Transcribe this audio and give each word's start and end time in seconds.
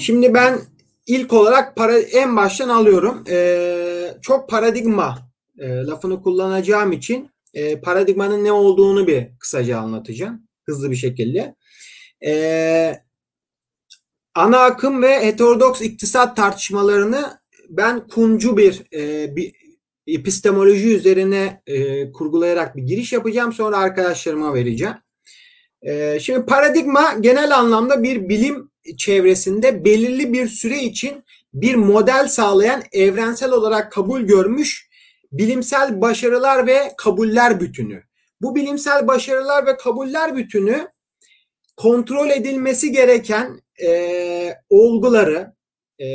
Şimdi 0.00 0.34
ben 0.34 0.60
ilk 1.06 1.32
olarak 1.32 1.76
para 1.76 1.98
en 1.98 2.36
baştan 2.36 2.68
alıyorum. 2.68 3.24
Ee, 3.30 4.14
çok 4.22 4.48
paradigma 4.48 5.18
e, 5.58 5.68
lafını 5.68 6.22
kullanacağım 6.22 6.92
için 6.92 7.30
e, 7.54 7.80
paradigmanın 7.80 8.44
ne 8.44 8.52
olduğunu 8.52 9.06
bir 9.06 9.26
kısaca 9.38 9.78
anlatacağım. 9.78 10.42
Hızlı 10.66 10.90
bir 10.90 10.96
şekilde. 10.96 11.54
Ee, 12.26 13.00
ana 14.34 14.58
akım 14.58 15.02
ve 15.02 15.26
heterodoks 15.26 15.80
iktisat 15.80 16.36
tartışmalarını 16.36 17.40
ben 17.68 18.08
kuncu 18.08 18.56
bir, 18.56 18.82
e, 18.94 19.36
bir 19.36 19.52
epistemoloji 20.06 20.96
üzerine 20.96 21.62
e, 21.66 22.12
kurgulayarak 22.12 22.76
bir 22.76 22.82
giriş 22.82 23.12
yapacağım. 23.12 23.52
Sonra 23.52 23.76
arkadaşlarıma 23.78 24.54
vereceğim. 24.54 24.94
E, 25.82 26.20
şimdi 26.20 26.46
paradigma 26.46 27.14
genel 27.20 27.58
anlamda 27.58 28.02
bir 28.02 28.28
bilim 28.28 28.69
çevresinde 28.98 29.84
belirli 29.84 30.32
bir 30.32 30.48
süre 30.48 30.82
için 30.82 31.24
bir 31.54 31.74
model 31.74 32.28
sağlayan 32.28 32.82
evrensel 32.92 33.52
olarak 33.52 33.92
kabul 33.92 34.20
görmüş 34.20 34.90
bilimsel 35.32 36.00
başarılar 36.00 36.66
ve 36.66 36.92
kabuller 36.98 37.60
bütünü. 37.60 38.02
Bu 38.42 38.56
bilimsel 38.56 39.08
başarılar 39.08 39.66
ve 39.66 39.76
kabuller 39.76 40.36
bütünü 40.36 40.88
kontrol 41.76 42.30
edilmesi 42.30 42.92
gereken 42.92 43.60
e, 43.82 44.54
olguları, 44.70 45.52
e, 46.02 46.08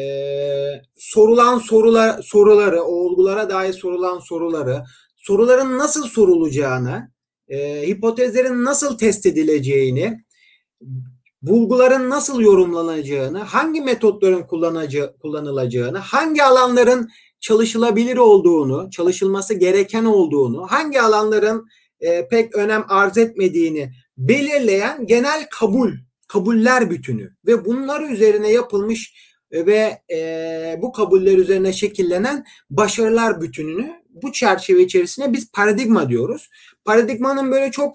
sorulan 0.96 1.60
sorular, 1.60 2.22
soruları, 2.22 2.82
o 2.82 2.92
olgulara 2.92 3.50
dair 3.50 3.74
sorulan 3.74 4.20
soruları, 4.20 4.84
soruların 5.18 5.78
nasıl 5.78 6.08
sorulacağını, 6.08 7.12
e, 7.48 7.88
hipotezlerin 7.88 8.66
nasıl 8.66 8.98
test 8.98 9.26
edileceğini, 9.26 10.26
bulguların 11.46 12.10
nasıl 12.10 12.42
yorumlanacağını, 12.42 13.40
hangi 13.40 13.82
metotların 13.82 14.44
kullanılacağını, 15.22 15.98
hangi 15.98 16.44
alanların 16.44 17.10
çalışılabilir 17.40 18.18
olduğunu, 18.18 18.90
çalışılması 18.92 19.54
gereken 19.54 20.06
olduğunu, 20.06 20.68
hangi 20.68 21.02
alanların 21.02 21.68
e, 22.00 22.28
pek 22.28 22.56
önem 22.56 22.86
arz 22.90 23.18
etmediğini 23.18 23.92
belirleyen 24.18 25.06
genel 25.06 25.48
kabul, 25.52 25.92
kabuller 26.28 26.90
bütünü 26.90 27.32
ve 27.46 27.66
bunlar 27.66 28.02
üzerine 28.10 28.52
yapılmış 28.52 29.14
ve 29.52 30.02
e, 30.12 30.80
bu 30.82 30.92
kabuller 30.92 31.38
üzerine 31.38 31.74
şekillenen 31.74 32.46
başarılar 32.70 33.42
bütününü 33.42 33.94
bu 34.10 34.32
çerçeve 34.32 34.82
içerisinde 34.82 35.34
biz 35.34 35.52
paradigma 35.52 36.10
diyoruz. 36.10 36.50
Paradigmanın 36.86 37.52
böyle 37.52 37.72
çok 37.72 37.94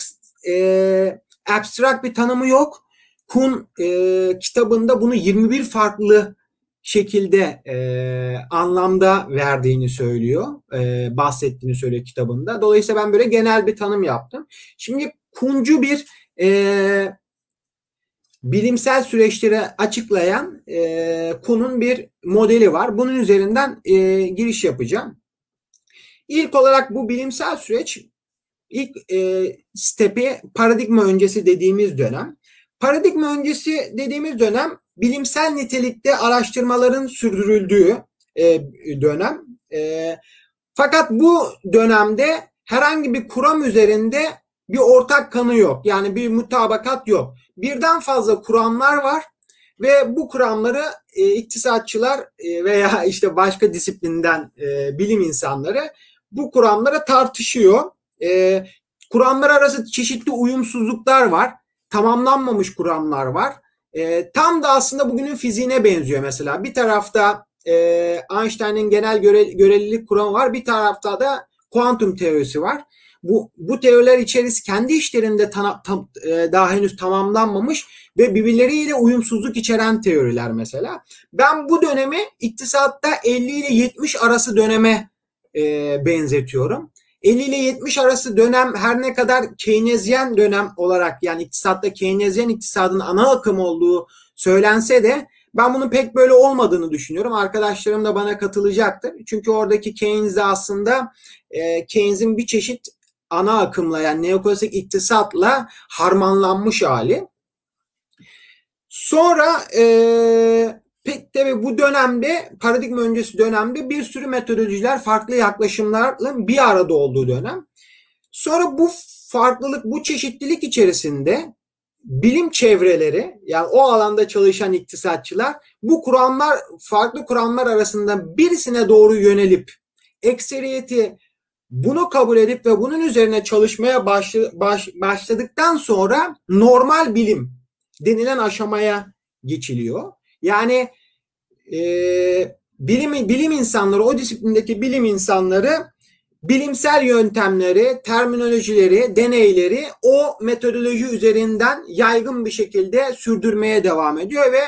e, 0.49 1.21
abstrakt 1.51 2.05
bir 2.05 2.15
tanımı 2.15 2.49
yok. 2.49 2.90
Kuhn 3.31 3.69
e, 3.81 4.39
kitabında 4.39 5.01
bunu 5.01 5.15
21 5.15 5.65
farklı 5.65 6.37
şekilde 6.83 7.63
e, 7.67 7.77
anlamda 8.51 9.27
verdiğini 9.31 9.89
söylüyor. 9.89 10.47
E, 10.75 11.09
bahsettiğini 11.17 11.77
söylüyor 11.77 12.05
kitabında. 12.05 12.63
Dolayısıyla 12.63 13.03
ben 13.03 13.13
böyle 13.13 13.25
genel 13.25 13.67
bir 13.67 13.77
tanım 13.77 14.03
yaptım. 14.03 14.47
Şimdi 14.79 15.13
Kuhn'cu 15.33 15.83
bir 15.83 16.07
e, 16.41 17.13
bilimsel 18.43 19.05
süreçleri 19.05 19.61
açıklayan 19.61 20.63
e, 20.69 21.35
Kuhn'un 21.43 21.81
bir 21.81 22.09
modeli 22.25 22.73
var. 22.73 22.99
Bunun 22.99 23.17
üzerinden 23.17 23.81
e, 23.85 24.23
giriş 24.23 24.65
yapacağım. 24.65 25.21
İlk 26.29 26.55
olarak 26.55 26.95
bu 26.95 27.09
bilimsel 27.09 27.57
süreç 27.57 28.07
ilk 28.71 29.13
e, 29.13 29.47
stepi 29.75 30.41
paradigma 30.55 31.05
öncesi 31.05 31.47
dediğimiz 31.47 31.99
dönem. 31.99 32.37
Paradigma 32.81 33.33
öncesi 33.33 33.93
dediğimiz 33.99 34.39
dönem 34.39 34.79
bilimsel 34.97 35.51
nitelikte 35.51 36.17
araştırmaların 36.17 37.07
sürdürüldüğü 37.07 37.97
e, 38.37 38.61
dönem. 39.01 39.43
E, 39.73 40.17
fakat 40.75 41.11
bu 41.11 41.49
dönemde 41.73 42.49
herhangi 42.65 43.15
bir 43.15 43.29
kuram 43.29 43.65
üzerinde 43.65 44.25
bir 44.69 44.79
ortak 44.79 45.33
kanı 45.33 45.57
yok. 45.57 45.87
Yani 45.87 46.17
bir 46.17 46.29
mutabakat 46.29 47.09
yok. 47.09 47.35
Birden 47.57 48.01
fazla 48.01 48.43
kuramlar 48.43 48.97
var 48.97 49.25
ve 49.81 50.17
bu 50.17 50.29
kuramları 50.29 50.85
e, 51.17 51.31
iktisatçılar 51.31 52.21
e, 52.39 52.65
veya 52.65 53.05
işte 53.05 53.37
başka 53.37 53.75
disiplinden 53.75 54.53
e, 54.61 54.99
bilim 54.99 55.21
insanları 55.21 55.93
bu 56.33 56.51
kuramlara 56.51 57.05
tartışıyor. 57.05 57.91
E, 58.23 58.65
kuramlar 59.11 59.51
arası 59.51 59.91
çeşitli 59.91 60.33
uyumsuzluklar 60.33 61.27
var. 61.27 61.60
Tamamlanmamış 61.91 62.75
kuramlar 62.75 63.27
var. 63.27 63.55
E, 63.93 64.31
tam 64.31 64.63
da 64.63 64.69
aslında 64.69 65.11
bugünün 65.11 65.37
fiziğine 65.37 65.85
benziyor 65.85 66.23
mesela. 66.23 66.65
Bir 66.65 66.75
tarafta 66.75 67.45
e, 67.67 67.73
Einstein'ın 68.41 68.91
genel 68.91 69.23
göre, 69.23 69.43
görelilik 69.43 70.09
kuramı 70.09 70.33
var. 70.33 70.53
Bir 70.53 70.65
tarafta 70.65 71.21
da 71.21 71.47
kuantum 71.71 72.17
teorisi 72.17 72.63
var. 72.63 72.83
Bu, 73.23 73.51
bu 73.57 73.81
teoriler 73.81 74.19
içerisi 74.19 74.63
kendi 74.63 74.93
işlerinde 74.93 75.51
ta, 75.51 75.83
ta, 75.83 75.99
e, 76.29 76.53
daha 76.53 76.73
henüz 76.73 76.97
tamamlanmamış 76.97 77.87
ve 78.19 78.35
birbirleriyle 78.35 78.95
uyumsuzluk 78.95 79.57
içeren 79.57 80.01
teoriler 80.01 80.53
mesela. 80.53 81.05
Ben 81.33 81.69
bu 81.69 81.83
dönemi 81.83 82.19
iktisatta 82.41 83.09
50 83.25 83.51
ile 83.51 83.75
70 83.75 84.23
arası 84.23 84.57
döneme 84.57 85.11
e, 85.57 85.63
benzetiyorum. 86.07 86.90
50 87.23 87.43
ile 87.43 87.57
70 87.57 87.99
arası 87.99 88.37
dönem 88.37 88.75
her 88.77 89.03
ne 89.03 89.15
kadar 89.15 89.57
Keynesyen 89.57 90.37
dönem 90.37 90.73
olarak 90.77 91.23
yani 91.23 91.43
iktisatta 91.43 91.93
Keynesyen 91.93 92.49
iktisadın 92.49 93.01
ana 93.01 93.31
akım 93.31 93.59
olduğu 93.59 94.07
söylense 94.37 95.03
de 95.03 95.27
ben 95.55 95.75
bunun 95.75 95.91
pek 95.91 96.15
böyle 96.15 96.33
olmadığını 96.33 96.91
düşünüyorum. 96.91 97.33
Arkadaşlarım 97.33 98.05
da 98.05 98.15
bana 98.15 98.39
katılacaktır. 98.39 99.13
Çünkü 99.27 99.51
oradaki 99.51 99.95
Keynes 99.95 100.39
aslında 100.39 101.13
e, 101.51 101.87
Keynes'in 101.87 102.37
bir 102.37 102.47
çeşit 102.47 102.89
ana 103.31 103.61
akımla 103.61 104.01
yani 104.01 104.29
neoklasik 104.29 104.75
iktisatla 104.75 105.69
harmanlanmış 105.89 106.83
hali. 106.83 107.27
Sonra 108.89 109.63
e, 109.77 110.81
tabi 111.33 111.63
bu 111.63 111.79
dönemde 111.79 112.53
paradigma 112.61 113.01
öncesi 113.01 113.39
dönemde 113.39 113.91
bir 113.91 114.03
sürü 114.03 114.27
metodolojiler 114.27 115.03
farklı 115.03 115.35
yaklaşımlarla 115.35 116.49
bir 116.49 116.71
arada 116.71 116.95
olduğu 116.95 117.29
dönem. 117.29 117.67
Sonra 118.31 118.79
bu 118.79 118.91
farklılık, 119.29 119.85
bu 119.85 120.03
çeşitlilik 120.03 120.65
içerisinde 120.65 121.55
bilim 122.05 122.51
çevreleri 122.51 123.35
yani 123.43 123.67
o 123.67 123.81
alanda 123.81 124.29
çalışan 124.29 124.73
iktisatçılar 124.73 125.57
bu 125.83 126.03
kuramlar 126.03 126.59
farklı 126.81 127.27
kuramlar 127.27 127.67
arasında 127.67 128.37
birisine 128.37 128.89
doğru 128.89 129.17
yönelip 129.17 129.73
ekseriyeti 130.23 131.19
bunu 131.71 132.09
kabul 132.09 132.37
edip 132.37 132.67
ve 132.67 132.79
bunun 132.79 133.01
üzerine 133.01 133.45
çalışmaya 133.45 134.07
başlı, 134.07 134.51
baş, 134.53 134.89
başladıktan 134.95 135.77
sonra 135.77 136.37
normal 136.49 137.15
bilim 137.15 137.53
denilen 138.01 138.39
aşamaya 138.39 139.13
geçiliyor. 139.45 140.13
Yani 140.43 140.89
e, 141.73 141.81
bilim, 142.79 143.29
bilim 143.29 143.53
insanları, 143.53 144.05
o 144.05 144.19
disiplindeki 144.19 144.83
bilim 144.83 145.05
insanları 145.05 145.91
bilimsel 146.43 147.05
yöntemleri, 147.05 148.01
terminolojileri, 148.05 149.17
deneyleri 149.17 149.87
o 150.03 150.39
metodoloji 150.41 151.05
üzerinden 151.05 151.85
yaygın 151.89 152.45
bir 152.45 152.51
şekilde 152.51 153.13
sürdürmeye 153.13 153.85
devam 153.85 154.19
ediyor 154.19 154.53
ve 154.53 154.63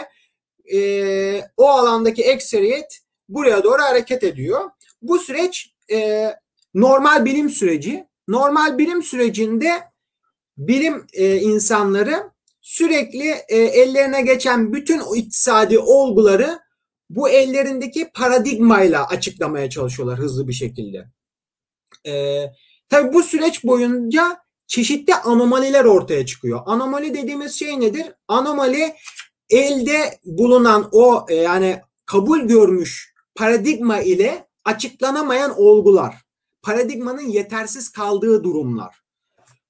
e, 0.76 1.44
o 1.56 1.68
alandaki 1.68 2.22
ekseriyet 2.22 2.98
buraya 3.28 3.64
doğru 3.64 3.82
hareket 3.82 4.24
ediyor. 4.24 4.60
Bu 5.02 5.18
süreç 5.18 5.74
e, 5.92 6.28
normal 6.74 7.24
bilim 7.24 7.50
süreci. 7.50 8.04
Normal 8.28 8.78
bilim 8.78 9.02
sürecinde 9.02 9.82
bilim 10.56 11.06
e, 11.12 11.36
insanları 11.36 12.30
sürekli 12.60 13.28
e, 13.48 13.56
ellerine 13.56 14.22
geçen 14.22 14.72
bütün 14.72 15.14
iktisadi 15.14 15.78
olguları 15.78 16.58
bu 17.16 17.28
ellerindeki 17.28 18.10
paradigmayla 18.14 19.06
açıklamaya 19.06 19.70
çalışıyorlar 19.70 20.18
hızlı 20.18 20.48
bir 20.48 20.52
şekilde. 20.52 21.06
E, 22.06 22.44
tabii 22.88 23.12
bu 23.12 23.22
süreç 23.22 23.64
boyunca 23.64 24.38
çeşitli 24.66 25.14
anomaliler 25.14 25.84
ortaya 25.84 26.26
çıkıyor. 26.26 26.60
Anomali 26.66 27.14
dediğimiz 27.14 27.54
şey 27.54 27.80
nedir? 27.80 28.06
Anomali 28.28 28.94
elde 29.50 30.18
bulunan 30.24 30.88
o 30.92 31.26
e, 31.28 31.34
yani 31.34 31.80
kabul 32.06 32.40
görmüş 32.40 33.14
paradigma 33.34 34.00
ile 34.00 34.48
açıklanamayan 34.64 35.60
olgular. 35.60 36.14
Paradigmanın 36.62 37.28
yetersiz 37.28 37.92
kaldığı 37.92 38.44
durumlar. 38.44 39.02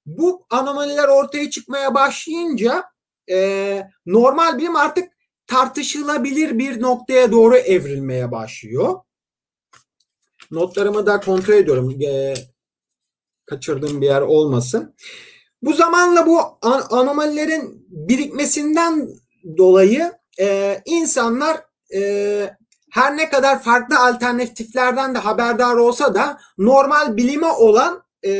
Bu 0.05 0.45
anomaliler 0.49 1.07
ortaya 1.07 1.49
çıkmaya 1.49 1.93
başlayınca 1.93 2.83
e, 3.29 3.87
normal 4.05 4.57
bilim 4.57 4.75
artık 4.75 5.12
tartışılabilir 5.53 6.59
bir 6.59 6.81
noktaya 6.81 7.31
doğru 7.31 7.55
evrilmeye 7.57 8.31
başlıyor. 8.31 8.99
Notlarımı 10.51 11.05
da 11.05 11.19
kontrol 11.19 11.53
ediyorum. 11.53 12.01
E, 12.01 12.33
kaçırdığım 13.45 14.01
bir 14.01 14.05
yer 14.05 14.21
olmasın. 14.21 14.95
Bu 15.61 15.73
zamanla 15.73 16.27
bu 16.27 16.39
an- 16.61 16.87
anomalilerin 16.89 17.85
birikmesinden 17.89 19.07
dolayı 19.57 20.11
e, 20.39 20.81
insanlar 20.85 21.61
e, 21.95 22.55
her 22.91 23.17
ne 23.17 23.29
kadar 23.29 23.63
farklı 23.63 23.99
alternatiflerden 23.99 25.15
de 25.15 25.19
haberdar 25.19 25.75
olsa 25.75 26.15
da 26.15 26.37
normal 26.57 27.17
bilime 27.17 27.47
olan 27.47 28.03
e, 28.25 28.33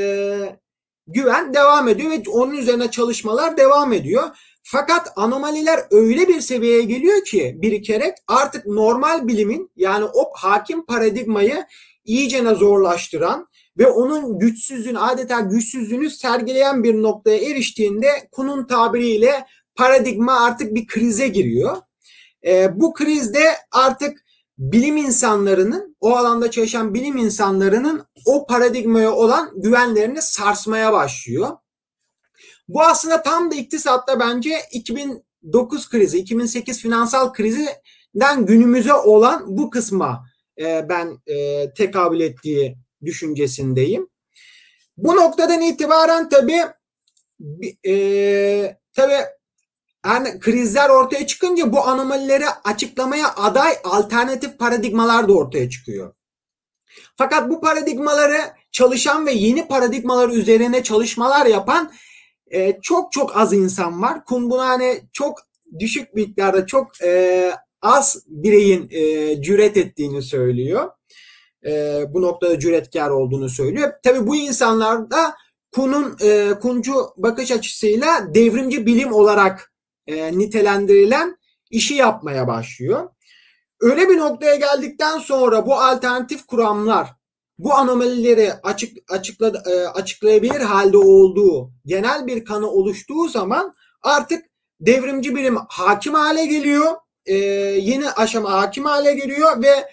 güven 1.07 1.53
devam 1.53 1.87
ediyor 1.87 2.11
ve 2.11 2.23
onun 2.29 2.53
üzerine 2.53 2.91
çalışmalar 2.91 3.57
devam 3.57 3.93
ediyor. 3.93 4.23
Fakat 4.63 5.13
anomaliler 5.15 5.79
öyle 5.91 6.27
bir 6.27 6.41
seviyeye 6.41 6.81
geliyor 6.81 7.23
ki 7.23 7.57
birikerek 7.61 8.13
artık 8.27 8.65
normal 8.65 9.27
bilimin 9.27 9.71
yani 9.75 10.05
o 10.05 10.31
hakim 10.33 10.85
paradigmayı 10.85 11.65
iyicene 12.05 12.55
zorlaştıran 12.55 13.47
ve 13.77 13.87
onun 13.87 14.39
güçsüzlüğünü 14.39 14.99
adeta 14.99 15.39
güçsüzlüğünü 15.39 16.09
sergileyen 16.09 16.83
bir 16.83 16.93
noktaya 16.93 17.37
eriştiğinde 17.37 18.07
Kuhn'un 18.31 18.67
tabiriyle 18.67 19.45
paradigma 19.75 20.45
artık 20.45 20.75
bir 20.75 20.87
krize 20.87 21.27
giriyor. 21.27 21.77
E, 22.45 22.79
bu 22.79 22.93
krizde 22.93 23.43
artık 23.71 24.23
bilim 24.57 24.97
insanlarının, 24.97 25.95
o 26.01 26.15
alanda 26.15 26.51
çalışan 26.51 26.93
bilim 26.93 27.17
insanlarının 27.17 28.05
o 28.25 28.45
paradigmaya 28.45 29.11
olan 29.11 29.51
güvenlerini 29.55 30.21
sarsmaya 30.21 30.93
başlıyor. 30.93 31.49
Bu 32.67 32.81
aslında 32.81 33.23
tam 33.23 33.51
da 33.51 33.55
iktisatta 33.55 34.19
bence 34.19 34.59
2009 34.71 35.89
krizi, 35.89 36.17
2008 36.17 36.81
finansal 36.81 37.33
krizinden 37.33 38.45
günümüze 38.45 38.93
olan 38.93 39.57
bu 39.57 39.69
kısma 39.69 40.25
e, 40.59 40.89
ben 40.89 41.17
e, 41.27 41.73
tekabül 41.73 42.19
ettiği 42.19 42.77
düşüncesindeyim. 43.05 44.09
Bu 44.97 45.15
noktadan 45.15 45.61
itibaren 45.61 46.29
tabii 46.29 46.61
e, 47.87 48.77
tabii 48.93 49.19
yani 50.05 50.39
krizler 50.39 50.89
ortaya 50.89 51.27
çıkınca 51.27 51.73
bu 51.73 51.87
anomalileri 51.87 52.45
açıklamaya 52.63 53.35
aday 53.35 53.73
alternatif 53.83 54.59
paradigmalar 54.59 55.27
da 55.27 55.33
ortaya 55.33 55.69
çıkıyor. 55.69 56.13
Fakat 57.17 57.49
bu 57.49 57.61
paradigmaları 57.61 58.39
çalışan 58.71 59.25
ve 59.25 59.31
yeni 59.31 59.67
paradigmalar 59.67 60.29
üzerine 60.29 60.83
çalışmalar 60.83 61.45
yapan 61.45 61.91
e, 62.53 62.79
çok 62.81 63.11
çok 63.11 63.37
az 63.37 63.53
insan 63.53 64.01
var. 64.01 64.25
Kuhn 64.25 64.49
buna 64.49 64.67
hani 64.67 65.01
çok 65.13 65.39
düşük 65.79 66.13
miktarda 66.13 66.65
çok 66.65 67.01
e, 67.01 67.51
az 67.81 68.23
bireyin 68.27 68.87
e, 68.91 69.41
cüret 69.41 69.77
ettiğini 69.77 70.21
söylüyor. 70.21 70.91
E, 71.65 72.03
bu 72.09 72.21
noktada 72.21 72.59
cüretkar 72.59 73.09
olduğunu 73.09 73.49
söylüyor. 73.49 73.91
Tabi 74.03 74.27
bu 74.27 74.35
insanlar 74.35 75.11
da 75.11 75.35
Kuhn'un 75.75 76.17
e, 76.21 76.53
Kuncu 76.61 76.93
bakış 77.17 77.51
açısıyla 77.51 78.33
devrimci 78.33 78.85
bilim 78.85 79.13
olarak 79.13 79.73
e, 80.07 80.37
nitelendirilen 80.37 81.37
işi 81.71 81.93
yapmaya 81.93 82.47
başlıyor. 82.47 83.09
Öyle 83.81 84.09
bir 84.09 84.17
noktaya 84.17 84.55
geldikten 84.55 85.19
sonra 85.19 85.65
bu 85.65 85.75
alternatif 85.75 86.47
kuramlar 86.47 87.09
bu 87.57 87.73
anomalileri 87.73 88.53
açık, 88.53 88.97
açıkla, 89.11 89.63
e, 89.71 89.87
açıklayabilir 89.87 90.61
halde 90.61 90.97
olduğu 90.97 91.71
genel 91.85 92.27
bir 92.27 92.45
kanı 92.45 92.69
oluştuğu 92.69 93.29
zaman 93.29 93.73
artık 94.01 94.45
devrimci 94.81 95.35
bilim 95.35 95.57
hakim 95.69 96.13
hale 96.13 96.45
geliyor. 96.45 96.95
E, 97.25 97.35
yeni 97.35 98.09
aşama 98.09 98.51
hakim 98.51 98.85
hale 98.85 99.13
geliyor 99.13 99.63
ve 99.63 99.89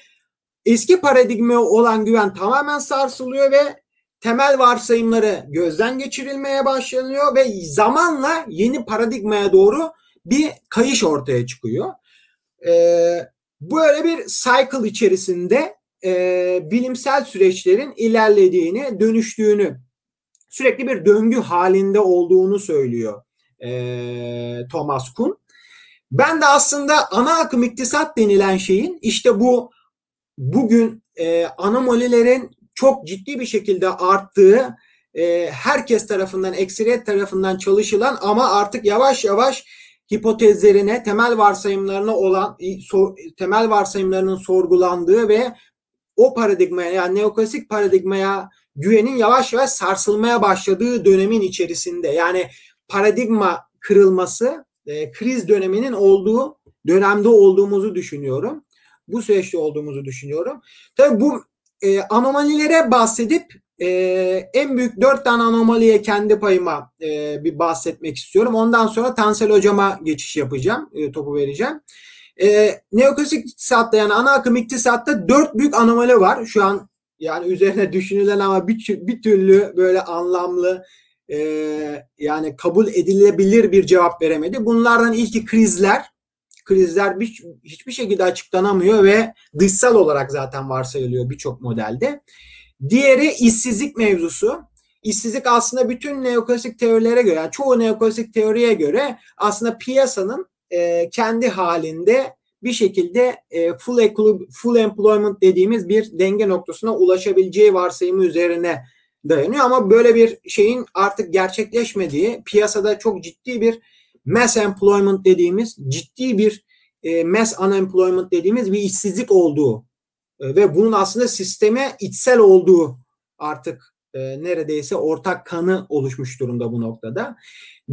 eski 0.64 1.00
paradigma 1.00 1.58
olan 1.58 2.04
güven 2.04 2.34
tamamen 2.34 2.78
sarsılıyor 2.78 3.52
ve 3.52 3.82
temel 4.20 4.58
varsayımları 4.58 5.44
gözden 5.48 5.98
geçirilmeye 5.98 6.64
başlanıyor 6.64 7.34
ve 7.34 7.46
zamanla 7.64 8.44
yeni 8.48 8.84
paradigmaya 8.84 9.52
doğru 9.52 9.92
bir 10.26 10.50
kayış 10.68 11.04
ortaya 11.04 11.46
çıkıyor. 11.46 11.92
Ee, 12.66 13.28
böyle 13.60 14.04
bir 14.04 14.26
cycle 14.26 14.88
içerisinde 14.88 15.79
e, 16.04 16.70
bilimsel 16.70 17.24
süreçlerin 17.24 17.92
ilerlediğini, 17.96 19.00
dönüştüğünü, 19.00 19.80
sürekli 20.48 20.88
bir 20.88 21.04
döngü 21.04 21.40
halinde 21.40 22.00
olduğunu 22.00 22.58
söylüyor 22.58 23.22
e, 23.64 24.68
Thomas 24.72 25.14
Kuhn. 25.14 25.34
Ben 26.12 26.40
de 26.40 26.46
aslında 26.46 27.12
ana 27.12 27.38
akım 27.38 27.62
iktisat 27.62 28.18
denilen 28.18 28.56
şeyin 28.56 28.98
işte 29.02 29.40
bu 29.40 29.70
bugün 30.38 31.02
e, 31.16 31.46
anomalilerin 31.46 32.50
çok 32.74 33.06
ciddi 33.06 33.40
bir 33.40 33.46
şekilde 33.46 33.88
arttığı, 33.88 34.76
e, 35.14 35.50
herkes 35.50 36.06
tarafından, 36.06 36.54
ekseriyet 36.54 37.06
tarafından 37.06 37.58
çalışılan 37.58 38.18
ama 38.20 38.50
artık 38.50 38.84
yavaş 38.84 39.24
yavaş 39.24 39.64
hipotezlerine, 40.12 41.02
temel 41.02 41.38
varsayımlarına 41.38 42.16
olan 42.16 42.58
temel 43.38 43.70
varsayımlarının 43.70 44.36
sorgulandığı 44.36 45.28
ve 45.28 45.52
o 46.20 46.34
paradigmaya 46.34 46.90
yani 46.90 47.18
neoklasik 47.18 47.68
paradigmaya 47.68 48.48
güvenin 48.76 49.16
yavaş 49.16 49.52
yavaş 49.52 49.70
sarsılmaya 49.70 50.42
başladığı 50.42 51.04
dönemin 51.04 51.40
içerisinde 51.40 52.08
yani 52.08 52.48
paradigma 52.88 53.60
kırılması 53.80 54.64
e, 54.86 55.12
kriz 55.12 55.48
döneminin 55.48 55.92
olduğu 55.92 56.58
dönemde 56.86 57.28
olduğumuzu 57.28 57.94
düşünüyorum. 57.94 58.64
Bu 59.08 59.22
süreçte 59.22 59.58
olduğumuzu 59.58 60.04
düşünüyorum. 60.04 60.60
Tabii 60.96 61.20
bu 61.20 61.44
e, 61.82 62.00
anomalilere 62.00 62.90
bahsedip 62.90 63.44
e, 63.78 63.88
en 64.54 64.76
büyük 64.76 65.00
dört 65.00 65.24
tane 65.24 65.42
anomaliye 65.42 66.02
kendi 66.02 66.38
payıma 66.38 66.92
e, 67.02 67.38
bir 67.44 67.58
bahsetmek 67.58 68.16
istiyorum. 68.16 68.54
Ondan 68.54 68.86
sonra 68.86 69.14
Tansel 69.14 69.50
hocama 69.50 69.98
geçiş 70.02 70.36
yapacağım. 70.36 70.90
E, 70.94 71.12
topu 71.12 71.34
vereceğim. 71.34 71.80
E, 72.42 72.80
neoklasik 72.92 73.46
iktisatta 73.46 73.96
yani 73.96 74.12
ana 74.12 74.32
akım 74.32 74.56
iktisatta 74.56 75.28
dört 75.28 75.54
büyük 75.54 75.74
anomali 75.74 76.20
var. 76.20 76.46
Şu 76.46 76.64
an 76.64 76.88
yani 77.18 77.46
üzerine 77.46 77.92
düşünülen 77.92 78.38
ama 78.38 78.68
bir, 78.68 78.86
bir 78.88 79.22
türlü 79.22 79.72
böyle 79.76 80.02
anlamlı 80.02 80.84
e, 81.32 81.38
yani 82.18 82.56
kabul 82.56 82.88
edilebilir 82.88 83.72
bir 83.72 83.86
cevap 83.86 84.22
veremedi. 84.22 84.64
Bunlardan 84.64 85.12
ilki 85.12 85.44
krizler. 85.44 86.06
Krizler 86.64 87.20
bir, 87.20 87.42
hiçbir 87.64 87.92
şekilde 87.92 88.24
açıklanamıyor 88.24 89.04
ve 89.04 89.34
dışsal 89.58 89.94
olarak 89.94 90.30
zaten 90.32 90.70
varsayılıyor 90.70 91.30
birçok 91.30 91.60
modelde. 91.60 92.20
Diğeri 92.88 93.32
işsizlik 93.32 93.96
mevzusu. 93.96 94.60
İşsizlik 95.02 95.46
aslında 95.46 95.88
bütün 95.88 96.24
neoklasik 96.24 96.78
teorilere 96.78 97.22
göre, 97.22 97.34
yani 97.34 97.50
çoğu 97.50 97.78
neoklasik 97.78 98.34
teoriye 98.34 98.74
göre 98.74 99.18
aslında 99.36 99.78
piyasanın 99.78 100.49
e, 100.70 101.10
kendi 101.10 101.48
halinde 101.48 102.34
bir 102.62 102.72
şekilde 102.72 103.36
e, 103.50 103.78
full, 103.78 103.98
full 104.52 104.76
employment 104.76 105.40
dediğimiz 105.40 105.88
bir 105.88 106.18
denge 106.18 106.48
noktasına 106.48 106.96
ulaşabileceği 106.96 107.74
varsayımı 107.74 108.24
üzerine 108.24 108.84
dayanıyor. 109.28 109.64
Ama 109.64 109.90
böyle 109.90 110.14
bir 110.14 110.38
şeyin 110.48 110.86
artık 110.94 111.32
gerçekleşmediği, 111.32 112.42
piyasada 112.46 112.98
çok 112.98 113.24
ciddi 113.24 113.60
bir 113.60 113.78
mass 114.24 114.56
employment 114.56 115.24
dediğimiz, 115.24 115.76
ciddi 115.88 116.38
bir 116.38 116.64
e, 117.02 117.24
mass 117.24 117.60
unemployment 117.60 118.32
dediğimiz 118.32 118.72
bir 118.72 118.78
işsizlik 118.78 119.30
olduğu 119.30 119.84
e, 120.40 120.56
ve 120.56 120.74
bunun 120.74 120.92
aslında 120.92 121.28
sisteme 121.28 121.96
içsel 122.00 122.38
olduğu 122.38 122.98
artık 123.38 123.94
e, 124.14 124.18
neredeyse 124.18 124.96
ortak 124.96 125.46
kanı 125.46 125.86
oluşmuş 125.88 126.40
durumda 126.40 126.72
bu 126.72 126.80
noktada. 126.80 127.36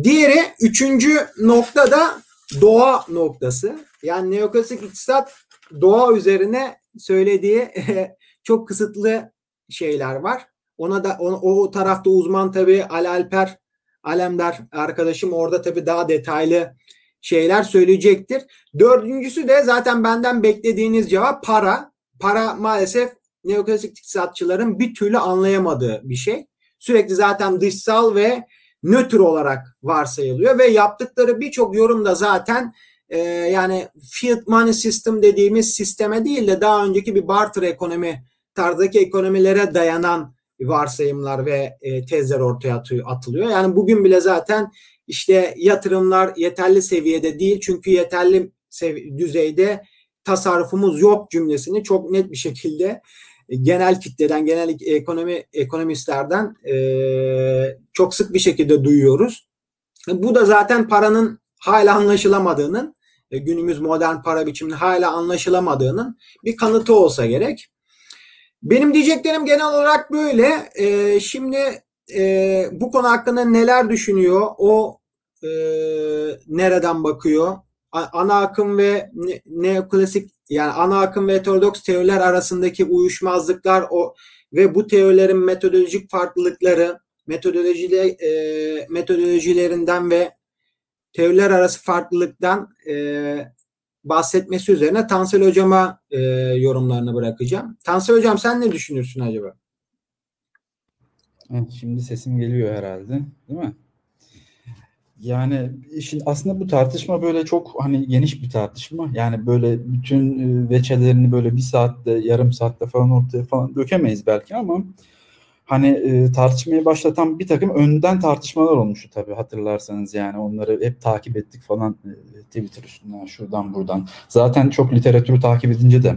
Diğeri 0.04 0.40
üçüncü 0.62 1.28
noktada 1.42 2.22
doğa 2.62 3.06
noktası. 3.10 3.80
Yani 4.04 4.32
neoklasik 4.32 4.84
iktisat 4.84 5.34
doğa 5.82 6.14
üzerine 6.14 6.78
söylediği 6.98 7.70
çok 8.44 8.68
kısıtlı 8.68 9.32
şeyler 9.70 10.16
var. 10.16 10.48
Ona 10.78 11.04
da 11.04 11.18
o, 11.20 11.32
o 11.32 11.72
tarafta 11.72 12.10
uzman 12.10 12.52
tabi 12.52 12.84
Ali 12.84 13.10
Alper 13.10 13.58
Alemdar 14.04 14.60
arkadaşım 14.72 15.34
orada 15.34 15.62
tabi 15.62 15.86
daha 15.86 16.10
detaylı 16.10 16.74
şeyler 17.22 17.64
söyleyecektir. 17.64 18.44
Dördüncüsü 18.80 19.48
de 19.48 19.64
zaten 19.64 20.04
benden 20.04 20.44
beklediğiniz 20.44 21.10
cevap 21.10 21.44
para. 21.44 21.92
Para 22.20 22.54
maalesef 22.54 23.12
neoklasik 23.44 23.92
iktisatçıların 23.92 24.80
bir 24.80 24.94
türlü 24.94 25.18
anlayamadığı 25.18 26.02
bir 26.04 26.16
şey. 26.16 26.46
Sürekli 26.80 27.16
zaten 27.16 27.62
dışsal 27.62 28.16
ve 28.16 28.44
nötr 28.84 29.20
olarak 29.20 29.78
varsayılıyor 29.84 30.60
ve 30.60 30.68
yaptıkları 30.68 31.40
birçok 31.40 31.76
yorumda 31.76 32.16
zaten 32.16 32.74
e, 33.10 33.20
yani 33.28 33.88
fiat 34.12 34.48
money 34.48 34.74
system 34.74 35.22
dediğimiz 35.22 35.74
sisteme 35.74 36.26
değil 36.26 36.48
de 36.48 36.62
daha 36.62 36.86
önceki 36.86 37.16
bir 37.16 37.28
barter 37.28 37.62
ekonomi 37.62 38.24
tarzdaki 38.54 39.00
ekonomilere 39.00 39.74
dayanan 39.74 40.36
varsayımlar 40.62 41.46
ve 41.46 41.78
e, 41.82 42.06
tezler 42.06 42.40
ortaya 42.40 42.84
atılıyor. 43.06 43.50
Yani 43.50 43.76
bugün 43.76 44.04
bile 44.04 44.22
zaten 44.22 44.72
işte 45.08 45.54
yatırımlar 45.58 46.34
yeterli 46.38 46.82
seviyede 46.82 47.40
değil 47.40 47.60
çünkü 47.60 47.90
yeterli 47.90 48.52
düzeyde 49.18 49.84
tasarrufumuz 50.24 51.02
yok 51.02 51.32
cümlesini 51.32 51.84
çok 51.84 52.12
net 52.12 52.32
bir 52.32 52.38
şekilde 52.38 53.02
genel 53.62 54.02
kitleden, 54.02 54.46
genel 54.46 54.78
ekonomi 54.86 55.44
ekonomistlerden 55.54 56.56
e, 56.66 56.76
çok 57.98 58.16
sık 58.16 58.34
bir 58.34 58.40
şekilde 58.40 58.84
duyuyoruz. 58.84 59.48
Bu 60.08 60.36
da 60.36 60.46
zaten 60.46 60.88
paranın 60.88 61.40
hala 61.60 61.96
anlaşılamadığının 61.96 62.96
e, 63.32 63.38
günümüz 63.38 63.80
modern 63.80 64.22
para 64.22 64.48
biçiminin 64.48 64.76
hala 64.76 65.12
anlaşılamadığının 65.12 66.18
bir 66.44 66.58
kanıtı 66.58 66.96
olsa 66.96 67.26
gerek. 67.26 67.68
Benim 68.64 68.94
diyeceklerim 68.94 69.46
genel 69.46 69.66
olarak 69.66 70.12
böyle. 70.12 70.70
E, 70.76 71.20
şimdi 71.20 71.84
e, 72.16 72.66
bu 72.72 72.92
konu 72.92 73.10
hakkında 73.10 73.46
neler 73.46 73.90
düşünüyor? 73.90 74.48
O 74.58 75.00
e, 75.44 75.50
nereden 76.48 77.04
bakıyor? 77.04 77.58
ana 77.92 78.40
akım 78.42 78.78
ve 78.78 79.12
neoklasik 79.46 80.32
yani 80.50 80.72
ana 80.72 81.00
akım 81.02 81.28
ve 81.28 81.36
heterodoks 81.36 81.84
teoriler 81.84 82.22
arasındaki 82.22 82.86
uyuşmazlıklar 82.86 83.86
o 83.90 84.16
ve 84.54 84.76
bu 84.76 84.88
teorilerin 84.88 85.46
metodolojik 85.46 86.12
farklılıkları 86.12 87.00
metodolojide 87.28 88.08
e, 88.08 88.30
metodolojilerinden 88.90 90.12
ve 90.12 90.32
teoriler 91.14 91.52
arası 91.52 91.84
farklılıktan 91.84 92.70
e, 92.90 93.38
bahsetmesi 94.04 94.72
üzerine 94.72 95.08
Tansel 95.08 95.46
hocama 95.46 96.00
e, 96.12 96.20
yorumlarını 96.58 97.14
bırakacağım. 97.14 97.78
Tansel 97.84 98.16
hocam 98.16 98.38
sen 98.38 98.62
ne 98.62 98.72
düşünürsün 98.72 99.22
acaba? 99.22 99.54
Şimdi 101.80 102.02
sesim 102.02 102.40
geliyor 102.40 102.76
herhalde, 102.76 103.20
değil 103.50 103.60
mi? 103.60 103.74
Yani 105.20 105.72
işin 105.92 106.22
aslında 106.26 106.60
bu 106.60 106.68
tartışma 106.68 107.22
böyle 107.22 107.46
çok 107.46 107.76
hani 107.80 108.08
geniş 108.08 108.44
bir 108.44 108.50
tartışma. 108.50 109.10
Yani 109.14 109.46
böyle 109.46 109.94
bütün 109.94 110.40
e, 110.40 110.70
veçelerini 110.70 111.32
böyle 111.32 111.56
bir 111.56 111.62
saatte, 111.62 112.12
yarım 112.12 112.54
saatte 112.54 112.86
falan 112.86 113.12
ortaya 113.12 113.44
falan 113.44 113.76
dökemeyiz 113.76 114.28
belki 114.28 114.56
ama 114.56 114.84
hani 115.68 115.88
e, 115.88 116.32
tartışmayı 116.32 116.86
başlatan 116.86 117.40
bir 117.40 117.48
takım 117.48 117.70
önden 117.70 118.20
tartışmalar 118.20 118.72
olmuştu 118.72 119.10
tabii 119.14 119.34
hatırlarsanız 119.34 120.14
yani 120.14 120.38
onları 120.38 120.80
hep 120.84 121.02
takip 121.02 121.38
ettik 121.38 121.62
falan 121.62 121.98
e, 122.06 122.42
Twitter 122.42 122.84
üstünden 122.84 123.26
şuradan 123.26 123.74
buradan. 123.74 124.08
Zaten 124.30 124.70
çok 124.70 124.94
literatürü 124.94 125.40
takip 125.40 125.72
edince 125.72 126.04
de 126.04 126.16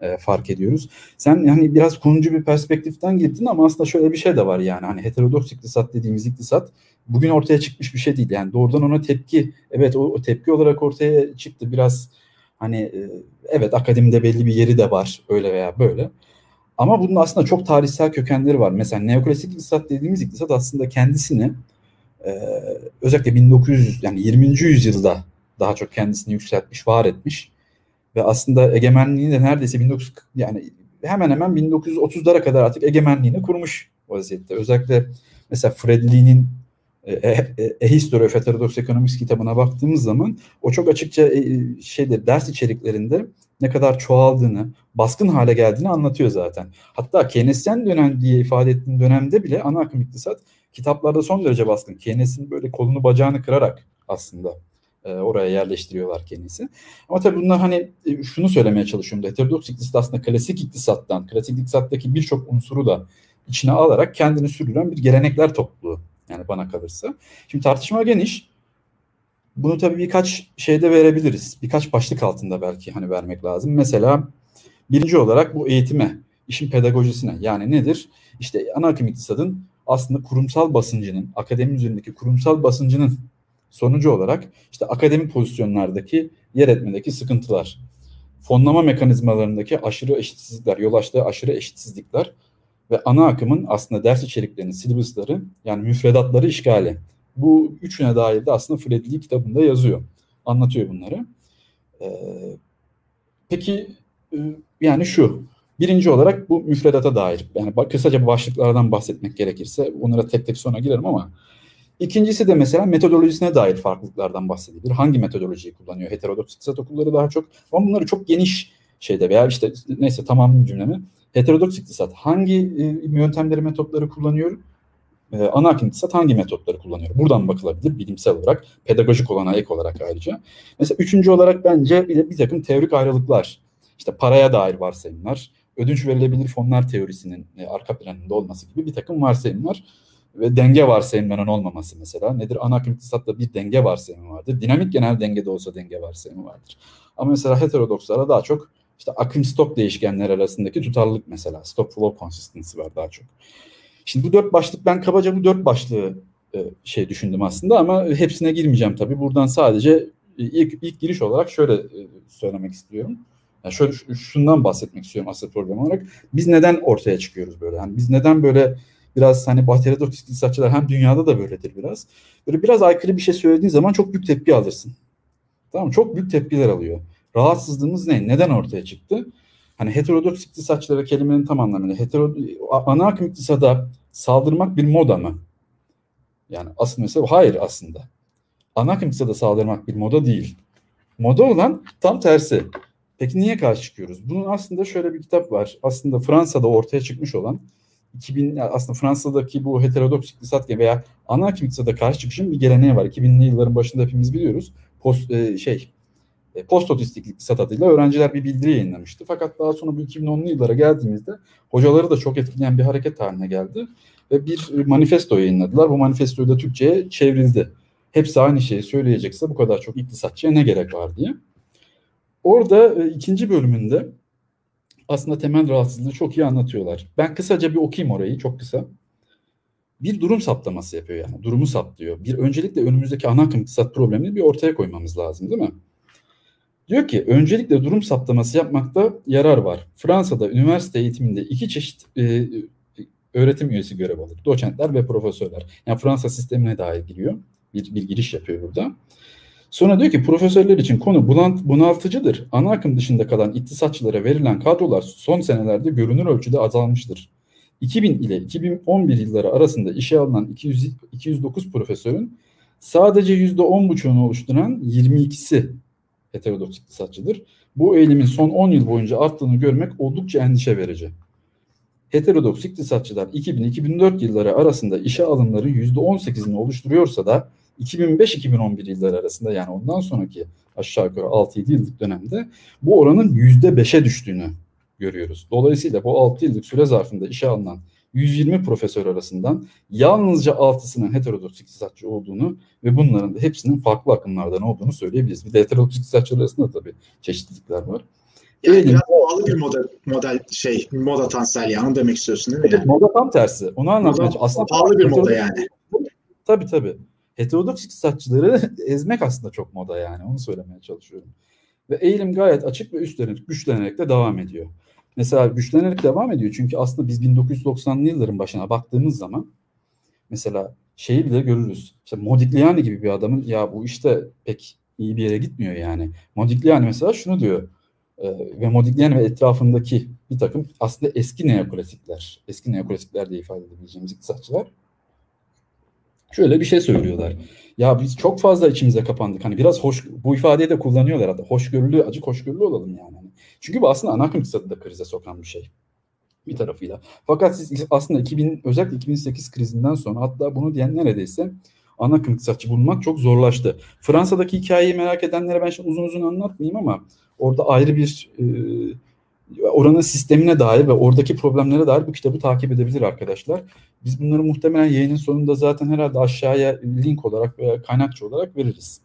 e, 0.00 0.16
fark 0.16 0.50
ediyoruz. 0.50 0.88
Sen 1.18 1.44
yani 1.44 1.74
biraz 1.74 2.00
konucu 2.00 2.32
bir 2.32 2.44
perspektiften 2.44 3.18
gittin 3.18 3.46
ama 3.46 3.66
aslında 3.66 3.84
şöyle 3.84 4.12
bir 4.12 4.16
şey 4.16 4.36
de 4.36 4.46
var 4.46 4.58
yani 4.58 4.86
hani 4.86 5.02
heterodoks 5.02 5.52
iktisat 5.52 5.94
dediğimiz 5.94 6.26
iktisat 6.26 6.70
bugün 7.08 7.30
ortaya 7.30 7.60
çıkmış 7.60 7.94
bir 7.94 7.98
şey 7.98 8.16
değil. 8.16 8.30
Yani 8.30 8.52
doğrudan 8.52 8.82
ona 8.82 9.00
tepki 9.00 9.52
evet 9.70 9.96
o, 9.96 10.00
o 10.00 10.22
tepki 10.22 10.52
olarak 10.52 10.82
ortaya 10.82 11.36
çıktı 11.36 11.72
biraz 11.72 12.10
hani 12.58 12.76
e, 12.76 13.10
evet 13.48 13.74
akademide 13.74 14.22
belli 14.22 14.46
bir 14.46 14.54
yeri 14.54 14.78
de 14.78 14.90
var 14.90 15.22
öyle 15.28 15.52
veya 15.52 15.78
böyle. 15.78 16.10
Ama 16.82 17.00
bunun 17.00 17.16
aslında 17.16 17.46
çok 17.46 17.66
tarihsel 17.66 18.12
kökenleri 18.12 18.60
var. 18.60 18.70
Mesela 18.70 19.02
neoklasik 19.02 19.52
iktisat 19.52 19.90
dediğimiz 19.90 20.22
iktisat 20.22 20.50
aslında 20.50 20.88
kendisini 20.88 21.52
e, 22.24 22.30
özellikle 23.02 23.34
1900 23.34 24.02
yani 24.02 24.20
20. 24.20 24.46
yüzyılda 24.46 25.24
daha 25.60 25.74
çok 25.74 25.92
kendisini 25.92 26.32
yükseltmiş, 26.32 26.88
var 26.88 27.04
etmiş 27.04 27.50
ve 28.16 28.22
aslında 28.22 28.76
egemenliğini 28.76 29.32
de 29.32 29.42
neredeyse 29.42 29.78
19 29.84 30.12
yani 30.36 30.70
hemen 31.02 31.30
hemen 31.30 31.50
1930'lara 31.50 32.44
kadar 32.44 32.62
artık 32.62 32.82
egemenliğini 32.82 33.42
kurmuş 33.42 33.90
vaziyette. 34.08 34.54
Özellikle 34.54 35.06
mesela 35.50 35.74
Fred 35.74 36.12
Lee'nin 36.12 36.46
e, 37.04 37.12
e, 37.12 37.54
e, 37.80 37.90
History 37.90 38.24
of 38.24 38.34
Heterodox 38.34 38.78
Economics 38.78 39.18
kitabına 39.18 39.56
baktığımız 39.56 40.02
zaman 40.02 40.38
o 40.62 40.70
çok 40.70 40.88
açıkça 40.88 41.30
şeyde 41.82 42.26
ders 42.26 42.48
içeriklerinde 42.48 43.26
ne 43.62 43.70
kadar 43.70 43.98
çoğaldığını, 43.98 44.68
baskın 44.94 45.28
hale 45.28 45.52
geldiğini 45.52 45.88
anlatıyor 45.88 46.30
zaten. 46.30 46.66
Hatta 46.94 47.28
Keynesyen 47.28 47.86
dönem 47.86 48.20
diye 48.20 48.40
ifade 48.40 48.70
ettiğim 48.70 49.00
dönemde 49.00 49.42
bile 49.42 49.62
ana 49.62 49.80
akım 49.80 50.00
iktisat 50.00 50.40
kitaplarda 50.72 51.22
son 51.22 51.44
derece 51.44 51.66
baskın. 51.66 51.94
Keynes'in 51.94 52.50
böyle 52.50 52.70
kolunu 52.70 53.04
bacağını 53.04 53.42
kırarak 53.42 53.86
aslında 54.08 54.54
e, 55.04 55.12
oraya 55.12 55.50
yerleştiriyorlar 55.50 56.26
kendisi. 56.26 56.68
Ama 57.08 57.20
tabii 57.20 57.36
bunlar 57.36 57.58
hani 57.58 57.90
e, 58.06 58.22
şunu 58.22 58.48
söylemeye 58.48 58.86
çalışıyorum. 58.86 59.30
Heterodoks 59.30 59.70
iktisat 59.70 59.94
aslında 59.94 60.22
klasik 60.22 60.60
iktisattan, 60.60 61.26
klasik 61.26 61.58
iktisattaki 61.58 62.14
birçok 62.14 62.52
unsuru 62.52 62.86
da 62.86 63.06
içine 63.48 63.72
alarak 63.72 64.14
kendini 64.14 64.48
sürdüren 64.48 64.90
bir 64.90 64.96
gelenekler 64.96 65.54
topluluğu. 65.54 66.00
Yani 66.28 66.48
bana 66.48 66.68
kalırsa. 66.68 67.14
Şimdi 67.48 67.64
tartışma 67.64 68.02
geniş. 68.02 68.51
Bunu 69.56 69.78
tabii 69.78 69.98
birkaç 69.98 70.50
şeyde 70.56 70.90
verebiliriz. 70.90 71.58
Birkaç 71.62 71.92
başlık 71.92 72.22
altında 72.22 72.60
belki 72.60 72.92
hani 72.92 73.10
vermek 73.10 73.44
lazım. 73.44 73.72
Mesela 73.74 74.28
birinci 74.90 75.18
olarak 75.18 75.54
bu 75.54 75.68
eğitime, 75.68 76.18
işin 76.48 76.70
pedagojisine. 76.70 77.36
Yani 77.40 77.70
nedir? 77.70 78.08
İşte 78.40 78.66
ana 78.74 78.86
akım 78.86 79.06
iktisadın 79.06 79.64
aslında 79.86 80.22
kurumsal 80.22 80.74
basıncının, 80.74 81.30
akademi 81.36 81.74
üzerindeki 81.74 82.14
kurumsal 82.14 82.62
basıncının 82.62 83.18
sonucu 83.70 84.10
olarak 84.10 84.48
işte 84.72 84.86
akademik 84.86 85.32
pozisyonlardaki 85.32 86.30
yer 86.54 86.68
etmedeki 86.68 87.12
sıkıntılar, 87.12 87.78
fonlama 88.40 88.82
mekanizmalarındaki 88.82 89.80
aşırı 89.80 90.12
eşitsizlikler, 90.12 90.78
yol 90.78 90.94
açtığı 90.94 91.24
aşırı 91.24 91.52
eşitsizlikler 91.52 92.32
ve 92.90 93.00
ana 93.04 93.26
akımın 93.26 93.64
aslında 93.68 94.04
ders 94.04 94.22
içeriklerinin 94.22 94.72
silibusları 94.72 95.42
yani 95.64 95.82
müfredatları 95.82 96.46
işgali. 96.46 96.98
Bu 97.36 97.74
üçüne 97.82 98.16
dair 98.16 98.46
de 98.46 98.52
aslında 98.52 98.80
Fredli 98.80 99.20
kitabında 99.20 99.64
yazıyor. 99.64 100.02
Anlatıyor 100.46 100.88
bunları. 100.88 101.26
Ee, 102.00 102.56
peki 103.48 103.86
e, 104.32 104.36
yani 104.80 105.06
şu. 105.06 105.42
Birinci 105.80 106.10
olarak 106.10 106.48
bu 106.48 106.60
müfredata 106.60 107.14
dair. 107.14 107.46
Yani 107.54 107.72
kısaca 107.90 108.26
başlıklardan 108.26 108.92
bahsetmek 108.92 109.36
gerekirse 109.36 109.92
onlara 110.00 110.26
tek 110.26 110.46
tek 110.46 110.58
sonra 110.58 110.78
girerim 110.78 111.06
ama 111.06 111.30
İkincisi 112.02 112.48
de 112.48 112.54
mesela 112.54 112.86
metodolojisine 112.86 113.54
dair 113.54 113.76
farklılıklardan 113.76 114.48
bahsedilir. 114.48 114.90
Hangi 114.90 115.18
metodolojiyi 115.18 115.74
kullanıyor? 115.74 116.10
Heterodoks 116.10 116.54
iktisat 116.54 116.78
okulları 116.78 117.12
daha 117.12 117.28
çok. 117.28 117.44
Ama 117.72 117.86
bunları 117.86 118.06
çok 118.06 118.26
geniş 118.26 118.72
şeyde 119.00 119.28
veya 119.28 119.46
işte 119.46 119.72
neyse 119.98 120.24
tamam 120.24 120.64
cümlemi. 120.64 121.02
Heterodoks 121.32 121.78
iktisat 121.78 122.12
hangi 122.12 122.54
e, 122.54 122.84
yöntemleri, 123.18 123.60
metotları 123.60 124.08
kullanıyor? 124.08 124.58
E, 125.32 125.42
ana 125.42 125.68
akım 125.68 125.88
iktisat 125.88 126.14
hangi 126.14 126.34
metotları 126.34 126.78
kullanıyor? 126.78 127.18
Buradan 127.18 127.48
bakılabilir 127.48 127.98
bilimsel 127.98 128.36
olarak, 128.36 128.64
pedagojik 128.84 129.30
olana 129.30 129.54
ek 129.54 129.74
olarak 129.74 130.02
ayrıca. 130.02 130.40
Mesela 130.78 130.96
üçüncü 130.98 131.30
olarak 131.30 131.64
bence 131.64 132.08
bir, 132.08 132.30
bir 132.30 132.36
takım 132.36 132.62
teorik 132.62 132.92
ayrılıklar. 132.92 133.60
İşte 133.98 134.12
paraya 134.12 134.52
dair 134.52 134.74
varsayımlar, 134.74 135.50
ödünç 135.76 136.06
verilebilir 136.06 136.48
fonlar 136.48 136.88
teorisinin 136.88 137.46
e, 137.56 137.66
arka 137.66 137.98
planında 137.98 138.34
olması 138.34 138.66
gibi 138.68 138.86
bir 138.86 138.92
takım 138.92 139.22
varsayımlar 139.22 139.84
ve 140.34 140.56
denge 140.56 140.88
varsayımlarının 140.88 141.46
olmaması 141.46 141.98
mesela. 141.98 142.32
Nedir? 142.32 142.58
Ana 142.60 142.76
akım 142.76 142.92
iktisatta 142.92 143.38
bir 143.38 143.54
denge 143.54 143.84
varsayımı 143.84 144.30
vardır. 144.30 144.60
Dinamik 144.60 144.92
genel 144.92 145.20
dengede 145.20 145.50
olsa 145.50 145.74
denge 145.74 146.00
varsayımı 146.02 146.44
vardır. 146.44 146.76
Ama 147.16 147.30
mesela 147.30 147.60
heterodokslara 147.60 148.28
daha 148.28 148.42
çok 148.42 148.70
işte 148.98 149.12
akım 149.12 149.44
stok 149.44 149.76
değişkenler 149.76 150.30
arasındaki 150.30 150.80
tutarlılık 150.80 151.28
mesela. 151.28 151.64
Stop 151.64 151.92
flow 151.92 152.18
consistency 152.18 152.78
var 152.78 152.94
daha 152.96 153.08
çok. 153.10 153.26
Şimdi 154.04 154.26
bu 154.26 154.32
dört 154.32 154.52
başlık 154.52 154.86
ben 154.86 155.02
kabaca 155.02 155.36
bu 155.36 155.44
dört 155.44 155.64
başlığı 155.64 156.14
e, 156.54 156.64
şey 156.84 157.08
düşündüm 157.08 157.42
aslında 157.42 157.78
ama 157.78 158.04
hepsine 158.04 158.52
girmeyeceğim 158.52 158.96
tabii. 158.96 159.20
Buradan 159.20 159.46
sadece 159.46 159.90
e, 160.38 160.44
ilk, 160.44 160.78
ilk 160.82 161.00
giriş 161.00 161.22
olarak 161.22 161.50
şöyle 161.50 161.74
e, 161.74 162.06
söylemek 162.28 162.72
istiyorum. 162.72 163.18
Yani 163.64 163.74
şöyle 163.74 163.92
şundan 164.14 164.64
bahsetmek 164.64 165.04
istiyorum 165.04 165.30
asıl 165.30 165.50
problem 165.50 165.78
olarak. 165.78 166.02
Biz 166.32 166.46
neden 166.46 166.80
ortaya 166.82 167.18
çıkıyoruz 167.18 167.60
böyle? 167.60 167.76
Yani 167.76 167.96
biz 167.96 168.10
neden 168.10 168.42
böyle 168.42 168.78
biraz 169.16 169.48
hani 169.48 169.60
heterodoks 169.60 170.20
iktisatçılar 170.20 170.70
hem 170.70 170.88
dünyada 170.88 171.26
da 171.26 171.38
böyledir 171.38 171.72
biraz. 171.76 172.06
Böyle 172.46 172.62
biraz 172.62 172.82
aykırı 172.82 173.16
bir 173.16 173.22
şey 173.22 173.34
söylediğin 173.34 173.70
zaman 173.70 173.92
çok 173.92 174.12
büyük 174.12 174.26
tepki 174.26 174.54
alırsın. 174.54 174.92
Tamam 175.72 175.86
mı? 175.86 175.94
Çok 175.94 176.16
büyük 176.16 176.30
tepkiler 176.30 176.68
alıyor. 176.68 177.00
Rahatsızlığımız 177.36 178.06
ne? 178.06 178.28
Neden 178.28 178.50
ortaya 178.50 178.84
çıktı? 178.84 179.26
Hani 179.82 179.96
heterodoks 179.96 180.44
iktisatçılara 180.44 181.04
kelimenin 181.04 181.44
tam 181.44 181.60
anlamıyla 181.60 181.96
hetero, 181.96 182.34
ana 182.86 183.06
akım 183.06 183.26
iktisada 183.26 183.90
saldırmak 184.12 184.76
bir 184.76 184.84
moda 184.84 185.16
mı? 185.16 185.38
Yani 186.50 186.70
aslında 186.76 187.04
mesela 187.04 187.26
hayır 187.30 187.56
aslında. 187.60 188.08
Ana 188.74 188.92
akım 188.92 189.08
iktisada 189.08 189.34
saldırmak 189.34 189.88
bir 189.88 189.94
moda 189.94 190.26
değil. 190.26 190.58
Moda 191.18 191.44
olan 191.44 191.84
tam 192.00 192.20
tersi. 192.20 192.64
Peki 193.18 193.38
niye 193.38 193.56
karşı 193.56 193.82
çıkıyoruz? 193.82 194.30
Bunun 194.30 194.44
aslında 194.48 194.84
şöyle 194.84 195.14
bir 195.14 195.22
kitap 195.22 195.52
var. 195.52 195.78
Aslında 195.82 196.18
Fransa'da 196.18 196.66
ortaya 196.66 197.00
çıkmış 197.00 197.34
olan 197.34 197.60
2000 198.14 198.56
aslında 198.56 198.98
Fransa'daki 198.98 199.64
bu 199.64 199.82
heterodoks 199.82 200.30
iktisat 200.30 200.70
veya 200.70 201.04
ana 201.28 201.46
akım 201.46 201.66
iktisada 201.66 201.94
karşı 201.94 202.18
çıkışın 202.18 202.52
bir 202.52 202.60
geleneği 202.60 202.96
var. 202.96 203.06
2000'li 203.06 203.44
yılların 203.44 203.74
başında 203.74 204.02
hepimiz 204.02 204.34
biliyoruz. 204.34 204.72
Post 205.00 205.30
e, 205.30 205.58
şey 205.58 205.92
e, 206.54 206.62
post 206.62 206.90
otistik 206.90 207.26
iktisat 207.26 207.60
adıyla 207.60 207.86
öğrenciler 207.86 208.34
bir 208.34 208.44
bildiri 208.44 208.70
yayınlamıştı. 208.70 209.24
Fakat 209.28 209.58
daha 209.58 209.72
sonra 209.72 209.96
bu 209.96 210.00
2010'lu 210.00 210.48
yıllara 210.48 210.72
geldiğimizde 210.72 211.32
hocaları 211.68 212.10
da 212.10 212.16
çok 212.16 212.38
etkileyen 212.38 212.78
bir 212.78 212.82
hareket 212.82 213.20
haline 213.20 213.46
geldi 213.46 213.86
ve 214.30 214.46
bir 214.46 214.86
manifesto 214.86 215.38
yayınladılar. 215.38 215.90
Bu 215.90 215.98
manifesto 215.98 216.48
da 216.48 216.56
Türkçe'ye 216.56 217.10
çevrildi. 217.10 217.72
Hepsi 218.12 218.40
aynı 218.40 218.60
şeyi 218.60 218.82
söyleyecekse 218.82 219.50
bu 219.50 219.54
kadar 219.54 219.80
çok 219.80 219.96
iktisatçıya 219.96 220.52
ne 220.52 220.62
gerek 220.62 220.94
var 220.94 221.16
diye. 221.16 221.34
Orada 222.44 223.04
e, 223.04 223.08
ikinci 223.08 223.50
bölümünde 223.50 224.08
aslında 225.08 225.38
temel 225.38 225.68
rahatsızlığı 225.68 226.12
çok 226.12 226.36
iyi 226.36 226.44
anlatıyorlar. 226.44 227.08
Ben 227.18 227.34
kısaca 227.34 227.70
bir 227.70 227.76
okuyayım 227.76 228.14
orayı 228.14 228.38
çok 228.38 228.58
kısa. 228.58 228.84
Bir 230.00 230.20
durum 230.20 230.40
saptaması 230.40 230.96
yapıyor 230.96 231.28
yani. 231.28 231.42
Durumu 231.42 231.66
saptıyor. 231.66 232.24
Bir 232.24 232.38
öncelikle 232.38 232.80
önümüzdeki 232.80 233.28
ana 233.28 233.42
akım 233.42 233.60
iktisat 233.60 233.94
problemini 233.94 234.34
bir 234.34 234.40
ortaya 234.40 234.74
koymamız 234.74 235.18
lazım 235.18 235.50
değil 235.50 235.62
mi? 235.62 235.72
Diyor 236.92 237.08
ki 237.08 237.24
öncelikle 237.26 237.84
durum 237.84 238.02
saptaması 238.02 238.58
yapmakta 238.58 239.14
yarar 239.26 239.58
var. 239.58 239.86
Fransa'da 239.96 240.50
üniversite 240.50 240.98
eğitiminde 240.98 241.42
iki 241.42 241.68
çeşit 241.68 242.02
e, 242.18 242.48
öğretim 243.34 243.70
üyesi 243.70 243.96
görev 243.96 244.18
alır. 244.18 244.38
Doçentler 244.44 244.94
ve 244.94 245.06
profesörler. 245.06 245.66
Yani 245.86 245.98
Fransa 245.98 246.28
sistemine 246.28 246.78
dair 246.78 247.06
giriyor. 247.06 247.34
Bir, 247.74 247.94
bir 247.94 248.02
giriş 248.02 248.34
yapıyor 248.34 248.62
burada. 248.62 248.92
Sonra 249.70 250.00
diyor 250.00 250.10
ki 250.10 250.22
profesörler 250.22 250.78
için 250.78 250.98
konu 250.98 251.28
bunaltıcıdır. 251.64 252.46
Ana 252.52 252.70
akım 252.70 252.96
dışında 252.96 253.26
kalan 253.26 253.52
iktisatçılara 253.52 254.24
verilen 254.24 254.60
kadrolar 254.60 255.02
son 255.02 255.40
senelerde 255.40 255.90
görünür 255.90 256.26
ölçüde 256.26 256.58
azalmıştır. 256.58 257.30
2000 257.80 258.18
ile 258.18 258.36
2011 258.36 259.18
yılları 259.18 259.52
arasında 259.52 259.92
işe 259.92 260.18
alınan 260.18 260.44
200, 260.46 260.90
209 261.12 261.72
profesörün 261.72 262.38
sadece 262.80 263.34
%10,5'unu 263.34 264.18
oluşturan 264.18 264.82
22'si 264.84 265.81
heterodoks 266.32 266.78
iktisatçıdır. 266.78 267.42
Bu 267.76 267.96
eğilimin 267.96 268.26
son 268.26 268.50
10 268.50 268.70
yıl 268.70 268.86
boyunca 268.86 269.18
arttığını 269.18 269.56
görmek 269.56 269.92
oldukça 269.98 270.38
endişe 270.38 270.76
verici. 270.76 271.10
Heterodoks 272.08 272.64
iktisatçılar 272.64 273.26
2000-2004 273.26 274.24
yılları 274.24 274.56
arasında 274.56 274.98
işe 274.98 275.24
alımların 275.24 275.68
%18'ini 275.68 276.54
oluşturuyorsa 276.54 277.26
da 277.26 277.48
2005-2011 277.80 278.90
yılları 278.90 279.18
arasında 279.18 279.52
yani 279.52 279.70
ondan 279.70 280.00
sonraki 280.00 280.44
aşağı 280.76 281.06
yukarı 281.06 281.24
6-7 281.24 281.72
yıllık 281.72 282.00
dönemde 282.00 282.48
bu 282.82 283.00
oranın 283.00 283.34
%5'e 283.34 284.04
düştüğünü 284.04 284.50
görüyoruz. 284.98 285.46
Dolayısıyla 285.50 286.04
bu 286.04 286.18
6 286.18 286.44
yıllık 286.44 286.66
süre 286.66 286.86
zarfında 286.86 287.26
işe 287.26 287.48
alınan 287.48 287.78
120 288.14 288.62
profesör 288.62 289.06
arasından 289.06 289.66
yalnızca 289.90 290.52
6'sının 290.52 291.14
heterodoks 291.14 291.60
iktisatçı 291.60 292.08
olduğunu 292.08 292.56
ve 292.84 292.96
bunların 292.96 293.34
da 293.34 293.38
hepsinin 293.38 293.78
farklı 293.78 294.12
akımlardan 294.12 294.62
olduğunu 294.62 294.92
söyleyebiliriz. 294.92 295.46
Bir 295.46 295.52
de 295.52 295.60
heterodoks 295.60 295.96
iktisatçılar 295.96 296.40
arasında 296.40 296.70
tabii 296.70 296.94
çeşitlilikler 297.22 297.82
var. 297.82 298.04
Yani 298.62 298.76
evet. 298.76 298.88
biraz 298.88 299.00
pahalı 299.00 299.46
bir 299.46 299.54
model, 299.54 299.84
model 300.06 300.38
şey, 300.50 300.88
moda 300.92 301.28
tansel 301.28 301.70
yani 301.70 301.86
onu 301.86 301.94
demek 301.94 302.16
istiyorsun 302.16 302.54
değil 302.54 302.64
mi? 302.64 302.70
Yani? 302.72 302.86
Moda 302.86 303.12
tam 303.12 303.30
tersi. 303.30 303.68
Onu 303.76 303.90
anlatmaya 303.90 304.30
Aslında 304.40 304.66
pahalı 304.66 304.98
bir 304.98 305.04
moda 305.04 305.32
yani. 305.32 305.66
Tabii 306.44 306.66
tabii. 306.66 306.96
Heterodoks 307.34 307.84
iktisatçıları 307.84 308.60
ezmek 308.86 309.22
aslında 309.22 309.50
çok 309.50 309.74
moda 309.74 309.98
yani. 309.98 310.24
Onu 310.24 310.38
söylemeye 310.38 310.80
çalışıyorum. 310.80 311.28
Ve 311.90 311.96
eğilim 311.96 312.34
gayet 312.34 312.64
açık 312.64 312.92
ve 312.92 312.98
üstlenerek, 312.98 313.48
güçlenerek 313.48 313.98
de 313.98 314.08
devam 314.08 314.38
ediyor. 314.38 314.66
Mesela 315.16 315.46
güçlenerek 315.46 316.02
devam 316.02 316.32
ediyor. 316.32 316.54
Çünkü 316.56 316.76
aslında 316.76 317.08
biz 317.08 317.22
1990'lı 317.22 318.08
yılların 318.08 318.38
başına 318.38 318.70
baktığımız 318.70 319.18
zaman 319.18 319.50
mesela 320.30 320.74
şeyi 320.96 321.26
bile 321.26 321.40
görürüz. 321.40 321.94
İşte 322.04 322.16
Modigliani 322.16 322.82
gibi 322.82 323.02
bir 323.02 323.08
adamın 323.10 323.42
ya 323.42 323.72
bu 323.72 323.84
işte 323.84 324.24
pek 324.44 324.78
iyi 324.98 325.16
bir 325.16 325.24
yere 325.24 325.38
gitmiyor 325.38 325.74
yani. 325.74 326.10
Modigliani 326.36 326.86
mesela 326.86 327.12
şunu 327.12 327.40
diyor 327.40 327.68
e, 328.18 328.28
ve 328.60 328.68
Modigliani 328.68 329.18
ve 329.18 329.24
etrafındaki 329.24 330.08
bir 330.30 330.38
takım 330.38 330.68
aslında 330.80 331.12
eski 331.14 331.48
neoklasikler, 331.48 332.40
eski 332.48 332.72
neoklasikler 332.72 333.30
diye 333.30 333.40
ifade 333.40 333.64
edebileceğimiz 333.64 334.12
iktisatçılar 334.12 334.66
şöyle 336.32 336.60
bir 336.60 336.64
şey 336.64 336.80
söylüyorlar. 336.80 337.36
Ya 337.78 338.00
biz 338.00 338.16
çok 338.16 338.40
fazla 338.40 338.68
içimize 338.68 339.04
kapandık. 339.04 339.44
Hani 339.44 339.58
biraz 339.58 339.80
hoş 339.80 340.06
bu 340.24 340.34
ifadeyi 340.36 340.70
de 340.70 340.78
kullanıyorlar 340.78 341.28
hatta. 341.28 341.42
Hoşgörülü, 341.42 342.02
acı 342.02 342.20
hoşgörülü 342.20 342.64
olalım 342.64 342.96
yani. 342.98 343.16
Çünkü 343.60 343.80
bu 343.80 343.90
aslında 343.90 344.12
ana 344.12 344.26
iktisadı 344.26 344.70
da 344.70 344.78
krize 344.78 345.04
sokan 345.04 345.42
bir 345.42 345.46
şey. 345.46 345.70
Bir 346.46 346.56
tarafıyla. 346.56 347.00
Fakat 347.26 347.56
siz 347.56 347.86
aslında 347.90 348.20
2000 348.20 348.60
özellikle 348.64 348.96
2008 348.96 349.50
krizinden 349.50 349.94
sonra 349.94 350.20
hatta 350.20 350.54
bunu 350.54 350.74
diyen 350.74 350.96
neredeyse 350.96 351.52
ana 351.98 352.14
akım 352.14 352.34
iktisatçı 352.34 352.68
bulmak 352.68 353.02
çok 353.02 353.18
zorlaştı. 353.18 353.76
Fransa'daki 354.00 354.58
hikayeyi 354.58 354.94
merak 354.94 355.24
edenlere 355.24 355.62
ben 355.62 355.70
şimdi 355.70 355.88
uzun 355.88 356.02
uzun 356.02 356.22
anlatmayayım 356.22 356.76
ama 356.76 357.04
orada 357.38 357.68
ayrı 357.68 357.96
bir 357.96 358.30
e, 358.38 358.44
oranın 359.68 360.00
sistemine 360.00 360.58
dair 360.58 360.86
ve 360.86 360.92
oradaki 360.92 361.36
problemlere 361.36 361.86
dair 361.86 362.06
bu 362.06 362.12
kitabı 362.12 362.38
takip 362.38 362.72
edebilir 362.72 363.02
arkadaşlar. 363.02 363.62
Biz 364.04 364.20
bunları 364.20 364.42
muhtemelen 364.42 364.92
yayının 364.92 365.16
sonunda 365.16 365.54
zaten 365.54 365.88
herhalde 365.88 366.18
aşağıya 366.18 366.80
link 366.84 367.24
olarak 367.24 367.58
veya 367.58 367.82
kaynakçı 367.82 368.26
olarak 368.26 368.56
veririz. 368.56 369.00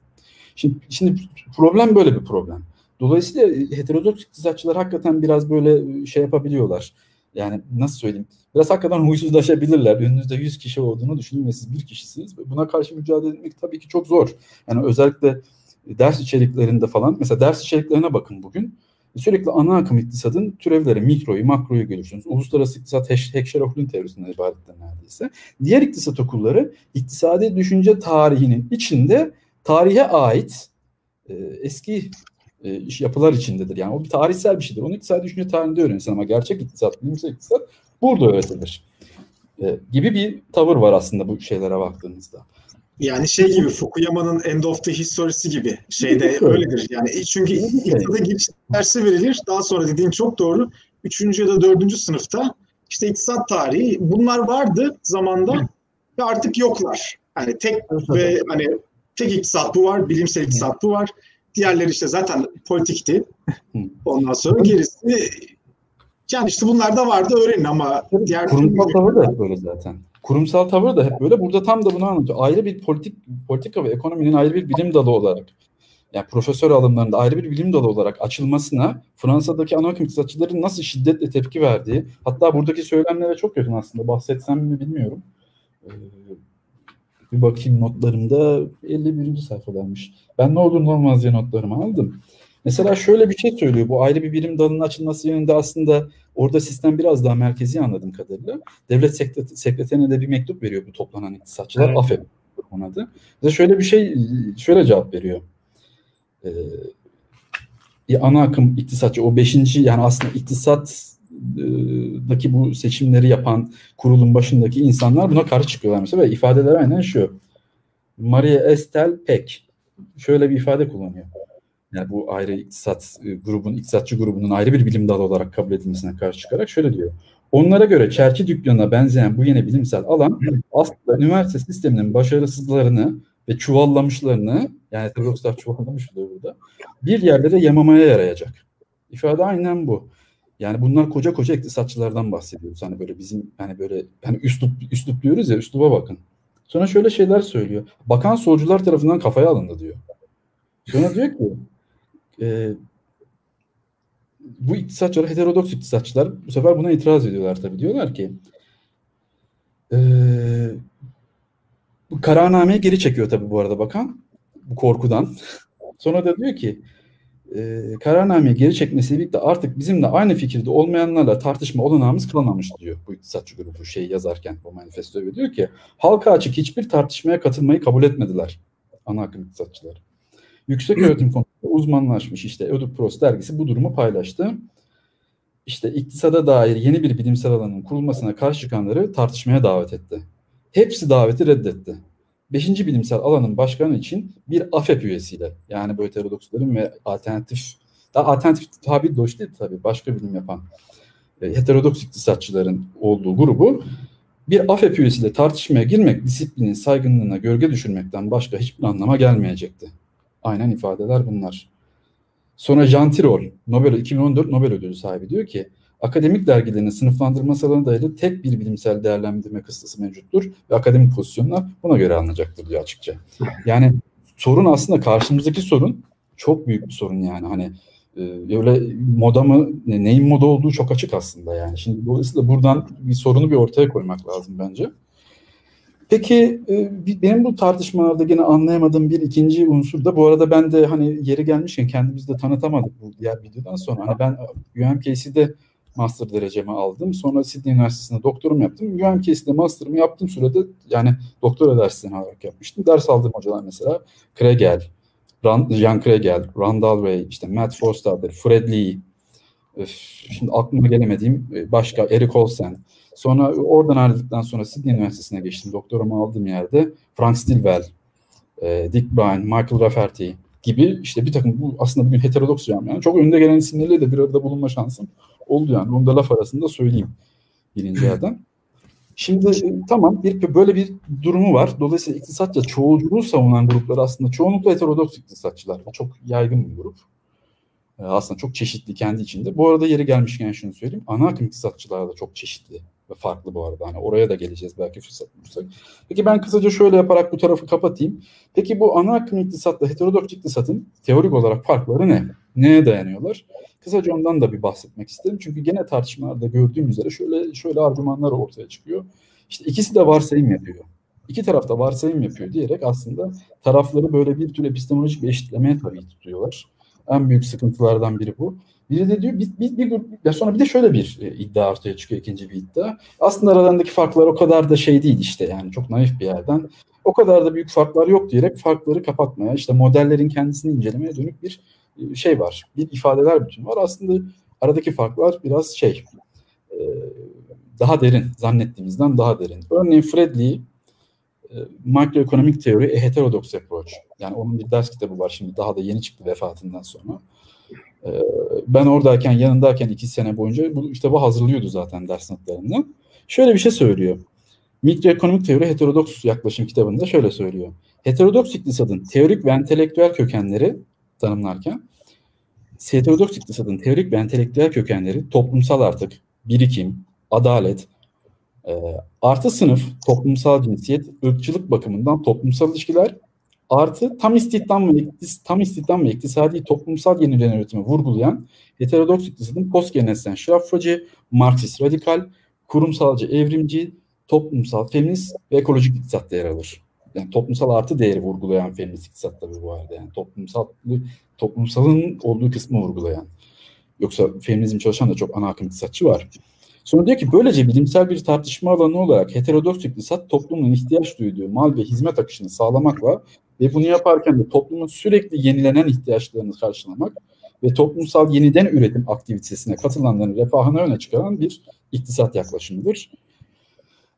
Şimdi, 0.55 0.75
şimdi 0.89 1.21
problem 1.57 1.95
böyle 1.95 2.15
bir 2.15 2.25
problem. 2.25 2.63
Dolayısıyla 2.99 3.77
heterodoks 3.77 4.23
iktisatçılar 4.23 4.77
hakikaten 4.77 5.21
biraz 5.21 5.49
böyle 5.49 6.05
şey 6.05 6.23
yapabiliyorlar. 6.23 6.93
Yani 7.35 7.61
nasıl 7.75 7.97
söyleyeyim? 7.97 8.27
Biraz 8.55 8.69
hakikaten 8.69 8.99
huysuzlaşabilirler. 8.99 9.95
Önünüzde 9.95 10.35
100 10.35 10.57
kişi 10.57 10.81
olduğunu 10.81 11.17
düşünün 11.17 11.47
ve 11.47 11.51
siz 11.51 11.73
bir 11.73 11.85
kişisiniz. 11.85 12.37
Buna 12.37 12.67
karşı 12.67 12.95
mücadele 12.95 13.29
etmek 13.29 13.61
tabii 13.61 13.79
ki 13.79 13.87
çok 13.87 14.07
zor. 14.07 14.29
Yani 14.67 14.85
özellikle 14.85 15.41
ders 15.87 16.19
içeriklerinde 16.19 16.87
falan. 16.87 17.15
Mesela 17.19 17.39
ders 17.39 17.61
içeriklerine 17.61 18.13
bakın 18.13 18.43
bugün. 18.43 18.75
Sürekli 19.15 19.51
ana 19.51 19.77
akım 19.77 19.97
iktisadın 19.97 20.51
türevleri, 20.51 21.01
mikroyu, 21.01 21.45
makroyu 21.45 21.87
görürsünüz. 21.87 22.23
Uluslararası 22.27 22.79
iktisat 22.79 23.09
Heckscher-Ohlin 23.09 23.87
teorisinden 23.87 24.31
ibarettir 24.31 24.73
neredeyse. 24.79 25.29
Diğer 25.63 25.81
iktisat 25.81 26.19
okulları 26.19 26.73
iktisadi 26.93 27.55
düşünce 27.55 27.99
tarihinin 27.99 28.67
içinde 28.71 29.31
tarihe 29.63 30.07
ait 30.07 30.69
e, 31.29 31.33
eski 31.61 32.11
e, 32.67 32.81
yapılar 32.99 33.33
içindedir. 33.33 33.77
Yani 33.77 33.93
o 33.93 34.03
bir 34.03 34.09
tarihsel 34.09 34.59
bir 34.59 34.63
şeydir. 34.63 34.81
Onu 34.81 34.95
iktisadi 34.95 35.23
düşünce 35.23 35.47
tarihinde 35.47 35.81
öğrenirsin 35.81 36.11
ama 36.11 36.23
gerçek 36.23 36.61
iktisat, 36.61 37.03
bilimsel 37.03 37.29
iktisat 37.29 37.61
burada 38.01 38.25
öğretilir. 38.25 38.83
E, 39.61 39.79
gibi 39.91 40.13
bir 40.13 40.41
tavır 40.53 40.75
var 40.75 40.93
aslında 40.93 41.27
bu 41.27 41.39
şeylere 41.39 41.77
baktığımızda. 41.79 42.37
Yani 42.99 43.29
şey 43.29 43.55
gibi 43.55 43.69
Fukuyama'nın 43.69 44.39
End 44.39 44.63
of 44.63 44.83
the 44.83 44.93
History'si 44.93 45.49
gibi 45.49 45.77
şeyde 45.89 46.37
öyledir. 46.41 46.87
Yani 46.89 47.25
çünkü 47.25 47.53
iktisada 47.53 48.17
giriş 48.17 48.49
dersi 48.73 49.05
verilir. 49.05 49.39
Daha 49.47 49.63
sonra 49.63 49.87
dediğin 49.87 50.11
çok 50.11 50.39
doğru. 50.39 50.69
Üçüncü 51.03 51.41
ya 51.41 51.47
da 51.47 51.61
dördüncü 51.61 51.97
sınıfta 51.97 52.53
işte 52.89 53.07
iktisat 53.07 53.47
tarihi 53.47 53.97
bunlar 53.99 54.39
vardı 54.39 54.97
zamanda 55.03 55.69
ve 56.19 56.23
artık 56.23 56.57
yoklar. 56.57 57.17
Hani 57.35 57.57
tek 57.57 57.75
ve 58.09 58.41
hani 58.47 58.65
tek 59.15 59.33
iktisat 59.33 59.75
bu 59.75 59.83
var, 59.83 60.09
bilimsel 60.09 60.43
iktisat 60.43 60.83
bu 60.83 60.91
var. 60.91 61.09
Diğerleri 61.55 61.89
işte 61.89 62.07
zaten 62.07 62.45
politikti. 62.67 63.23
Ondan 64.05 64.33
sonra 64.33 64.59
gerisi 64.59 65.07
yani 66.31 66.49
işte 66.49 66.67
bunlar 66.67 66.97
da 66.97 67.07
vardı 67.07 67.33
öğrenin 67.45 67.63
ama 67.63 68.03
diğer 68.25 68.47
kurumsal 68.47 68.87
tavır 68.87 69.15
da 69.15 69.27
hep 69.27 69.39
böyle 69.39 69.57
zaten. 69.57 69.97
Kurumsal 70.23 70.69
tavır 70.69 70.97
da 70.97 71.03
hep 71.03 71.21
böyle. 71.21 71.39
Burada 71.39 71.63
tam 71.63 71.85
da 71.85 71.93
bunu 71.93 72.05
anlatıyor. 72.05 72.37
Ayrı 72.41 72.65
bir 72.65 72.81
politik 72.81 73.17
politika 73.47 73.83
ve 73.83 73.89
ekonominin 73.89 74.33
ayrı 74.33 74.53
bir 74.53 74.69
bilim 74.69 74.93
dalı 74.93 75.11
olarak 75.11 75.47
yani 76.13 76.25
profesör 76.27 76.71
alımlarında 76.71 77.17
ayrı 77.17 77.37
bir 77.37 77.51
bilim 77.51 77.73
dalı 77.73 77.87
olarak 77.87 78.21
açılmasına 78.21 79.01
Fransa'daki 79.15 79.77
ana 79.77 79.91
iktisatçıların 79.91 80.61
nasıl 80.61 80.83
şiddetle 80.83 81.29
tepki 81.29 81.61
verdiği 81.61 82.05
hatta 82.23 82.53
buradaki 82.53 82.83
söylemlere 82.83 83.35
çok 83.35 83.57
yakın 83.57 83.73
aslında 83.73 84.07
bahsetsem 84.07 84.59
mi 84.59 84.79
bilmiyorum. 84.79 85.23
Bir 87.31 87.41
bakayım 87.41 87.81
notlarımda 87.81 88.61
51. 88.83 89.37
sayfadaymış. 89.37 90.13
Ben 90.37 90.55
ne 90.55 90.59
olur 90.59 90.83
ne 90.83 90.89
olmaz 90.89 91.21
diye 91.21 91.33
notlarımı 91.33 91.75
aldım. 91.75 92.21
Mesela 92.65 92.95
şöyle 92.95 93.29
bir 93.29 93.37
şey 93.37 93.51
söylüyor. 93.51 93.87
Bu 93.87 94.03
ayrı 94.03 94.23
bir 94.23 94.33
birim 94.33 94.59
dalının 94.59 94.79
açılması 94.79 95.27
yönünde 95.27 95.53
aslında 95.53 96.07
orada 96.35 96.59
sistem 96.59 96.97
biraz 96.97 97.25
daha 97.25 97.35
merkezi 97.35 97.81
anladığım 97.81 98.11
kadarıyla. 98.11 98.59
Devlet 98.89 99.17
sekreterine 99.59 100.09
de 100.09 100.21
bir 100.21 100.27
mektup 100.27 100.63
veriyor 100.63 100.83
bu 100.87 100.91
toplanan 100.91 101.33
iktisatçılar. 101.33 101.87
Evet. 101.87 101.97
AFEP 101.97 102.25
onun 102.71 102.91
adı. 102.91 103.07
Ve 103.43 103.49
şöyle 103.49 103.77
bir 103.79 103.83
şey, 103.83 104.15
şöyle 104.57 104.85
cevap 104.85 105.13
veriyor. 105.13 105.41
Ee, 106.45 106.49
ana 108.21 108.41
akım 108.41 108.77
iktisatçı, 108.77 109.23
o 109.23 109.35
beşinci 109.35 109.81
yani 109.81 110.01
aslında 110.01 110.33
iktisattaki 112.37 112.53
bu 112.53 112.75
seçimleri 112.75 113.27
yapan 113.27 113.71
kurulun 113.97 114.33
başındaki 114.33 114.81
insanlar 114.81 115.31
buna 115.31 115.45
karşı 115.45 115.67
çıkıyorlar 115.67 116.01
mesela 116.01 116.23
ve 116.23 116.29
ifadeler 116.29 116.75
aynen 116.75 117.01
şu. 117.01 117.39
Maria 118.17 118.71
Estel 118.71 119.17
Peck 119.25 119.63
şöyle 120.17 120.49
bir 120.49 120.55
ifade 120.55 120.89
kullanıyor 120.89 121.25
yani 121.93 122.09
bu 122.09 122.33
ayrı 122.33 122.53
iktisat 122.53 123.19
grubun, 123.45 123.73
iktisatçı 123.73 124.17
grubunun 124.17 124.49
ayrı 124.49 124.73
bir 124.73 124.85
bilim 124.85 125.09
dalı 125.09 125.23
olarak 125.23 125.53
kabul 125.53 125.71
edilmesine 125.71 126.15
karşı 126.15 126.39
çıkarak 126.39 126.69
şöyle 126.69 126.93
diyor. 126.93 127.11
Onlara 127.51 127.85
göre 127.85 128.11
çerçi 128.11 128.47
dükkanına 128.47 128.91
benzeyen 128.91 129.37
bu 129.37 129.45
yeni 129.45 129.67
bilimsel 129.67 130.03
alan 130.07 130.39
aslında 130.71 131.17
üniversite 131.17 131.59
sisteminin 131.59 132.13
başarısızlarını 132.13 133.15
ve 133.49 133.57
çuvallamışlarını 133.57 134.69
yani 134.91 135.09
heterodokslar 135.09 135.57
çuvallamış 135.57 136.09
oluyor 136.11 136.29
burada 136.29 136.57
bir 137.03 137.21
yerlere 137.21 137.59
yamamaya 137.59 138.05
yarayacak. 138.07 138.53
İfade 139.11 139.43
aynen 139.43 139.87
bu. 139.87 140.09
Yani 140.59 140.81
bunlar 140.81 141.09
koca 141.09 141.33
koca 141.33 141.53
iktisatçılardan 141.53 142.31
bahsediyoruz. 142.31 142.81
Hani 142.81 142.99
böyle 142.99 143.19
bizim 143.19 143.51
hani 143.57 143.79
böyle 143.79 144.05
hani 144.25 144.37
üslup 144.37 144.71
üslup 144.91 145.21
diyoruz 145.21 145.49
ya 145.49 145.57
üsluba 145.57 145.91
bakın. 145.91 146.17
Sonra 146.67 146.87
şöyle 146.87 147.09
şeyler 147.09 147.41
söylüyor. 147.41 147.87
Bakan 148.05 148.35
solcular 148.35 148.83
tarafından 148.83 149.19
kafaya 149.19 149.49
alındı 149.49 149.79
diyor. 149.79 149.95
Sonra 150.85 151.15
diyor 151.15 151.37
ki 151.37 151.53
e, 152.41 152.71
bu 154.59 154.75
iktisatçılar, 154.75 155.29
heterodoks 155.29 155.73
iktisatçılar 155.73 156.47
bu 156.47 156.51
sefer 156.51 156.77
buna 156.77 156.91
itiraz 156.91 157.25
ediyorlar 157.25 157.61
tabii. 157.61 157.79
Diyorlar 157.79 158.13
ki 158.13 158.31
e, 159.93 159.97
bu 162.11 162.21
kararnameyi 162.21 162.81
geri 162.81 162.99
çekiyor 162.99 163.29
tabii 163.29 163.49
bu 163.49 163.59
arada 163.59 163.79
bakan 163.79 164.21
bu 164.63 164.75
korkudan. 164.75 165.35
Sonra 165.99 166.25
da 166.25 166.37
diyor 166.37 166.55
ki 166.55 166.81
e, 167.55 167.81
kararnameyi 167.99 168.55
geri 168.55 168.75
çekmesiyle 168.75 169.19
birlikte 169.19 169.39
artık 169.39 169.79
bizimle 169.79 170.07
aynı 170.07 170.35
fikirde 170.35 170.69
olmayanlarla 170.69 171.39
tartışma 171.39 171.83
olanağımız 171.83 172.27
kalmamış 172.27 172.71
diyor 172.79 172.97
bu 173.07 173.13
iktisatçı 173.13 173.55
grubu 173.55 173.85
şeyi 173.85 174.11
yazarken 174.11 174.57
bu 174.63 174.71
manifestoyu 174.71 175.35
diyor 175.35 175.51
ki 175.53 175.69
halka 175.97 176.31
açık 176.31 176.57
hiçbir 176.57 176.89
tartışmaya 176.89 177.39
katılmayı 177.39 177.81
kabul 177.81 178.03
etmediler 178.03 178.59
ana 179.05 179.21
akım 179.21 179.43
iktisatçılar. 179.43 180.01
Yüksek 180.67 180.97
öğretim 180.97 181.31
konusunda 181.31 181.73
uzmanlaşmış 181.73 182.45
işte 182.45 182.65
Ödipros 182.65 183.21
dergisi 183.21 183.59
bu 183.59 183.67
durumu 183.67 183.95
paylaştı. 183.95 184.53
İşte 185.65 185.93
iktisada 185.93 186.47
dair 186.47 186.75
yeni 186.75 187.03
bir 187.03 187.17
bilimsel 187.17 187.51
alanın 187.51 187.81
kurulmasına 187.81 188.35
karşı 188.35 188.59
çıkanları 188.59 189.13
tartışmaya 189.13 189.63
davet 189.63 189.93
etti. 189.93 190.21
Hepsi 190.71 191.09
daveti 191.09 191.47
reddetti. 191.47 191.97
Beşinci 192.53 192.87
bilimsel 192.87 193.17
alanın 193.17 193.57
başkanı 193.57 193.97
için 193.97 194.35
bir 194.47 194.63
AFEP 194.71 195.03
üyesiyle 195.03 195.51
yani 195.69 195.97
bu 195.97 196.03
heterodoksların 196.03 196.75
ve 196.75 196.93
alternatif 197.05 197.73
daha 198.13 198.25
alternatif 198.25 198.81
tabir 198.81 199.15
de 199.15 199.21
hoş 199.21 199.39
değil 199.39 199.51
tabii 199.57 199.83
başka 199.83 200.15
bilim 200.15 200.35
yapan 200.35 200.61
e, 201.41 201.47
heterodoks 201.47 202.03
iktisatçıların 202.03 202.85
olduğu 202.99 203.35
grubu 203.35 203.83
bir 204.49 204.73
AFEP 204.73 204.99
üyesiyle 204.99 205.33
tartışmaya 205.33 205.83
girmek 205.83 206.23
disiplinin 206.23 206.73
saygınlığına 206.73 207.37
gölge 207.37 207.71
düşürmekten 207.71 208.31
başka 208.31 208.57
hiçbir 208.57 208.83
anlama 208.83 209.17
gelmeyecekti. 209.17 209.91
Aynen 210.43 210.71
ifadeler 210.71 211.27
bunlar. 211.27 211.69
Sonra 212.57 212.87
Jean 212.87 213.11
Tirole, 213.11 213.51
Nobel 213.67 213.93
2014 213.93 214.49
Nobel 214.49 214.73
ödülü 214.73 214.95
sahibi 214.95 215.29
diyor 215.29 215.45
ki 215.45 215.69
akademik 216.01 216.47
dergilerin 216.47 216.89
sınıflandırması 216.89 217.67
alanına 217.67 217.85
dayalı 217.85 218.15
tek 218.15 218.43
bir 218.43 218.59
bilimsel 218.59 219.03
değerlendirme 219.03 219.61
kıstası 219.61 220.01
mevcuttur 220.01 220.51
ve 220.69 220.75
akademik 220.75 221.15
pozisyonlar 221.15 221.63
buna 221.83 221.97
göre 221.97 222.13
alınacaktır 222.13 222.69
diyor 222.69 222.81
açıkça. 222.81 223.13
Yani 223.65 223.93
sorun 224.37 224.65
aslında 224.65 224.99
karşımızdaki 224.99 225.61
sorun 225.61 226.03
çok 226.37 226.67
büyük 226.67 226.87
bir 226.87 226.93
sorun 226.93 227.19
yani 227.19 227.47
hani 227.47 227.71
e, 228.17 228.57
öyle 228.57 228.93
moda 229.17 229.43
mı 229.43 229.69
neyin 229.85 230.27
moda 230.27 230.45
olduğu 230.45 230.71
çok 230.71 230.91
açık 230.91 231.13
aslında 231.13 231.55
yani. 231.55 231.77
Şimdi 231.77 232.05
dolayısıyla 232.05 232.47
buradan 232.47 232.87
bir 232.99 233.13
sorunu 233.13 233.51
bir 233.51 233.55
ortaya 233.55 233.89
koymak 233.89 234.27
lazım 234.27 234.59
bence. 234.59 234.89
Peki 236.09 236.61
e, 236.69 236.91
benim 237.21 237.43
bu 237.43 237.55
tartışmalarda 237.55 238.23
gene 238.23 238.41
anlayamadığım 238.41 239.09
bir 239.09 239.21
ikinci 239.21 239.67
unsur 239.67 240.05
da 240.05 240.15
bu 240.15 240.27
arada 240.27 240.51
ben 240.51 240.71
de 240.71 240.85
hani 240.85 241.29
yeri 241.29 241.45
gelmişken 241.45 241.87
kendimizi 241.87 242.27
de 242.27 242.37
tanıtamadık 242.37 243.01
bu 243.01 243.11
diğer 243.19 243.43
videodan 243.43 243.75
sonra. 243.75 244.07
Hani 244.07 244.19
ben 244.19 244.37
UMKC'de 244.75 245.53
master 245.97 246.29
derecemi 246.29 246.71
aldım. 246.71 247.13
Sonra 247.13 247.43
Sydney 247.43 247.73
Üniversitesi'nde 247.73 248.23
doktorum 248.23 248.61
yaptım. 248.61 248.87
UMKC'de 248.87 249.51
master'ımı 249.53 249.97
yaptığım 249.97 250.29
sürede 250.29 250.59
yani 250.89 251.15
doktora 251.41 251.77
derslerini 251.77 252.17
alarak 252.17 252.43
yapmıştım. 252.43 252.85
Ders 252.85 253.09
aldığım 253.09 253.31
hocalar 253.33 253.63
mesela 253.63 254.01
Kregel, 254.35 254.83
Jan 255.69 256.01
Kregel, 256.01 256.45
Randall 256.57 256.97
Way, 256.97 257.25
işte 257.29 257.47
Matt 257.47 257.75
Forstater, 257.75 258.31
Fred 258.31 258.69
Lee, 258.69 258.97
şimdi 259.85 260.51
aklıma 260.51 260.87
gelemediğim 260.87 261.47
e, 261.55 261.71
başka 261.71 262.03
Eric 262.03 262.39
Olsen. 262.39 262.77
Sonra 263.15 263.53
oradan 263.53 263.97
ayrıldıktan 263.97 264.41
sonra 264.41 264.65
Sydney 264.65 264.93
Üniversitesi'ne 264.93 265.39
geçtim. 265.39 265.71
Doktoramı 265.71 266.15
aldığım 266.15 266.47
yerde 266.47 266.89
Frank 267.13 267.37
Stilwell, 267.37 267.83
e, 268.61 268.89
Dick 268.93 269.11
Bryan, 269.11 269.41
Michael 269.41 269.79
Rafferty 269.79 270.29
gibi 270.63 270.99
işte 271.03 271.25
bir 271.25 271.31
takım 271.31 271.61
bu 271.61 271.75
aslında 271.79 272.07
bugün 272.07 272.19
heterodoks 272.19 272.67
yani 272.67 273.01
çok 273.01 273.17
önde 273.17 273.39
gelen 273.39 273.57
isimlerle 273.57 274.01
de 274.01 274.11
bir 274.11 274.19
arada 274.19 274.43
bulunma 274.43 274.69
şansım 274.69 275.07
oldu 275.47 275.71
yani. 275.71 275.95
Onu 275.95 276.05
da 276.05 276.15
laf 276.15 276.31
arasında 276.31 276.67
söyleyeyim 276.67 277.09
birinci 277.75 278.05
yerden. 278.05 278.45
Şimdi 279.15 279.49
e, 279.49 279.85
tamam 279.89 280.23
bir 280.23 280.55
böyle 280.55 280.75
bir 280.75 280.93
durumu 281.23 281.53
var. 281.53 281.79
Dolayısıyla 281.79 282.19
iktisatça 282.19 282.61
çoğulculuğu 282.61 283.23
savunan 283.23 283.67
gruplar 283.67 283.97
aslında 283.97 284.31
çoğunlukla 284.31 284.71
heterodoks 284.71 285.17
iktisatçılar. 285.17 285.81
Çok 285.93 286.07
yaygın 286.25 286.69
bir 286.71 286.75
grup. 286.75 286.97
E, 287.99 288.03
aslında 288.03 288.37
çok 288.37 288.55
çeşitli 288.55 288.93
kendi 288.93 289.21
içinde. 289.21 289.57
Bu 289.57 289.69
arada 289.69 289.87
yeri 289.87 290.05
gelmişken 290.05 290.51
şunu 290.51 290.73
söyleyeyim. 290.73 291.03
Ana 291.07 291.27
akım 291.27 291.47
iktisatçılar 291.47 292.09
da 292.09 292.13
çok 292.13 292.35
çeşitli 292.35 292.81
ve 293.09 293.13
farklı 293.15 293.53
bu 293.53 293.65
arada. 293.65 293.87
Hani 293.87 293.97
oraya 293.97 294.29
da 294.29 294.35
geleceğiz 294.35 294.77
belki 294.77 295.01
fırsat 295.01 295.35
bulursak. 295.37 295.63
Peki 296.09 296.25
ben 296.25 296.41
kısaca 296.41 296.69
şöyle 296.69 296.95
yaparak 296.95 297.33
bu 297.33 297.37
tarafı 297.37 297.65
kapatayım. 297.65 298.21
Peki 298.53 298.79
bu 298.79 298.97
ana 298.97 299.15
akım 299.15 299.39
iktisatla 299.39 299.89
heterodoks 299.89 300.33
iktisatın 300.33 300.89
teorik 301.03 301.33
olarak 301.33 301.65
farkları 301.65 302.09
ne? 302.09 302.25
Neye 302.55 302.85
dayanıyorlar? 302.85 303.45
Kısaca 303.79 304.13
ondan 304.13 304.41
da 304.41 304.53
bir 304.53 304.61
bahsetmek 304.61 305.09
isterim. 305.09 305.37
Çünkü 305.41 305.61
gene 305.61 305.85
tartışmalarda 305.85 306.47
gördüğüm 306.47 306.89
üzere 306.89 307.09
şöyle 307.09 307.53
şöyle 307.53 307.79
argümanlar 307.79 308.31
ortaya 308.31 308.67
çıkıyor. 308.67 309.05
İşte 309.49 309.65
ikisi 309.65 309.95
de 309.95 310.07
varsayım 310.07 310.51
yapıyor. 310.51 310.85
İki 311.27 311.43
taraf 311.43 311.69
da 311.69 311.79
varsayım 311.79 312.21
yapıyor 312.21 312.53
diyerek 312.53 312.83
aslında 312.83 313.31
tarafları 313.63 314.13
böyle 314.13 314.39
bir 314.39 314.53
tür 314.53 314.65
epistemolojik 314.65 315.23
bir 315.23 315.29
eşitlemeye 315.29 315.77
tabii 315.77 316.07
tutuyorlar. 316.07 316.65
En 317.07 317.29
büyük 317.29 317.45
sıkıntılardan 317.45 318.19
biri 318.19 318.37
bu. 318.37 318.57
Biri 318.89 319.09
de 319.09 319.21
diyor 319.21 319.39
bir, 319.39 319.49
bir, 319.59 319.77
bir 319.77 319.89
grup 319.89 320.35
sonra 320.35 320.53
bir 320.53 320.59
de 320.59 320.65
şöyle 320.65 320.93
bir 320.93 321.17
e, 321.21 321.35
iddia 321.35 321.71
ortaya 321.71 321.97
çıkıyor 321.97 322.21
ikinci 322.21 322.49
bir 322.49 322.55
iddia. 322.55 322.97
Aslında 323.19 323.51
aralarındaki 323.51 323.91
farklar 323.91 324.27
o 324.27 324.35
kadar 324.35 324.69
da 324.69 324.75
şey 324.75 325.03
değil 325.03 325.19
işte 325.19 325.45
yani 325.45 325.71
çok 325.71 325.89
naif 325.89 326.19
bir 326.19 326.25
yerden. 326.25 326.69
O 327.05 327.13
kadar 327.13 327.45
da 327.45 327.55
büyük 327.55 327.69
farklar 327.69 328.07
yok 328.07 328.31
diyerek 328.31 328.57
farkları 328.57 329.03
kapatmaya 329.03 329.53
işte 329.53 329.73
modellerin 329.73 330.29
kendisini 330.29 330.71
incelemeye 330.71 331.15
dönük 331.15 331.43
bir 331.43 331.61
e, 331.97 332.15
şey 332.15 332.39
var. 332.39 332.63
Bir 332.77 332.91
ifadeler 332.91 333.47
bütün 333.47 333.65
var. 333.65 333.77
Aslında 333.77 334.23
aradaki 334.61 334.91
farklar 334.91 335.35
biraz 335.43 335.75
şey 335.75 336.03
e, 336.71 336.77
daha 337.79 338.01
derin 338.01 338.25
zannettiğimizden 338.37 339.17
daha 339.17 339.39
derin. 339.39 339.63
Örneğin 339.71 340.01
Fred 340.01 340.39
Lee 340.39 340.59
Macroeconomic 341.85 342.59
Theory 342.59 342.97
a 342.97 342.99
Heterodox 342.99 343.55
Approach. 343.55 343.91
Yani 344.19 344.35
onun 344.35 344.59
bir 344.59 344.71
ders 344.71 344.89
kitabı 344.89 345.19
var 345.19 345.29
şimdi 345.29 345.57
daha 345.57 345.75
da 345.75 345.81
yeni 345.81 346.01
çıktı 346.01 346.25
vefatından 346.25 346.81
sonra. 346.81 347.19
Ee, 348.05 348.21
ben 348.67 348.85
oradayken 348.85 349.31
yanındayken 349.31 349.89
iki 349.89 350.07
sene 350.07 350.37
boyunca 350.37 350.75
bu 350.75 350.91
kitabı 350.91 351.17
hazırlıyordu 351.17 351.67
zaten 351.67 352.07
ders 352.07 352.31
notlarından. 352.31 352.95
Şöyle 353.27 353.53
bir 353.53 353.59
şey 353.59 353.71
söylüyor. 353.71 354.17
Mikroekonomik 354.83 355.45
teori 355.45 355.65
heterodoks 355.65 356.25
yaklaşım 356.25 356.67
kitabında 356.67 357.05
şöyle 357.05 357.31
söylüyor. 357.31 357.73
Heterodoks 358.03 358.55
iktisadın 358.55 359.03
teorik 359.03 359.45
ve 359.45 359.51
entelektüel 359.51 360.13
kökenleri 360.13 360.75
tanımlarken 361.19 361.83
heterodoks 362.91 363.37
iktisadın 363.37 363.77
teorik 363.77 364.11
ve 364.11 364.17
entelektüel 364.17 364.71
kökenleri 364.71 365.29
toplumsal 365.29 365.81
artık, 365.81 366.13
birikim, 366.45 367.05
adalet, 367.31 367.87
e, 368.67 368.73
artı 369.21 369.51
sınıf, 369.51 369.81
toplumsal 370.05 370.63
cinsiyet, 370.63 371.05
ırkçılık 371.25 371.71
bakımından 371.71 372.23
toplumsal 372.23 372.71
ilişkiler 372.71 373.15
Artı 373.69 374.17
tam 374.17 374.35
istihdam 374.35 374.97
ve 374.97 375.09
tam 375.43 375.61
istihdam 375.61 376.03
ve 376.03 376.11
iktisadi 376.11 376.63
toplumsal 376.63 377.21
yeniden 377.21 377.57
üretimi 377.57 377.83
vurgulayan 377.83 378.47
heterodoks 378.77 379.27
iktisadın 379.27 379.69
postgeleneksel 379.69 380.35
şirafacı, 380.35 381.07
Marksist 381.31 381.81
radikal, 381.81 382.25
kurumsalcı 382.67 383.25
evrimci, 383.25 383.95
toplumsal 384.27 384.87
feminist 384.87 385.35
ve 385.51 385.57
ekolojik 385.57 385.97
iktisatta 385.97 386.35
yer 386.35 386.45
alır. 386.45 386.81
Yani 387.15 387.29
toplumsal 387.29 387.69
artı 387.69 387.99
değeri 387.99 388.21
vurgulayan 388.21 388.73
feminist 388.73 389.05
iktisat 389.07 389.41
tabii 389.41 389.61
bu 389.61 389.73
arada. 389.73 389.93
Yani 389.95 390.09
toplumsal 390.09 390.67
toplumsalın 391.37 392.19
olduğu 392.23 392.51
kısmı 392.51 392.81
vurgulayan. 392.81 393.27
Yoksa 393.99 394.27
feminizm 394.41 394.77
çalışan 394.77 395.09
da 395.09 395.13
çok 395.13 395.37
ana 395.37 395.47
akım 395.47 395.67
iktisatçı 395.67 396.05
var. 396.05 396.29
Sonra 396.83 397.05
diyor 397.05 397.17
ki 397.17 397.31
böylece 397.31 397.67
bilimsel 397.67 398.09
bir 398.09 398.23
tartışma 398.23 398.71
alanı 398.71 398.97
olarak 398.99 399.35
heterodoks 399.35 399.85
iktisat 399.85 400.29
toplumun 400.29 400.71
ihtiyaç 400.71 401.19
duyduğu 401.19 401.49
mal 401.49 401.77
ve 401.77 401.81
hizmet 401.81 402.19
akışını 402.19 402.49
sağlamakla 402.49 403.23
ve 403.61 403.73
bunu 403.73 403.85
yaparken 403.85 404.39
de 404.39 404.49
toplumun 404.49 404.87
sürekli 404.87 405.47
yenilenen 405.47 405.87
ihtiyaçlarını 405.87 406.53
karşılamak 406.53 407.17
ve 407.63 407.73
toplumsal 407.73 408.33
yeniden 408.33 408.65
üretim 408.65 409.05
aktivitesine 409.07 409.75
katılanların 409.75 410.35
refahını 410.35 410.79
öne 410.79 410.99
çıkaran 410.99 411.39
bir 411.39 411.61
iktisat 411.91 412.35
yaklaşımıdır. 412.35 413.11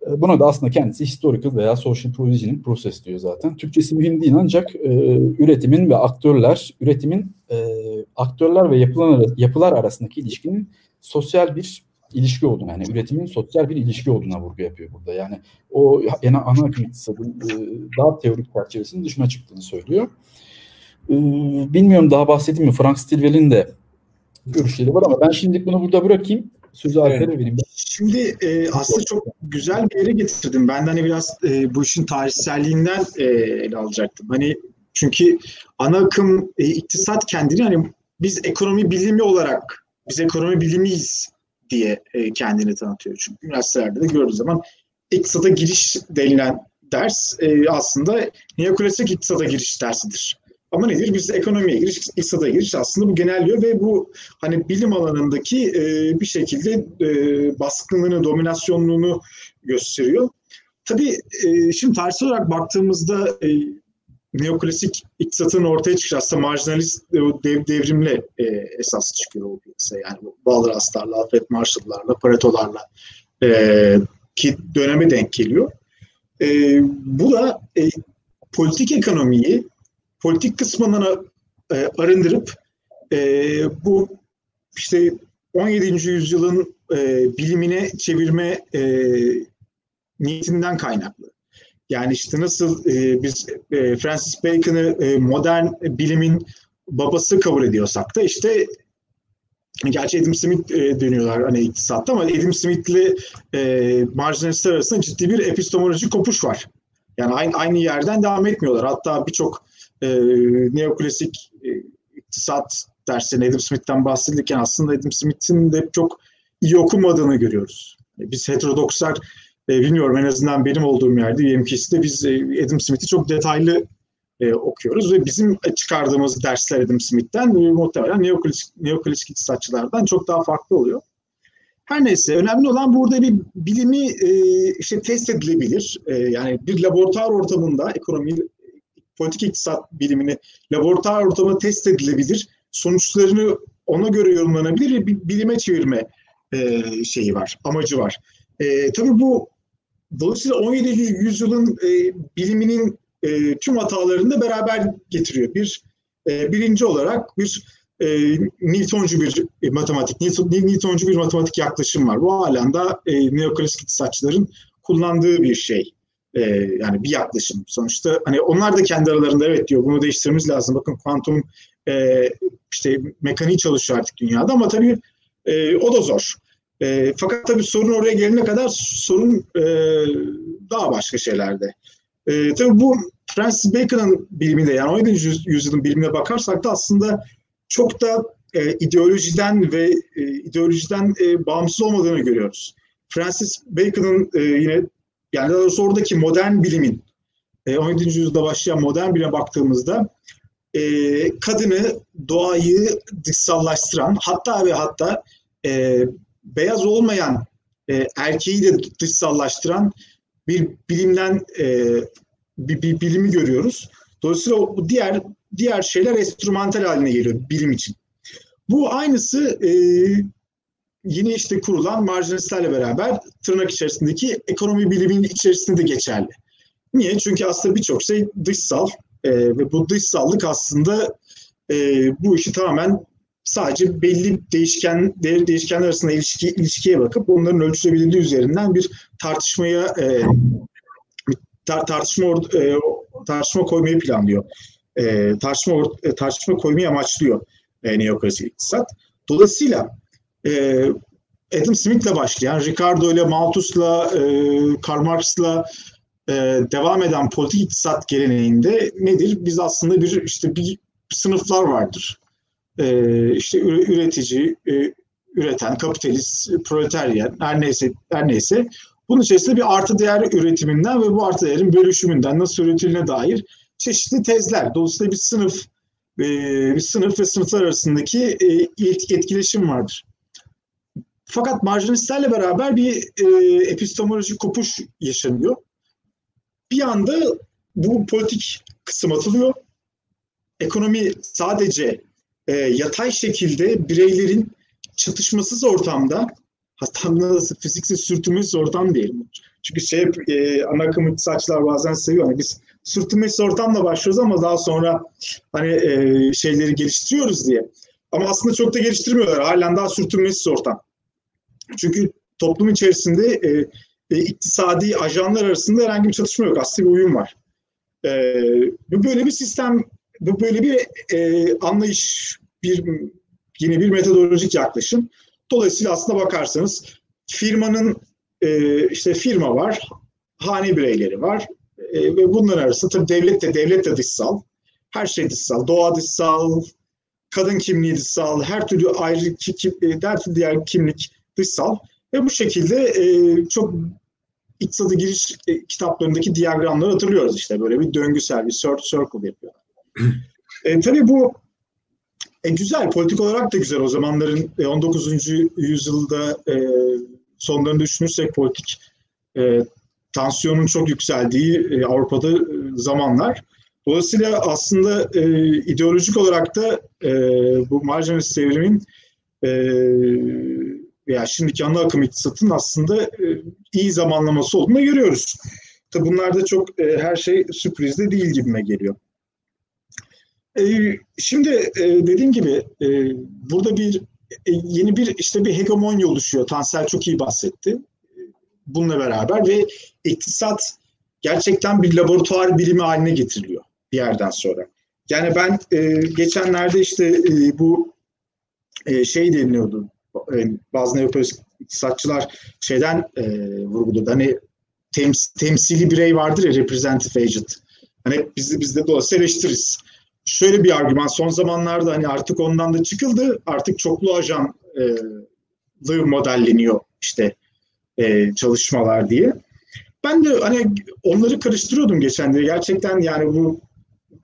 E, 0.08 0.22
buna 0.22 0.40
da 0.40 0.48
aslında 0.48 0.72
kendisi 0.72 1.06
historical 1.06 1.56
veya 1.56 1.76
social 1.76 2.14
provisioning 2.14 2.64
process 2.64 3.06
diyor 3.06 3.20
zaten. 3.20 3.58
Türkçesi 3.58 3.96
mühim 3.96 4.22
değil 4.22 4.34
ancak 4.36 4.76
e, 4.76 5.18
üretimin 5.18 5.90
ve 5.90 5.96
aktörler, 5.96 6.74
üretimin 6.82 7.36
e, 7.52 7.58
aktörler 8.16 8.72
ve 8.72 8.78
yapılar, 8.78 9.26
yapılar 9.38 9.74
arasındaki 9.74 10.22
ilişkinin 10.22 10.70
sosyal 11.02 11.56
bir 11.56 11.89
ilişki 12.14 12.46
olduğuna 12.46 12.72
yani 12.72 12.92
üretimin 12.92 13.26
sosyal 13.26 13.70
bir 13.70 13.76
ilişki 13.76 14.12
olduğuna 14.12 14.42
vurgu 14.42 14.62
yapıyor 14.62 14.90
burada. 14.94 15.14
Yani 15.14 15.40
o 15.72 16.02
yani 16.22 16.38
ana 16.38 16.66
akım 16.66 16.84
iktisadın 16.84 17.40
e, 17.52 17.54
daha 17.98 18.20
teorik 18.20 18.54
çerçevesinin 18.54 19.06
dışına 19.06 19.30
çıktığını 19.30 19.62
söylüyor. 19.62 20.08
E, 21.10 21.14
bilmiyorum 21.74 22.12
daha 22.12 22.28
bahsedeyim 22.28 22.70
mi? 22.70 22.76
Frank 22.76 23.00
Stilwell'in 23.00 23.52
de 23.52 23.72
görüşleri 24.46 24.94
var 24.94 25.04
ama 25.06 25.22
ben 25.22 25.30
şimdi 25.30 25.66
bunu 25.66 25.82
burada 25.82 26.06
bırakayım. 26.06 26.52
Sözü 26.74 27.00
Alper'e 27.00 27.24
evet. 27.24 27.40
vereyim. 27.40 27.58
Şimdi 27.76 28.38
e, 28.42 28.70
aslında 28.70 29.06
çok 29.06 29.28
güzel 29.42 29.90
bir 29.90 30.00
yere 30.00 30.12
getirdim. 30.12 30.68
Ben 30.68 30.86
de 30.86 30.90
hani 30.90 31.06
biraz 31.06 31.38
e, 31.44 31.76
bu 31.76 31.84
işin 31.84 32.06
tarihselliğinden 32.06 33.06
e, 33.18 33.24
ele 33.24 33.78
alacaktım. 33.78 34.30
Hani 34.30 34.56
çünkü 34.94 35.38
ana 35.78 35.98
akım 35.98 36.52
e, 36.58 36.66
iktisat 36.66 37.26
kendini 37.26 37.64
hani 37.64 37.92
biz 38.22 38.40
ekonomi 38.44 38.92
bilimi 38.92 39.24
olarak 39.24 39.86
biz 40.10 40.20
ekonomi 40.20 40.62
bilimiyiz 40.62 41.30
diye 41.70 42.04
e, 42.14 42.34
kendini 42.34 42.76
tanıtıyor. 42.76 43.18
Çünkü 43.20 43.48
üniversitelerde 43.48 44.02
de 44.02 44.06
gördüğü 44.08 44.34
zaman 44.34 44.62
iktisada 45.12 45.50
giriş 45.50 45.98
denilen 46.10 46.60
ders 46.92 47.36
e, 47.40 47.70
aslında 47.70 48.32
neoklasik 48.58 49.12
iktisada 49.12 49.44
giriş 49.44 49.82
dersidir 49.82 50.38
Ama 50.72 50.88
nedir? 50.88 51.14
Biz 51.14 51.30
ekonomiye 51.30 51.78
giriş, 51.78 51.98
iktisada 51.98 52.50
giriş 52.50 52.76
aslında 52.76 53.10
bu 53.10 53.16
genelliyor 53.16 53.64
ve 53.64 53.80
bu 53.80 54.12
hani 54.42 54.70
bilim 54.70 54.94
alanındaki 54.94 55.70
e, 55.70 56.20
bir 56.20 56.26
şekilde 56.26 56.72
e, 57.02 57.10
baskınlığını, 57.60 58.24
dominasyonluğunu 58.24 59.22
gösteriyor. 59.64 60.30
Tabii 60.86 61.18
e, 61.46 61.72
şimdi 61.72 61.96
tarihsel 61.96 62.30
olarak 62.30 62.50
baktığımızda 62.50 63.30
e, 63.44 63.48
neoklasik 64.34 65.04
iktisatın 65.20 65.64
ortaya 65.64 65.96
çıkışı 65.96 66.18
aslında 66.18 66.42
marjinalist 66.42 67.12
dev, 67.14 67.68
devrimle 67.68 68.22
e, 68.38 68.44
esas 68.80 69.14
çıkıyor 69.14 69.46
o 69.46 69.60
piyasa. 69.60 70.00
Yani 70.00 70.34
Walras'larla, 70.36 71.16
Alfred 71.16 71.46
Marshall'larla, 71.50 72.14
Pareto'larla 72.14 72.80
e, 73.44 73.98
ki 74.36 74.58
döneme 74.76 75.10
denk 75.10 75.34
geliyor. 75.34 75.72
E, 76.42 76.80
bu 77.06 77.32
da 77.32 77.62
e, 77.78 77.90
politik 78.52 78.92
ekonomiyi 78.92 79.68
politik 80.20 80.58
kısmından 80.58 81.28
e, 81.74 81.90
arındırıp 81.98 82.54
e, 83.14 83.18
bu 83.86 84.08
işte 84.78 85.12
17. 85.54 86.10
yüzyılın 86.10 86.76
e, 86.94 86.98
bilimine 87.38 87.90
çevirme 87.90 88.60
e, 88.76 88.82
niyetinden 90.20 90.78
kaynaklı. 90.78 91.32
Yani 91.90 92.14
işte 92.14 92.40
nasıl 92.40 92.86
e, 92.86 93.24
biz 93.24 93.46
e, 93.72 93.96
Francis 93.96 94.44
Bacon'ı 94.44 94.98
e, 95.04 95.18
modern 95.18 95.68
bilimin 95.82 96.46
babası 96.88 97.40
kabul 97.40 97.64
ediyorsak 97.64 98.16
da 98.16 98.22
işte 98.22 98.68
gerçi 99.86 100.22
Adam 100.22 100.36
Smith 100.36 100.72
e, 100.72 101.00
dönüyorlar 101.00 101.44
hani 101.44 101.60
iktisatta 101.60 102.14
ama 102.14 102.22
Adam 102.22 102.54
Smith'le 102.54 103.16
e, 103.56 104.06
marjinalistler 104.14 104.72
arasında 104.72 105.02
ciddi 105.02 105.30
bir 105.30 105.40
epistemoloji 105.40 106.10
kopuş 106.10 106.44
var. 106.44 106.68
Yani 107.18 107.34
aynı, 107.34 107.58
aynı 107.58 107.78
yerden 107.78 108.24
devam 108.24 108.46
etmiyorlar. 108.46 108.86
Hatta 108.86 109.28
birçok 109.28 109.66
e, 110.02 110.08
neoklasik 110.74 111.52
e, 111.64 111.70
iktisat 112.16 112.84
derslerinde 113.08 113.50
Adam 113.50 113.60
Smith'ten 113.60 114.06
bahsedilirken 114.06 114.60
aslında 114.60 114.92
Adam 114.92 115.12
Smith'in 115.12 115.72
de 115.72 115.90
çok 115.94 116.20
iyi 116.62 116.78
okumadığını 116.78 117.36
görüyoruz. 117.36 117.98
Biz 118.18 118.50
heterodokslar 118.50 119.18
e, 119.70 119.80
bilmiyorum 119.80 120.18
en 120.18 120.26
azından 120.26 120.66
benim 120.66 120.84
olduğum 120.84 121.18
yerde 121.18 121.58
UMKC'de 121.58 122.02
biz 122.02 122.26
e, 122.26 122.64
Adam 122.66 122.80
Smith'i 122.80 123.08
çok 123.08 123.30
detaylı 123.30 123.88
e, 124.40 124.54
okuyoruz 124.54 125.14
ve 125.14 125.26
bizim 125.26 125.58
çıkardığımız 125.76 126.44
dersler 126.44 126.80
Adam 126.80 127.00
Smith'ten 127.00 127.50
e, 127.50 127.72
muhtemelen 127.72 128.24
neoklasik, 128.24 128.82
neoklasik 128.82 129.30
iktisatçılardan 129.30 130.06
çok 130.06 130.28
daha 130.28 130.44
farklı 130.44 130.78
oluyor. 130.78 131.02
Her 131.86 132.06
neyse 132.06 132.36
önemli 132.36 132.70
olan 132.70 132.94
burada 132.94 133.22
bir 133.22 133.34
bilimi 133.56 134.08
e, 134.08 134.32
işte 134.74 135.02
test 135.02 135.30
edilebilir. 135.30 135.98
E, 136.06 136.16
yani 136.16 136.60
bir 136.62 136.84
laboratuvar 136.84 137.30
ortamında 137.30 137.92
ekonomi, 137.92 138.36
politik 139.18 139.44
iktisat 139.44 139.94
bilimini 139.94 140.38
laboratuvar 140.74 141.26
ortamında 141.26 141.58
test 141.58 141.88
edilebilir. 141.88 142.48
Sonuçlarını 142.72 143.58
ona 143.88 144.08
göre 144.08 144.34
yorumlanabilir 144.34 145.08
bir 145.08 145.18
bilime 145.24 145.58
çevirme 145.58 146.08
e, 146.54 146.84
şeyi 147.04 147.36
var, 147.36 147.58
amacı 147.64 147.98
var. 147.98 148.18
E, 148.60 148.92
tabii 148.92 149.20
bu 149.20 149.50
Dolayısıyla 150.20 150.58
17. 150.58 150.90
yüzyılın 151.02 151.78
e, 151.84 152.14
biliminin 152.38 153.00
e, 153.24 153.58
tüm 153.58 153.78
hatalarını 153.78 154.32
da 154.32 154.42
beraber 154.42 154.88
getiriyor. 155.10 155.54
Bir 155.54 155.84
e, 156.30 156.52
birinci 156.52 156.86
olarak 156.86 157.38
bir 157.38 157.66
e, 158.00 158.08
Newtoncu 158.62 159.22
bir 159.22 159.44
e, 159.64 159.70
matematik, 159.70 160.22
Newton, 160.22 160.52
Newtoncu 160.52 161.08
bir 161.08 161.16
matematik 161.16 161.58
yaklaşım 161.58 162.08
var. 162.08 162.22
Bu 162.22 162.34
halen 162.34 162.74
de 162.74 162.80
e, 163.06 163.36
neoklasik 163.36 163.82
iktisatçıların 163.82 164.50
kullandığı 164.84 165.44
bir 165.44 165.56
şey. 165.56 165.94
E, 166.34 166.42
yani 166.80 167.04
bir 167.04 167.10
yaklaşım. 167.10 167.64
Sonuçta 167.68 168.20
hani 168.26 168.42
onlar 168.42 168.78
da 168.78 168.84
kendi 168.84 169.12
aralarında 169.12 169.46
evet 169.46 169.68
diyor 169.68 169.84
bunu 169.84 170.02
değiştirmemiz 170.02 170.50
lazım. 170.50 170.76
Bakın 170.76 170.96
kuantum 170.96 171.44
e, 171.88 172.24
işte 172.74 172.98
mekaniği 173.22 173.58
çalışıyor 173.58 174.00
artık 174.00 174.18
dünyada 174.18 174.54
ama 174.54 174.68
tabii 174.68 174.98
e, 175.46 175.78
o 175.78 175.96
da 175.96 176.02
zor. 176.02 176.34
E, 176.82 177.14
fakat 177.18 177.48
tabii 177.48 177.64
sorun 177.64 177.94
oraya 177.94 178.14
gelene 178.14 178.44
kadar 178.44 178.70
sorun 178.74 179.46
e, 179.56 179.64
daha 180.70 180.92
başka 180.92 181.18
şeylerde. 181.18 181.74
E, 182.28 182.54
tabii 182.54 182.80
bu 182.80 182.96
Francis 183.36 183.74
Bacon'ın 183.74 184.28
biliminde 184.32 184.74
yani 184.74 184.90
17. 184.90 185.10
yüzyılın 185.46 185.84
bilimine 185.84 186.14
bakarsak 186.14 186.64
da 186.64 186.72
aslında 186.72 187.24
çok 187.68 188.02
da 188.02 188.24
e, 188.54 188.74
ideolojiden 188.74 189.72
ve 189.72 189.92
e, 190.16 190.24
ideolojiden 190.24 191.14
e, 191.22 191.46
bağımsız 191.46 191.82
olmadığını 191.82 192.20
görüyoruz. 192.20 192.76
Francis 193.10 193.58
Bacon'ın 193.66 194.30
e, 194.36 194.42
yine 194.42 194.82
yani 195.34 195.50
daha 195.50 195.58
doğrusu 195.58 195.84
oradaki 195.84 196.16
modern 196.16 196.64
bilimin 196.64 197.04
e, 197.66 197.78
17. 197.78 198.04
yüzyılda 198.04 198.44
başlayan 198.44 198.82
modern 198.82 199.16
bilime 199.16 199.32
baktığımızda 199.32 200.10
e, 200.74 200.82
kadını, 201.40 202.00
doğayı 202.28 203.00
dışsallaştıran 203.26 204.18
hatta 204.22 204.66
ve 204.66 204.74
hatta 204.74 205.24
e, 205.66 206.02
beyaz 206.56 206.86
olmayan 206.86 207.46
e, 207.90 208.08
erkeği 208.18 208.64
de 208.64 208.78
dışsallaştıran 209.02 209.92
bir 210.48 210.68
bilimden 210.90 211.46
e, 211.60 211.96
bir, 212.58 212.82
bir 212.82 213.02
bilimi 213.02 213.32
görüyoruz. 213.32 213.90
Dolayısıyla 214.24 214.60
bu 214.60 214.90
diğer 214.90 215.22
diğer 215.58 215.82
şeyler 215.82 216.16
enstrümantal 216.16 216.84
haline 216.84 217.12
geliyor 217.12 217.50
bilim 217.50 217.72
için. 217.72 217.96
Bu 218.70 218.94
aynısı 218.94 219.60
e, 219.64 219.72
yine 221.06 221.34
işte 221.34 221.62
kurulan 221.62 222.06
marjinalistlerle 222.06 222.72
beraber 222.72 223.20
tırnak 223.46 223.72
içerisindeki 223.72 224.40
ekonomi 224.48 224.92
biliminin 224.92 225.24
içerisinde 225.24 225.78
de 225.78 225.84
geçerli. 225.84 226.30
Niye? 226.94 227.18
Çünkü 227.18 227.46
aslında 227.46 227.76
birçok 227.76 228.04
şey 228.04 228.28
dışsal 228.46 228.88
e, 229.24 229.32
ve 229.32 229.72
bu 229.72 229.90
dışsallık 229.90 230.44
aslında 230.44 231.18
e, 231.72 231.76
bu 232.20 232.36
işi 232.36 232.52
tamamen 232.52 233.06
sadece 233.50 234.02
belli 234.02 234.52
değişken 234.52 235.14
değer 235.18 235.48
değişkenler 235.48 235.86
arasında 235.86 236.12
ilişki, 236.12 236.48
ilişkiye 236.50 237.00
bakıp 237.00 237.30
onların 237.30 237.62
ölçülebilirliği 237.62 238.22
üzerinden 238.22 238.76
bir 238.76 238.90
tartışmaya 239.22 239.86
e, 239.86 240.22
tar, 241.66 241.86
tartışma 241.86 242.28
e, 242.56 242.76
tartışma 243.28 243.64
koymayı 243.64 244.00
planlıyor. 244.00 244.46
E, 244.96 245.34
tartışma 245.42 245.84
e, 246.04 246.16
tartışma 246.16 246.56
koymayı 246.56 246.90
amaçlıyor 246.90 247.42
e, 247.84 248.00
neoklasik 248.00 248.48
iktisat. 248.48 248.88
Dolayısıyla 249.30 249.98
e, 250.46 250.84
Adam 251.62 251.76
Smith'le 251.76 252.16
başlayan, 252.16 252.60
Ricardo 252.60 253.12
ile 253.12 253.24
Malthus'la, 253.24 254.12
e, 254.18 254.22
Karl 254.82 255.02
Marx'la 255.02 255.66
e, 256.30 256.34
devam 256.72 257.04
eden 257.04 257.30
politik 257.30 257.62
iktisat 257.62 258.08
geleneğinde 258.08 258.92
nedir? 259.00 259.38
Biz 259.40 259.60
aslında 259.60 260.02
bir 260.02 260.24
işte 260.24 260.56
bir 260.56 260.78
sınıflar 261.10 261.64
vardır 261.64 262.20
e, 262.80 263.36
işte 263.36 263.60
üretici, 263.60 264.56
e, 264.68 264.94
üreten, 265.36 265.78
kapitalist, 265.78 266.52
proletaryen 266.66 267.36
her 267.40 267.62
neyse 267.62 267.92
her 268.12 268.28
neyse 268.28 268.68
bunun 269.10 269.22
içerisinde 269.22 269.56
bir 269.56 269.78
artı 269.78 270.00
değer 270.00 270.22
üretiminden 270.34 271.02
ve 271.02 271.12
bu 271.12 271.26
artı 271.26 271.46
değerin 271.46 271.74
bölüşümünden 271.74 272.40
nasıl 272.40 272.64
üretildiğine 272.64 273.08
dair 273.08 273.46
çeşitli 273.78 274.24
tezler. 274.24 274.76
Dolayısıyla 274.76 275.12
bir 275.12 275.18
sınıf 275.18 275.66
e, 276.20 276.26
bir 276.76 276.80
sınıf 276.80 277.20
ve 277.20 277.26
sınıflar 277.26 277.62
arasındaki 277.62 278.38
e, 278.80 278.86
etkileşim 279.16 279.70
vardır. 279.70 280.06
Fakat 281.26 281.64
marjinalistlerle 281.64 282.32
beraber 282.32 282.76
bir 282.76 283.04
e, 283.18 283.56
epistemolojik 283.64 284.40
kopuş 284.40 284.80
yaşanıyor. 285.00 285.56
Bir 286.72 286.82
anda 286.82 287.14
bu 287.76 288.06
politik 288.06 288.64
kısım 288.86 289.12
atılıyor. 289.12 289.54
Ekonomi 290.60 291.12
sadece 291.22 292.02
e, 292.50 292.56
yatay 292.56 293.12
şekilde 293.12 293.90
bireylerin 293.90 294.52
çatışmasız 294.98 295.64
ortamda 295.64 296.28
hatta 296.76 297.20
nasıl 297.20 297.56
fiziksel 297.56 297.98
sürtünmesiz 297.98 298.56
ortam 298.56 298.96
diyelim. 298.96 299.30
Çünkü 299.64 299.82
şey 299.82 300.06
e, 300.28 300.64
ana 300.64 300.84
akım 300.84 301.08
iktisatçılar 301.08 301.66
bazen 301.66 301.94
seviyor. 301.94 302.26
Hani 302.26 302.38
biz 302.38 302.62
sürtünmesiz 302.84 303.40
ortamla 303.40 303.84
başlıyoruz 303.84 304.20
ama 304.20 304.42
daha 304.42 304.58
sonra 304.58 305.04
hani 305.52 305.72
e, 305.72 306.34
şeyleri 306.34 306.76
geliştiriyoruz 306.76 307.48
diye. 307.48 307.70
Ama 308.12 308.26
aslında 308.26 308.56
çok 308.56 308.74
da 308.74 308.80
geliştirmiyorlar. 308.80 309.44
Halen 309.44 309.76
daha 309.76 309.90
sürtünmesiz 309.90 310.48
ortam. 310.48 310.82
Çünkü 311.78 312.12
toplum 312.40 312.70
içerisinde 312.70 313.28
e, 313.28 313.66
e, 314.16 314.20
iktisadi 314.20 314.98
ajanlar 314.98 315.46
arasında 315.46 315.84
herhangi 315.84 316.08
bir 316.08 316.14
çatışma 316.14 316.46
yok. 316.46 316.58
Aslında 316.58 316.90
bir 316.90 316.94
uyum 316.94 317.16
var. 317.16 317.36
E, 318.06 318.12
böyle 318.92 319.26
bir 319.26 319.32
sistem 319.32 319.84
bu 320.20 320.40
böyle 320.40 320.62
bir 320.62 320.88
e, 321.16 321.58
anlayış, 321.60 322.40
bir 322.64 322.84
yine 323.60 323.80
bir 323.80 323.90
metodolojik 323.90 324.56
yaklaşım. 324.56 325.10
Dolayısıyla 325.52 325.94
aslında 325.94 326.20
bakarsanız 326.20 326.84
firmanın 327.28 327.96
e, 328.42 328.88
işte 328.88 329.14
firma 329.14 329.56
var, 329.56 329.90
hane 330.38 330.78
bireyleri 330.78 331.22
var 331.22 331.48
e, 331.94 332.16
ve 332.16 332.34
bunların 332.34 332.64
arasında 332.64 332.90
tabii 332.92 333.08
devlet 333.08 333.42
de 333.42 333.54
devlet 333.54 333.86
de 333.86 333.98
dışsal. 333.98 334.42
Her 334.90 335.06
şey 335.06 335.30
dışsal, 335.30 335.68
doğa 335.68 335.96
dışsal, 335.96 336.64
kadın 337.30 337.58
kimliği 337.58 337.96
dışsal, 337.96 338.44
her 338.44 338.68
türlü 338.68 338.90
ayrı 338.90 339.26
e, 339.82 340.00
her 340.02 340.22
türlü 340.22 340.36
diğer 340.36 340.66
kimlik 340.66 341.12
dışsal 341.38 341.76
ve 342.14 342.26
bu 342.26 342.30
şekilde 342.30 342.76
e, 342.76 343.46
çok 343.50 343.74
iktisadi 344.60 344.98
giriş 344.98 345.38
e, 345.48 345.66
kitaplarındaki 345.66 346.36
diyagramları 346.36 346.92
hatırlıyoruz 346.92 347.36
işte 347.36 347.62
böyle 347.62 347.80
bir 347.80 347.94
döngüsel 347.94 348.48
bir 348.48 348.52
circle 348.52 349.28
yapıyor. 349.28 349.54
E, 350.66 350.80
tabii 350.80 351.08
bu 351.08 351.34
e, 352.44 352.50
güzel, 352.50 352.92
politik 352.92 353.20
olarak 353.20 353.54
da 353.54 353.58
güzel. 353.58 353.80
O 353.80 353.88
zamanların 353.88 354.52
e, 354.60 354.68
19. 354.68 355.30
yüzyılda 355.58 356.38
e, 356.48 356.56
sonlarını 357.38 357.80
düşünürsek 357.80 358.36
politik 358.36 358.82
e, 359.38 359.60
tansiyonun 360.14 360.66
çok 360.66 360.90
yükseldiği 360.90 361.68
e, 361.72 361.86
Avrupa'da 361.86 362.32
e, 362.32 362.38
zamanlar. 362.76 363.42
Dolayısıyla 363.88 364.40
aslında 364.40 365.10
e, 365.14 365.48
ideolojik 365.58 366.18
olarak 366.18 366.56
da 366.56 366.82
e, 367.04 367.12
bu 367.70 367.84
marjinalist 367.84 368.38
devrimin 368.38 368.84
e, 369.44 369.50
veya 371.08 371.26
şimdiki 371.26 371.66
ana 371.66 371.80
akım 371.80 372.04
iktisatın 372.04 372.50
aslında 372.50 373.04
e, 373.04 373.42
iyi 373.74 373.92
zamanlaması 373.92 374.58
olduğunu 374.58 374.84
görüyoruz. 374.84 375.36
Tabi 375.92 376.06
bunlarda 376.06 376.46
çok 376.46 376.80
e, 376.80 376.98
her 376.98 377.16
şey 377.16 377.46
sürprizde 377.52 378.12
değil 378.12 378.32
gibime 378.34 378.62
geliyor. 378.62 378.96
E, 380.60 380.64
şimdi 381.18 381.50
e, 381.80 382.08
dediğim 382.08 382.32
gibi 382.32 382.66
e, 382.82 382.88
burada 383.50 383.78
bir 383.78 384.02
e, 384.46 384.52
yeni 384.64 384.96
bir 384.96 385.16
işte 385.18 385.46
bir 385.46 385.54
hegemonya 385.54 386.08
oluşuyor. 386.08 386.48
Tansel 386.48 386.88
çok 386.88 387.08
iyi 387.08 387.20
bahsetti. 387.20 387.78
Bununla 388.68 389.00
beraber 389.00 389.48
ve 389.48 389.68
iktisat 390.04 390.74
gerçekten 391.22 391.84
bir 391.84 391.98
laboratuvar 391.98 392.58
bilimi 392.58 392.82
haline 392.82 393.12
getiriliyor 393.12 393.64
bir 393.92 393.98
yerden 393.98 394.30
sonra. 394.30 394.68
Yani 395.10 395.36
ben 395.36 395.60
geçenlerde 396.16 396.80
işte 396.80 397.22
bu 397.60 397.94
şey 399.06 399.34
deniliyordu. 399.34 399.90
Bazı 400.74 400.98
neopolis 400.98 401.40
iktisatçılar 401.60 402.28
şeyden 402.60 403.10
vurguladı. 403.66 404.10
Hani 404.10 404.40
tems, 404.92 405.28
temsili 405.28 405.92
birey 405.92 406.16
vardır 406.16 406.44
ya 406.44 406.54
representative 406.54 407.24
agent. 407.24 407.56
Hani 408.04 408.30
biz, 408.38 408.60
biz 408.60 408.76
de 408.76 408.88
dolayısıyla 408.88 409.24
eleştiririz. 409.24 409.78
Şöyle 410.32 410.64
bir 410.64 410.78
argüman 410.78 411.08
son 411.08 411.30
zamanlarda 411.30 411.92
hani 411.92 412.08
artık 412.08 412.40
ondan 412.40 412.74
da 412.74 412.84
çıkıldı. 412.84 413.40
Artık 413.46 413.80
çoklu 413.80 414.14
ajan 414.14 414.54
e, 415.90 415.96
modelleniyor 415.96 416.80
işte 417.02 417.36
e, 417.98 418.34
çalışmalar 418.36 419.10
diye. 419.10 419.34
Ben 420.04 420.26
de 420.26 420.40
hani 420.40 420.76
onları 421.04 421.40
karıştırıyordum 421.40 422.00
geçen 422.00 422.34
de. 422.34 422.42
Gerçekten 422.42 423.00
yani 423.00 423.28
bu 423.28 423.62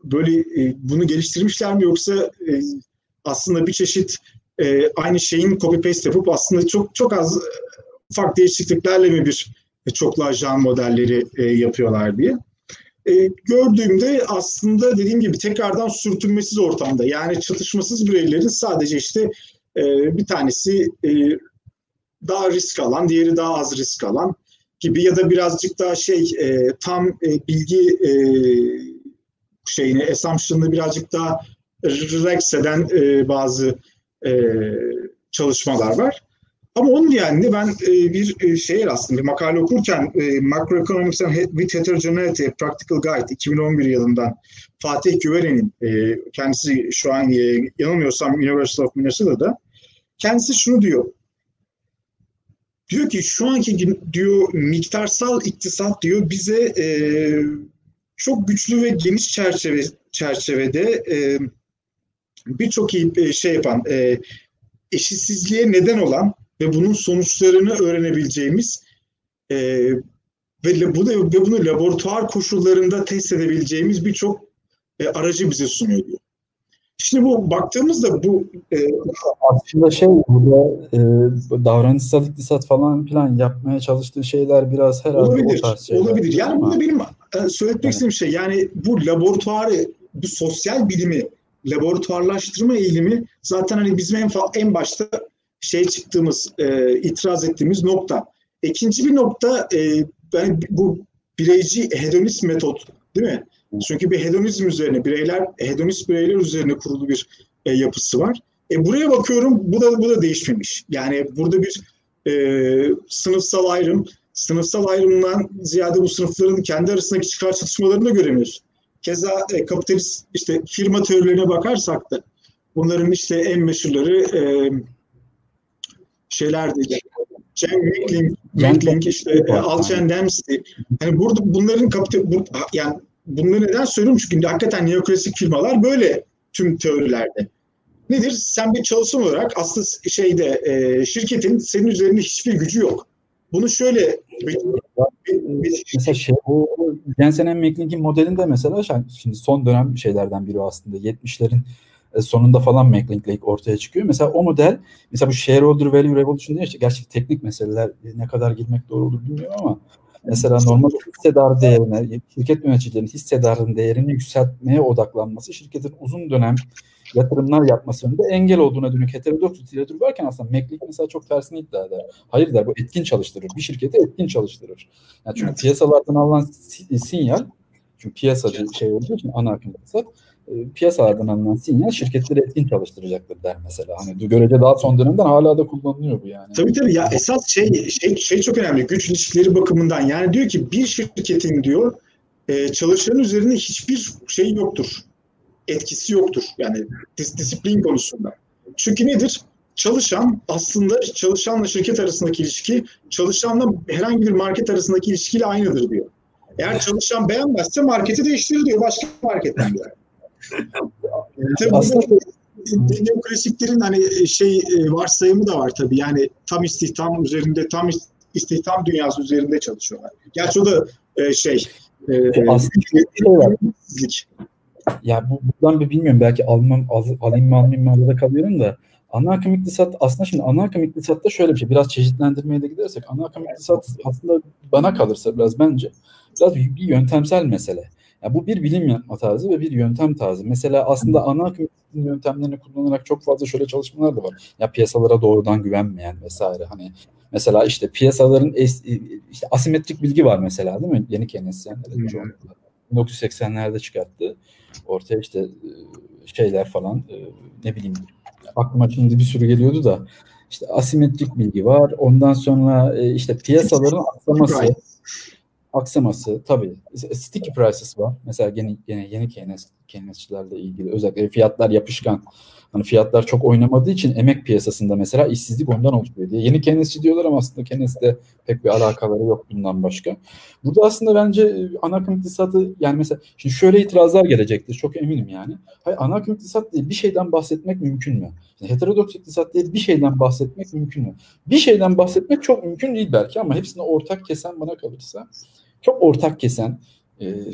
böyle 0.03 0.39
e, 0.39 0.75
bunu 0.77 1.07
geliştirmişler 1.07 1.75
mi 1.75 1.83
yoksa 1.83 2.13
e, 2.15 2.61
aslında 3.23 3.67
bir 3.67 3.73
çeşit 3.73 4.15
e, 4.59 4.91
aynı 4.95 5.19
şeyin 5.19 5.57
copy 5.57 5.89
paste 5.89 6.09
yapıp 6.09 6.29
aslında 6.29 6.67
çok 6.67 6.95
çok 6.95 7.13
az 7.13 7.37
e, 7.37 7.41
ufak 8.11 8.37
değişikliklerle 8.37 9.09
mi 9.09 9.25
bir 9.25 9.91
çoklu 9.93 10.23
ajan 10.23 10.61
modelleri 10.61 11.23
e, 11.37 11.43
yapıyorlar 11.43 12.17
diye. 12.17 12.37
E, 13.09 13.27
gördüğümde 13.43 14.23
aslında 14.27 14.97
dediğim 14.97 15.19
gibi 15.19 15.37
tekrardan 15.37 15.87
sürtünmesiz 15.87 16.59
ortamda 16.59 17.05
yani 17.05 17.41
çatışmasız 17.41 18.07
bireylerin 18.07 18.47
sadece 18.47 18.97
işte 18.97 19.29
e, 19.77 19.83
bir 20.17 20.25
tanesi 20.25 20.87
e, 21.05 21.09
daha 22.27 22.51
risk 22.51 22.79
alan, 22.79 23.09
diğeri 23.09 23.35
daha 23.35 23.55
az 23.55 23.77
risk 23.77 24.03
alan 24.03 24.35
gibi 24.79 25.03
ya 25.03 25.15
da 25.15 25.29
birazcık 25.29 25.79
daha 25.79 25.95
şey 25.95 26.31
e, 26.39 26.67
tam 26.83 27.07
e, 27.07 27.47
bilgi 27.47 27.89
e, 28.07 28.11
şeyini, 29.65 30.05
assumption'ını 30.05 30.71
birazcık 30.71 31.11
daha 31.11 31.39
relax 31.83 32.53
eden 32.53 32.87
e, 32.91 33.27
bazı 33.27 33.79
e, 34.25 34.31
çalışmalar 35.31 35.97
var. 35.97 36.24
Ama 36.75 36.89
onun 36.89 37.11
yani 37.11 37.51
ben 37.53 37.67
e, 37.67 38.13
bir 38.13 38.35
e, 38.43 38.57
şey 38.57 38.85
aslında 38.89 39.21
bir 39.21 39.25
makale 39.25 39.59
okurken 39.59 40.11
e, 40.15 40.39
Macroeconomics 40.39 41.17
with 41.57 41.75
Heterogeneity 41.75 42.45
Practical 42.59 43.01
Guide 43.01 43.33
2011 43.33 43.85
yılından 43.85 44.35
Fatih 44.79 45.19
Güveren'in 45.19 45.73
e, 45.81 46.19
kendisi 46.33 46.89
şu 46.91 47.13
an 47.13 47.31
e, 47.31 47.71
yanılmıyorsam 47.79 48.33
University 48.33 48.81
of 48.81 48.95
Minnesota'da 48.95 49.57
kendisi 50.17 50.53
şunu 50.53 50.81
diyor. 50.81 51.05
Diyor 52.89 53.09
ki 53.09 53.23
şu 53.23 53.47
anki 53.47 53.99
diyor 54.13 54.53
miktarsal 54.53 55.41
iktisat 55.45 56.01
diyor 56.01 56.29
bize 56.29 56.73
e, 56.77 56.88
çok 58.15 58.47
güçlü 58.47 58.81
ve 58.81 58.89
geniş 58.89 59.27
çerçeve 59.27 59.81
çerçevede 60.11 61.03
e, 61.11 61.39
birçok 62.47 62.95
e, 62.95 63.33
şey 63.33 63.53
yapan 63.53 63.83
e, 63.89 64.19
eşitsizliğe 64.91 65.71
neden 65.71 65.99
olan 65.99 66.33
ve 66.61 66.73
bunun 66.73 66.93
sonuçlarını 66.93 67.73
öğrenebileceğimiz 67.73 68.83
e, 69.51 69.57
ve, 70.65 70.95
bu 70.95 71.05
da, 71.05 71.11
ve 71.11 71.45
bunu 71.45 71.65
laboratuvar 71.65 72.27
koşullarında 72.27 73.05
test 73.05 73.33
edebileceğimiz 73.33 74.05
birçok 74.05 74.41
e, 74.99 75.07
aracı 75.07 75.51
bize 75.51 75.67
sunuyor 75.67 76.05
diyor. 76.07 76.19
Şimdi 76.97 77.25
bu 77.25 77.51
baktığımızda 77.51 78.23
bu 78.23 78.43
e, 78.71 78.77
aslında 79.51 79.91
şey 79.91 80.07
burada 80.07 80.87
e, 80.93 80.99
davranışsal 81.65 82.27
iktisat 82.27 82.65
falan 82.65 83.05
filan 83.05 83.35
yapmaya 83.35 83.79
çalıştığı 83.79 84.23
şeyler 84.23 84.71
biraz 84.71 85.05
herhalde 85.05 85.31
olabilir, 85.31 85.59
o 85.59 85.61
tarz 85.61 85.79
şeyler. 85.81 86.01
Olabilir. 86.01 86.33
Yani 86.33 86.61
burada 86.61 86.79
benim 86.79 86.99
e, 86.99 87.49
söylemek 87.49 87.83
evet. 87.83 87.93
istediğim 87.93 88.11
şey 88.11 88.31
yani 88.31 88.69
bu 88.75 89.05
laboratuvarı, 89.05 89.87
bu 90.13 90.27
sosyal 90.27 90.89
bilimi 90.89 91.23
laboratuvarlaştırma 91.65 92.75
eğilimi 92.75 93.25
zaten 93.41 93.77
hani 93.77 93.97
bizim 93.97 94.17
en, 94.17 94.29
en 94.55 94.73
başta 94.73 95.09
şey 95.65 95.86
çıktığımız, 95.86 96.54
e, 96.58 96.97
itiraz 96.99 97.43
ettiğimiz 97.43 97.84
nokta. 97.84 98.25
İkinci 98.62 99.06
bir 99.06 99.15
nokta 99.15 99.67
e, 99.73 99.80
yani 100.34 100.60
bu 100.69 100.99
bireyci 101.39 101.89
hedonist 101.93 102.43
metot 102.43 102.88
değil 103.15 103.28
mi? 103.28 103.43
Çünkü 103.88 104.12
bir 104.12 104.19
hedonizm 104.19 104.67
üzerine, 104.67 105.06
bireyler, 105.06 105.45
hedonist 105.58 106.10
bireyler 106.10 106.36
üzerine 106.36 106.78
kurulu 106.78 107.10
bir 107.10 107.28
e, 107.65 107.73
yapısı 107.73 108.19
var. 108.19 108.39
E, 108.71 108.86
buraya 108.86 109.12
bakıyorum, 109.12 109.60
bu 109.63 109.82
da 109.82 109.97
bu 109.97 110.10
da 110.10 110.21
değişmemiş. 110.21 110.86
Yani 110.89 111.28
burada 111.36 111.63
bir 111.63 111.82
e, 112.28 112.32
sınıfsal 113.10 113.65
ayrım, 113.65 114.06
sınıfsal 114.34 114.88
ayrımdan 114.88 115.49
ziyade 115.62 116.01
bu 116.01 116.10
sınıfların 116.10 116.62
kendi 116.62 116.91
arasındaki 116.91 117.28
çıkar 117.28 117.54
çatışmalarını 117.54 118.06
da 118.06 118.10
göremiyoruz. 118.10 118.62
Keza 119.01 119.32
e, 119.54 119.65
kapitalist 119.65 120.25
işte 120.34 120.62
firma 120.67 121.04
teorilerine 121.04 121.49
bakarsak 121.49 122.12
da 122.12 122.21
bunların 122.75 123.12
işte 123.12 123.36
en 123.36 123.60
meşhurları 123.60 124.38
e, 124.38 124.71
şeylerdi. 126.29 126.81
Jen 127.55 127.85
Mackling, 127.85 128.38
Mackling 128.53 129.07
işte 129.07 129.31
e, 129.47 129.53
Alcen 129.53 130.09
Dempsey. 130.09 130.63
Hani 131.01 131.17
burada 131.17 131.39
bunların 131.43 131.89
kapital 131.89 132.31
bu, 132.31 132.45
yani 132.73 132.95
bunları 133.25 133.61
neden 133.61 133.85
söylüyorum? 133.85 134.21
Çünkü 134.31 134.47
hakikaten 134.47 134.85
neoklasik 134.85 135.38
firmalar 135.38 135.83
böyle 135.83 136.23
tüm 136.53 136.77
teorilerde. 136.77 137.47
Nedir? 138.09 138.31
Sen 138.31 138.73
bir 138.73 138.83
çalışan 138.83 139.21
olarak 139.21 139.51
aslında 139.55 139.88
şeyde 140.09 140.61
e, 140.65 141.05
şirketin 141.05 141.57
senin 141.57 141.88
üzerinde 141.88 142.21
hiçbir 142.21 142.53
gücü 142.53 142.79
yok. 142.79 143.07
Bunu 143.51 143.69
şöyle 143.69 144.19
mesela 145.95 146.13
şey 146.13 146.35
o 146.45 146.67
Jensen 147.19 147.57
McLink'in 147.57 148.01
modelinde 148.01 148.45
mesela 148.45 148.83
şimdi 149.21 149.35
son 149.35 149.65
dönem 149.65 149.97
şeylerden 149.97 150.47
biri 150.47 150.61
aslında 150.61 150.97
70'lerin 150.97 151.55
e, 151.55 151.59
sonunda 152.21 152.60
falan 152.60 152.89
McLink 152.89 153.28
Lake 153.28 153.43
ortaya 153.43 153.78
çıkıyor. 153.78 154.06
Mesela 154.06 154.32
o 154.32 154.43
model 154.43 154.80
mesela 155.12 155.30
bu 155.30 155.34
shareholder 155.34 155.86
value 155.86 156.15
revolution 156.15 156.56
diye 156.56 156.65
işte 156.65 156.78
gerçi 156.78 157.10
teknik 157.10 157.43
meseleler 157.43 157.91
ne 158.15 158.28
kadar 158.28 158.51
girmek 158.51 158.89
doğru 158.89 159.06
olur 159.06 159.25
bilmiyorum 159.25 159.56
ama 159.60 159.80
mesela 160.23 160.60
normal 160.65 160.89
hissedar 161.17 161.62
değerine, 161.62 162.19
şirket 162.36 162.65
yöneticilerinin 162.65 163.10
hissedarın 163.10 163.75
değerini 163.75 164.12
yükseltmeye 164.12 164.82
odaklanması 164.82 165.53
şirketin 165.53 165.93
uzun 165.99 166.30
dönem 166.30 166.55
yatırımlar 167.16 167.70
yapmasının 167.70 168.18
da 168.18 168.30
engel 168.30 168.59
olduğuna 168.59 168.93
dönük 168.93 169.13
heterodoks 169.13 169.59
literatür 169.59 170.01
varken 170.01 170.26
aslında 170.26 170.49
McLeod 170.49 170.82
mesela 170.88 171.07
çok 171.07 171.30
tersini 171.30 171.59
iddia 171.59 171.86
eder. 171.86 172.01
Hayır 172.30 172.53
der 172.53 172.68
bu 172.68 172.72
etkin 172.72 173.03
çalıştırır. 173.03 173.47
Bir 173.55 173.61
şirketi 173.61 173.97
etkin 173.97 174.28
çalıştırır. 174.28 174.89
Yani 175.26 175.36
çünkü 175.36 175.49
evet. 175.49 175.61
piyasalardan 175.61 176.16
alınan 176.16 176.49
sinyal 176.97 177.45
çünkü 177.97 178.13
piyasacı 178.13 178.66
şey 178.74 178.93
olduğu 178.93 179.16
için 179.16 179.32
ana 179.34 179.51
akım 179.51 179.72
iktisat 179.72 180.05
e, 180.47 180.69
piyasalardan 180.75 181.27
alınan 181.27 181.55
sinyal 181.55 181.91
şirketleri 181.91 182.39
etkin 182.39 182.67
çalıştıracaktır 182.67 183.43
der 183.43 183.57
mesela. 183.63 183.95
Hani 183.97 184.29
görece 184.29 184.61
daha 184.61 184.75
son 184.75 184.99
dönemden 184.99 185.25
hala 185.25 185.57
da 185.57 185.67
kullanılıyor 185.67 186.21
bu 186.23 186.27
yani. 186.27 186.53
Tabii 186.53 186.73
tabii 186.73 186.93
ya 186.93 187.09
esas 187.13 187.47
şey 187.47 187.89
şey 187.89 188.15
şey 188.15 188.41
çok 188.41 188.57
önemli 188.57 188.87
güç 188.87 189.09
ilişkileri 189.09 189.55
bakımından. 189.55 190.01
Yani 190.01 190.33
diyor 190.33 190.49
ki 190.49 190.71
bir 190.71 190.85
şirketin 190.85 191.63
diyor 191.63 191.93
e, 192.47 192.67
çalışanın 192.67 193.19
üzerinde 193.19 193.55
hiçbir 193.55 194.13
şey 194.27 194.53
yoktur. 194.53 194.97
Etkisi 195.67 196.13
yoktur. 196.13 196.43
Yani 196.57 196.85
dis, 197.17 197.37
disiplin 197.37 197.81
konusunda. 197.81 198.35
Çünkü 198.77 199.07
nedir? 199.07 199.41
Çalışan 199.75 200.41
aslında 200.47 201.01
çalışanla 201.01 201.67
şirket 201.67 201.99
arasındaki 201.99 202.43
ilişki 202.43 202.83
çalışanla 203.09 203.65
herhangi 203.89 204.21
bir 204.21 204.31
market 204.31 204.69
arasındaki 204.69 205.09
ilişkiyle 205.09 205.45
aynıdır 205.45 205.89
diyor. 205.89 206.05
Eğer 206.59 206.79
çalışan 206.79 207.29
beğenmezse 207.29 207.81
marketi 207.81 208.25
değiştirir 208.25 208.65
diyor. 208.65 208.81
Başka 208.81 209.07
marketten 209.23 209.73
gider. 209.73 209.91
Tabii 211.59 211.71
Aslında 211.71 212.05
neoklasiklerin 213.01 213.79
hani 213.79 214.27
şey 214.27 214.57
e, 214.57 214.91
varsayımı 214.91 215.47
da 215.47 215.59
var 215.59 215.71
tabii. 215.77 215.99
Yani 215.99 216.29
tam 216.49 216.63
istihdam 216.63 217.23
üzerinde, 217.23 217.67
tam 217.67 217.89
istihdam 218.33 218.85
dünyası 218.85 219.21
üzerinde 219.21 219.59
çalışıyorlar. 219.59 220.11
Gerçi 220.33 220.61
o 220.61 220.65
da 220.65 220.85
e, 221.17 221.33
şey 221.33 221.65
e, 222.09 222.49
aslında 222.49 222.85
şey 222.91 223.25
var. 223.25 223.55
ya 225.03 225.29
bu, 225.29 225.39
buradan 225.61 225.79
bir 225.79 225.89
bilmiyorum 225.89 226.21
belki 226.21 226.45
almam 226.45 226.85
al, 226.89 227.05
alayım 227.21 227.49
mı 227.49 227.55
almayayım 227.55 227.83
mı 227.83 227.91
arada 227.91 228.15
kalıyorum 228.15 228.59
da 228.59 228.77
ana 229.11 229.31
akım 229.31 229.53
iktisat 229.53 229.95
aslında 229.99 230.25
şimdi 230.25 230.43
ana 230.43 230.63
akım 230.63 230.83
iktisatta 230.83 231.29
şöyle 231.29 231.53
bir 231.53 231.59
şey 231.59 231.69
biraz 231.69 231.89
çeşitlendirmeye 231.89 232.61
de 232.61 232.67
gidersek 232.67 233.03
ana 233.07 233.25
akım 233.25 233.43
iktisat 233.43 233.89
aslında 234.03 234.41
bana 234.71 234.93
kalırsa 234.93 235.37
biraz 235.37 235.59
bence 235.59 235.91
biraz 236.39 236.55
bir, 236.55 236.75
bir 236.75 236.81
yöntemsel 236.81 237.45
mesele. 237.45 237.89
Yani 238.26 238.34
bu 238.34 238.47
bir 238.47 238.63
bilim 238.63 238.88
yapma 238.88 239.17
tarzı 239.17 239.49
ve 239.49 239.59
bir 239.59 239.71
yöntem 239.71 240.15
tarzı. 240.15 240.45
Mesela 240.45 240.86
aslında 240.86 241.23
ana 241.23 241.43
akım 241.43 241.67
yöntemlerini 241.93 242.59
kullanarak 242.59 243.05
çok 243.05 243.23
fazla 243.23 243.45
şöyle 243.45 243.65
çalışmalar 243.65 244.15
da 244.15 244.23
var. 244.23 244.53
Ya 244.59 244.71
piyasalara 244.71 245.21
doğrudan 245.21 245.63
güvenmeyen 245.63 246.21
vesaire. 246.21 246.65
Hani 246.65 246.91
mesela 247.32 247.65
işte 247.65 247.89
piyasaların 247.91 248.53
es, 248.55 248.84
işte 249.32 249.47
asimetrik 249.51 250.03
bilgi 250.03 250.26
var 250.26 250.39
mesela 250.39 250.82
değil 250.82 250.91
mi? 250.91 251.05
Yeni 251.09 251.28
Keynesyenler. 251.28 251.84
1980'lerde 252.93 253.80
çıkarttı. 253.80 254.36
Ortaya 254.86 255.19
işte 255.19 255.45
şeyler 256.26 256.69
falan 256.69 257.03
ne 257.63 257.76
bileyim 257.76 257.93
aklıma 258.55 258.89
şimdi 258.89 259.17
bir 259.17 259.23
sürü 259.23 259.47
geliyordu 259.47 259.84
da 259.84 259.99
işte 260.51 260.67
asimetrik 260.67 261.38
bilgi 261.38 261.65
var. 261.65 261.93
Ondan 261.97 262.34
sonra 262.34 263.03
işte 263.03 263.38
piyasaların 263.38 264.05
aksaması 264.15 264.76
aksaması 265.76 266.43
tabii. 266.43 266.76
Sticky 266.95 267.53
prices 267.55 267.99
var. 267.99 268.13
Mesela 268.26 268.51
yeni, 268.55 268.78
yeni, 268.88 269.07
yeni 269.11 269.30
Keynes, 269.30 269.67
Keynesçilerle 269.88 270.59
ilgili 270.59 270.91
özellikle 270.91 271.30
fiyatlar 271.30 271.69
yapışkan. 271.69 272.23
Hani 272.76 272.84
fiyatlar 272.84 273.26
çok 273.26 273.45
oynamadığı 273.45 273.91
için 273.91 274.15
emek 274.15 274.45
piyasasında 274.45 274.95
mesela 274.95 275.28
işsizlik 275.28 275.69
ondan 275.69 275.93
oluşuyor 275.93 276.30
diye. 276.30 276.41
Yeni 276.41 276.61
Keynesçi 276.61 277.01
diyorlar 277.01 277.26
ama 277.26 277.38
aslında 277.38 277.63
Keynes'te 277.63 278.17
pek 278.45 278.63
bir 278.63 278.69
alakaları 278.69 279.23
yok 279.23 279.45
bundan 279.51 279.84
başka. 279.84 280.17
Burada 280.63 280.82
aslında 280.82 281.15
bence 281.15 281.69
ana 281.82 281.95
akım 281.95 282.17
iktisatı 282.17 282.73
yani 282.80 282.97
mesela 282.97 283.21
şimdi 283.38 283.55
şöyle 283.55 283.82
itirazlar 283.82 284.26
gelecektir 284.26 284.73
çok 284.73 284.97
eminim 284.97 285.28
yani. 285.28 285.57
Hayır 285.84 285.97
ana 286.01 286.15
akım 286.15 286.34
iktisat 286.34 286.73
diye 286.73 286.89
bir 286.89 286.93
şeyden 286.93 287.32
bahsetmek 287.32 287.82
mümkün 287.82 288.19
mü? 288.19 288.30
Yani 288.61 288.71
heterodoks 288.71 289.15
iktisat 289.15 289.53
diye 289.53 289.73
bir 289.73 289.80
şeyden 289.80 290.19
bahsetmek 290.19 290.73
mümkün 290.73 291.03
mü? 291.03 291.15
Bir 291.47 291.57
şeyden 291.57 291.97
bahsetmek 291.97 292.43
çok 292.43 292.63
mümkün 292.63 292.95
değil 292.95 293.09
belki 293.11 293.39
ama 293.39 293.55
hepsini 293.55 293.84
ortak 293.84 294.26
kesen 294.26 294.59
bana 294.59 294.78
kalırsa 294.78 295.28
çok 295.86 296.03
ortak 296.03 296.39
kesen, 296.39 296.79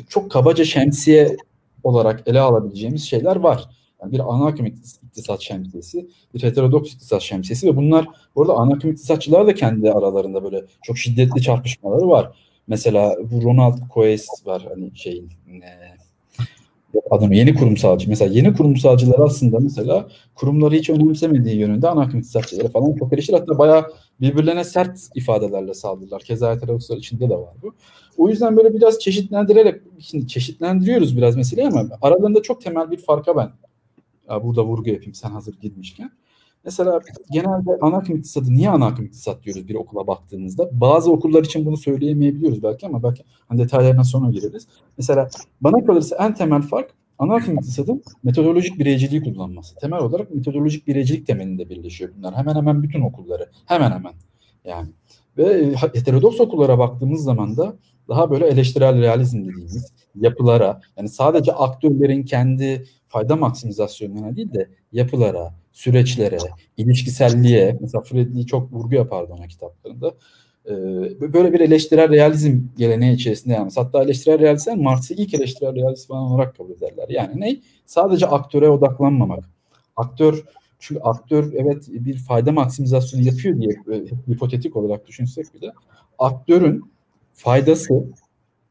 çok 0.08 0.30
kabaca 0.30 0.64
şemsiye 0.64 1.36
olarak 1.82 2.22
ele 2.26 2.40
alabileceğimiz 2.40 3.04
şeyler 3.04 3.36
var. 3.36 3.68
Yani 4.02 4.12
bir 4.12 4.34
ana 4.34 4.46
akım 4.46 4.66
iktisat 4.66 5.40
şemsiyesi, 5.40 6.08
bir 6.34 6.42
heterodoks 6.42 6.92
iktisat 6.92 7.22
şemsiyesi 7.22 7.66
ve 7.66 7.76
bunlar 7.76 8.06
burada 8.36 8.54
ana 8.54 8.74
akım 8.74 8.90
iktisatçılar 8.90 9.46
da 9.46 9.54
kendi 9.54 9.92
aralarında 9.92 10.44
böyle 10.44 10.64
çok 10.82 10.98
şiddetli 10.98 11.42
çarpışmaları 11.42 12.08
var. 12.08 12.36
Mesela 12.66 13.16
bu 13.30 13.42
Ronald 13.42 13.78
Coase 13.94 14.26
var 14.44 14.66
hani 14.68 14.90
şeyin 14.94 15.30
adını 17.10 17.34
yeni 17.34 17.54
kurumsalcı. 17.54 18.08
Mesela 18.08 18.34
yeni 18.34 18.54
kurumsalcılar 18.54 19.18
aslında 19.18 19.58
mesela 19.58 20.08
kurumları 20.34 20.74
hiç 20.74 20.90
önemsemediği 20.90 21.56
yönünde 21.56 21.88
ana 21.88 22.00
akım 22.00 22.18
iktisatçıları 22.18 22.68
falan 22.68 22.94
çok 22.94 23.12
eleştir. 23.12 23.32
Hatta 23.32 23.58
bayağı 23.58 23.84
birbirlerine 24.20 24.64
sert 24.64 24.98
ifadelerle 25.14 25.74
saldırırlar. 25.74 26.22
Keza 26.22 26.54
heterodokslar 26.54 26.96
içinde 26.96 27.30
de 27.30 27.34
var 27.34 27.54
bu. 27.62 27.74
O 28.18 28.28
yüzden 28.28 28.56
böyle 28.56 28.74
biraz 28.74 28.98
çeşitlendirerek, 28.98 29.80
şimdi 29.98 30.28
çeşitlendiriyoruz 30.28 31.16
biraz 31.16 31.36
meseleyi 31.36 31.68
ama 31.68 31.84
aralarında 32.02 32.42
çok 32.42 32.60
temel 32.60 32.90
bir 32.90 32.98
farka 32.98 33.36
ben 33.36 33.50
burada 34.42 34.64
vurgu 34.64 34.90
yapayım 34.90 35.14
sen 35.14 35.30
hazır 35.30 35.54
girmişken. 35.60 36.10
Mesela 36.64 37.00
genelde 37.30 37.70
ana 37.80 37.96
akım 37.96 38.16
iktisadı 38.16 38.54
niye 38.54 38.70
ana 38.70 38.86
akım 38.86 39.04
iktisat 39.04 39.42
diyoruz 39.42 39.68
bir 39.68 39.74
okula 39.74 40.06
baktığımızda? 40.06 40.80
Bazı 40.80 41.12
okullar 41.12 41.44
için 41.44 41.66
bunu 41.66 41.76
söyleyemeyebiliyoruz 41.76 42.62
belki 42.62 42.86
ama 42.86 43.02
belki 43.02 43.24
hani 43.48 43.58
detaylarına 43.58 44.04
sonra 44.04 44.30
gireriz. 44.30 44.66
Mesela 44.98 45.28
bana 45.60 45.86
kalırsa 45.86 46.16
en 46.16 46.34
temel 46.34 46.62
fark 46.62 46.90
ana 47.18 47.34
akım 47.34 47.54
iktisadın 47.54 48.02
metodolojik 48.24 48.78
bireyciliği 48.78 49.22
kullanması. 49.22 49.74
Temel 49.76 50.00
olarak 50.00 50.34
metodolojik 50.34 50.86
bireycilik 50.86 51.26
temelinde 51.26 51.70
birleşiyor 51.70 52.10
bunlar. 52.18 52.34
Hemen 52.34 52.54
hemen 52.54 52.82
bütün 52.82 53.00
okulları. 53.00 53.50
Hemen 53.66 53.90
hemen 53.90 54.12
yani. 54.64 54.88
Ve 55.38 55.74
heterodoks 55.74 56.40
okullara 56.40 56.78
baktığımız 56.78 57.24
zaman 57.24 57.56
da 57.56 57.76
daha 58.08 58.30
böyle 58.30 58.46
eleştirel 58.46 59.00
realizm 59.00 59.38
dediğimiz 59.44 59.92
yapılara 60.14 60.80
yani 60.96 61.08
sadece 61.08 61.52
aktörlerin 61.52 62.22
kendi 62.22 62.84
fayda 63.08 63.36
maksimizasyonlarına 63.36 64.36
değil 64.36 64.52
de 64.52 64.68
yapılara, 64.92 65.54
süreçlere, 65.72 66.38
ilişkiselliğe 66.76 67.78
mesela 67.80 68.02
Fredli 68.02 68.46
çok 68.46 68.72
vurgu 68.72 68.94
yapardı 68.94 69.32
ona 69.32 69.46
kitaplarında. 69.46 70.14
Ee, 70.66 70.72
böyle 71.32 71.52
bir 71.52 71.60
eleştirel 71.60 72.10
realizm 72.10 72.60
geleneği 72.76 73.14
içerisinde 73.14 73.54
yani. 73.54 73.72
Hatta 73.76 74.02
eleştirel 74.02 74.38
realizm 74.38 74.82
Marx'ı 74.82 75.14
ilk 75.14 75.34
eleştirel 75.34 75.74
realizm 75.74 76.08
falan 76.08 76.22
olarak 76.22 76.56
kabul 76.56 76.70
ederler. 76.70 77.08
Yani 77.08 77.40
ne? 77.40 77.56
Sadece 77.86 78.26
aktöre 78.26 78.68
odaklanmamak. 78.68 79.44
Aktör 79.96 80.44
çünkü 80.78 81.00
aktör 81.00 81.52
evet 81.52 81.88
bir 81.88 82.16
fayda 82.16 82.52
maksimizasyonu 82.52 83.26
yapıyor 83.26 83.60
diye 83.60 84.04
hipotetik 84.30 84.76
olarak 84.76 85.06
düşünsek 85.06 85.54
bile 85.54 85.72
aktörün 86.18 86.84
faydası 87.34 88.04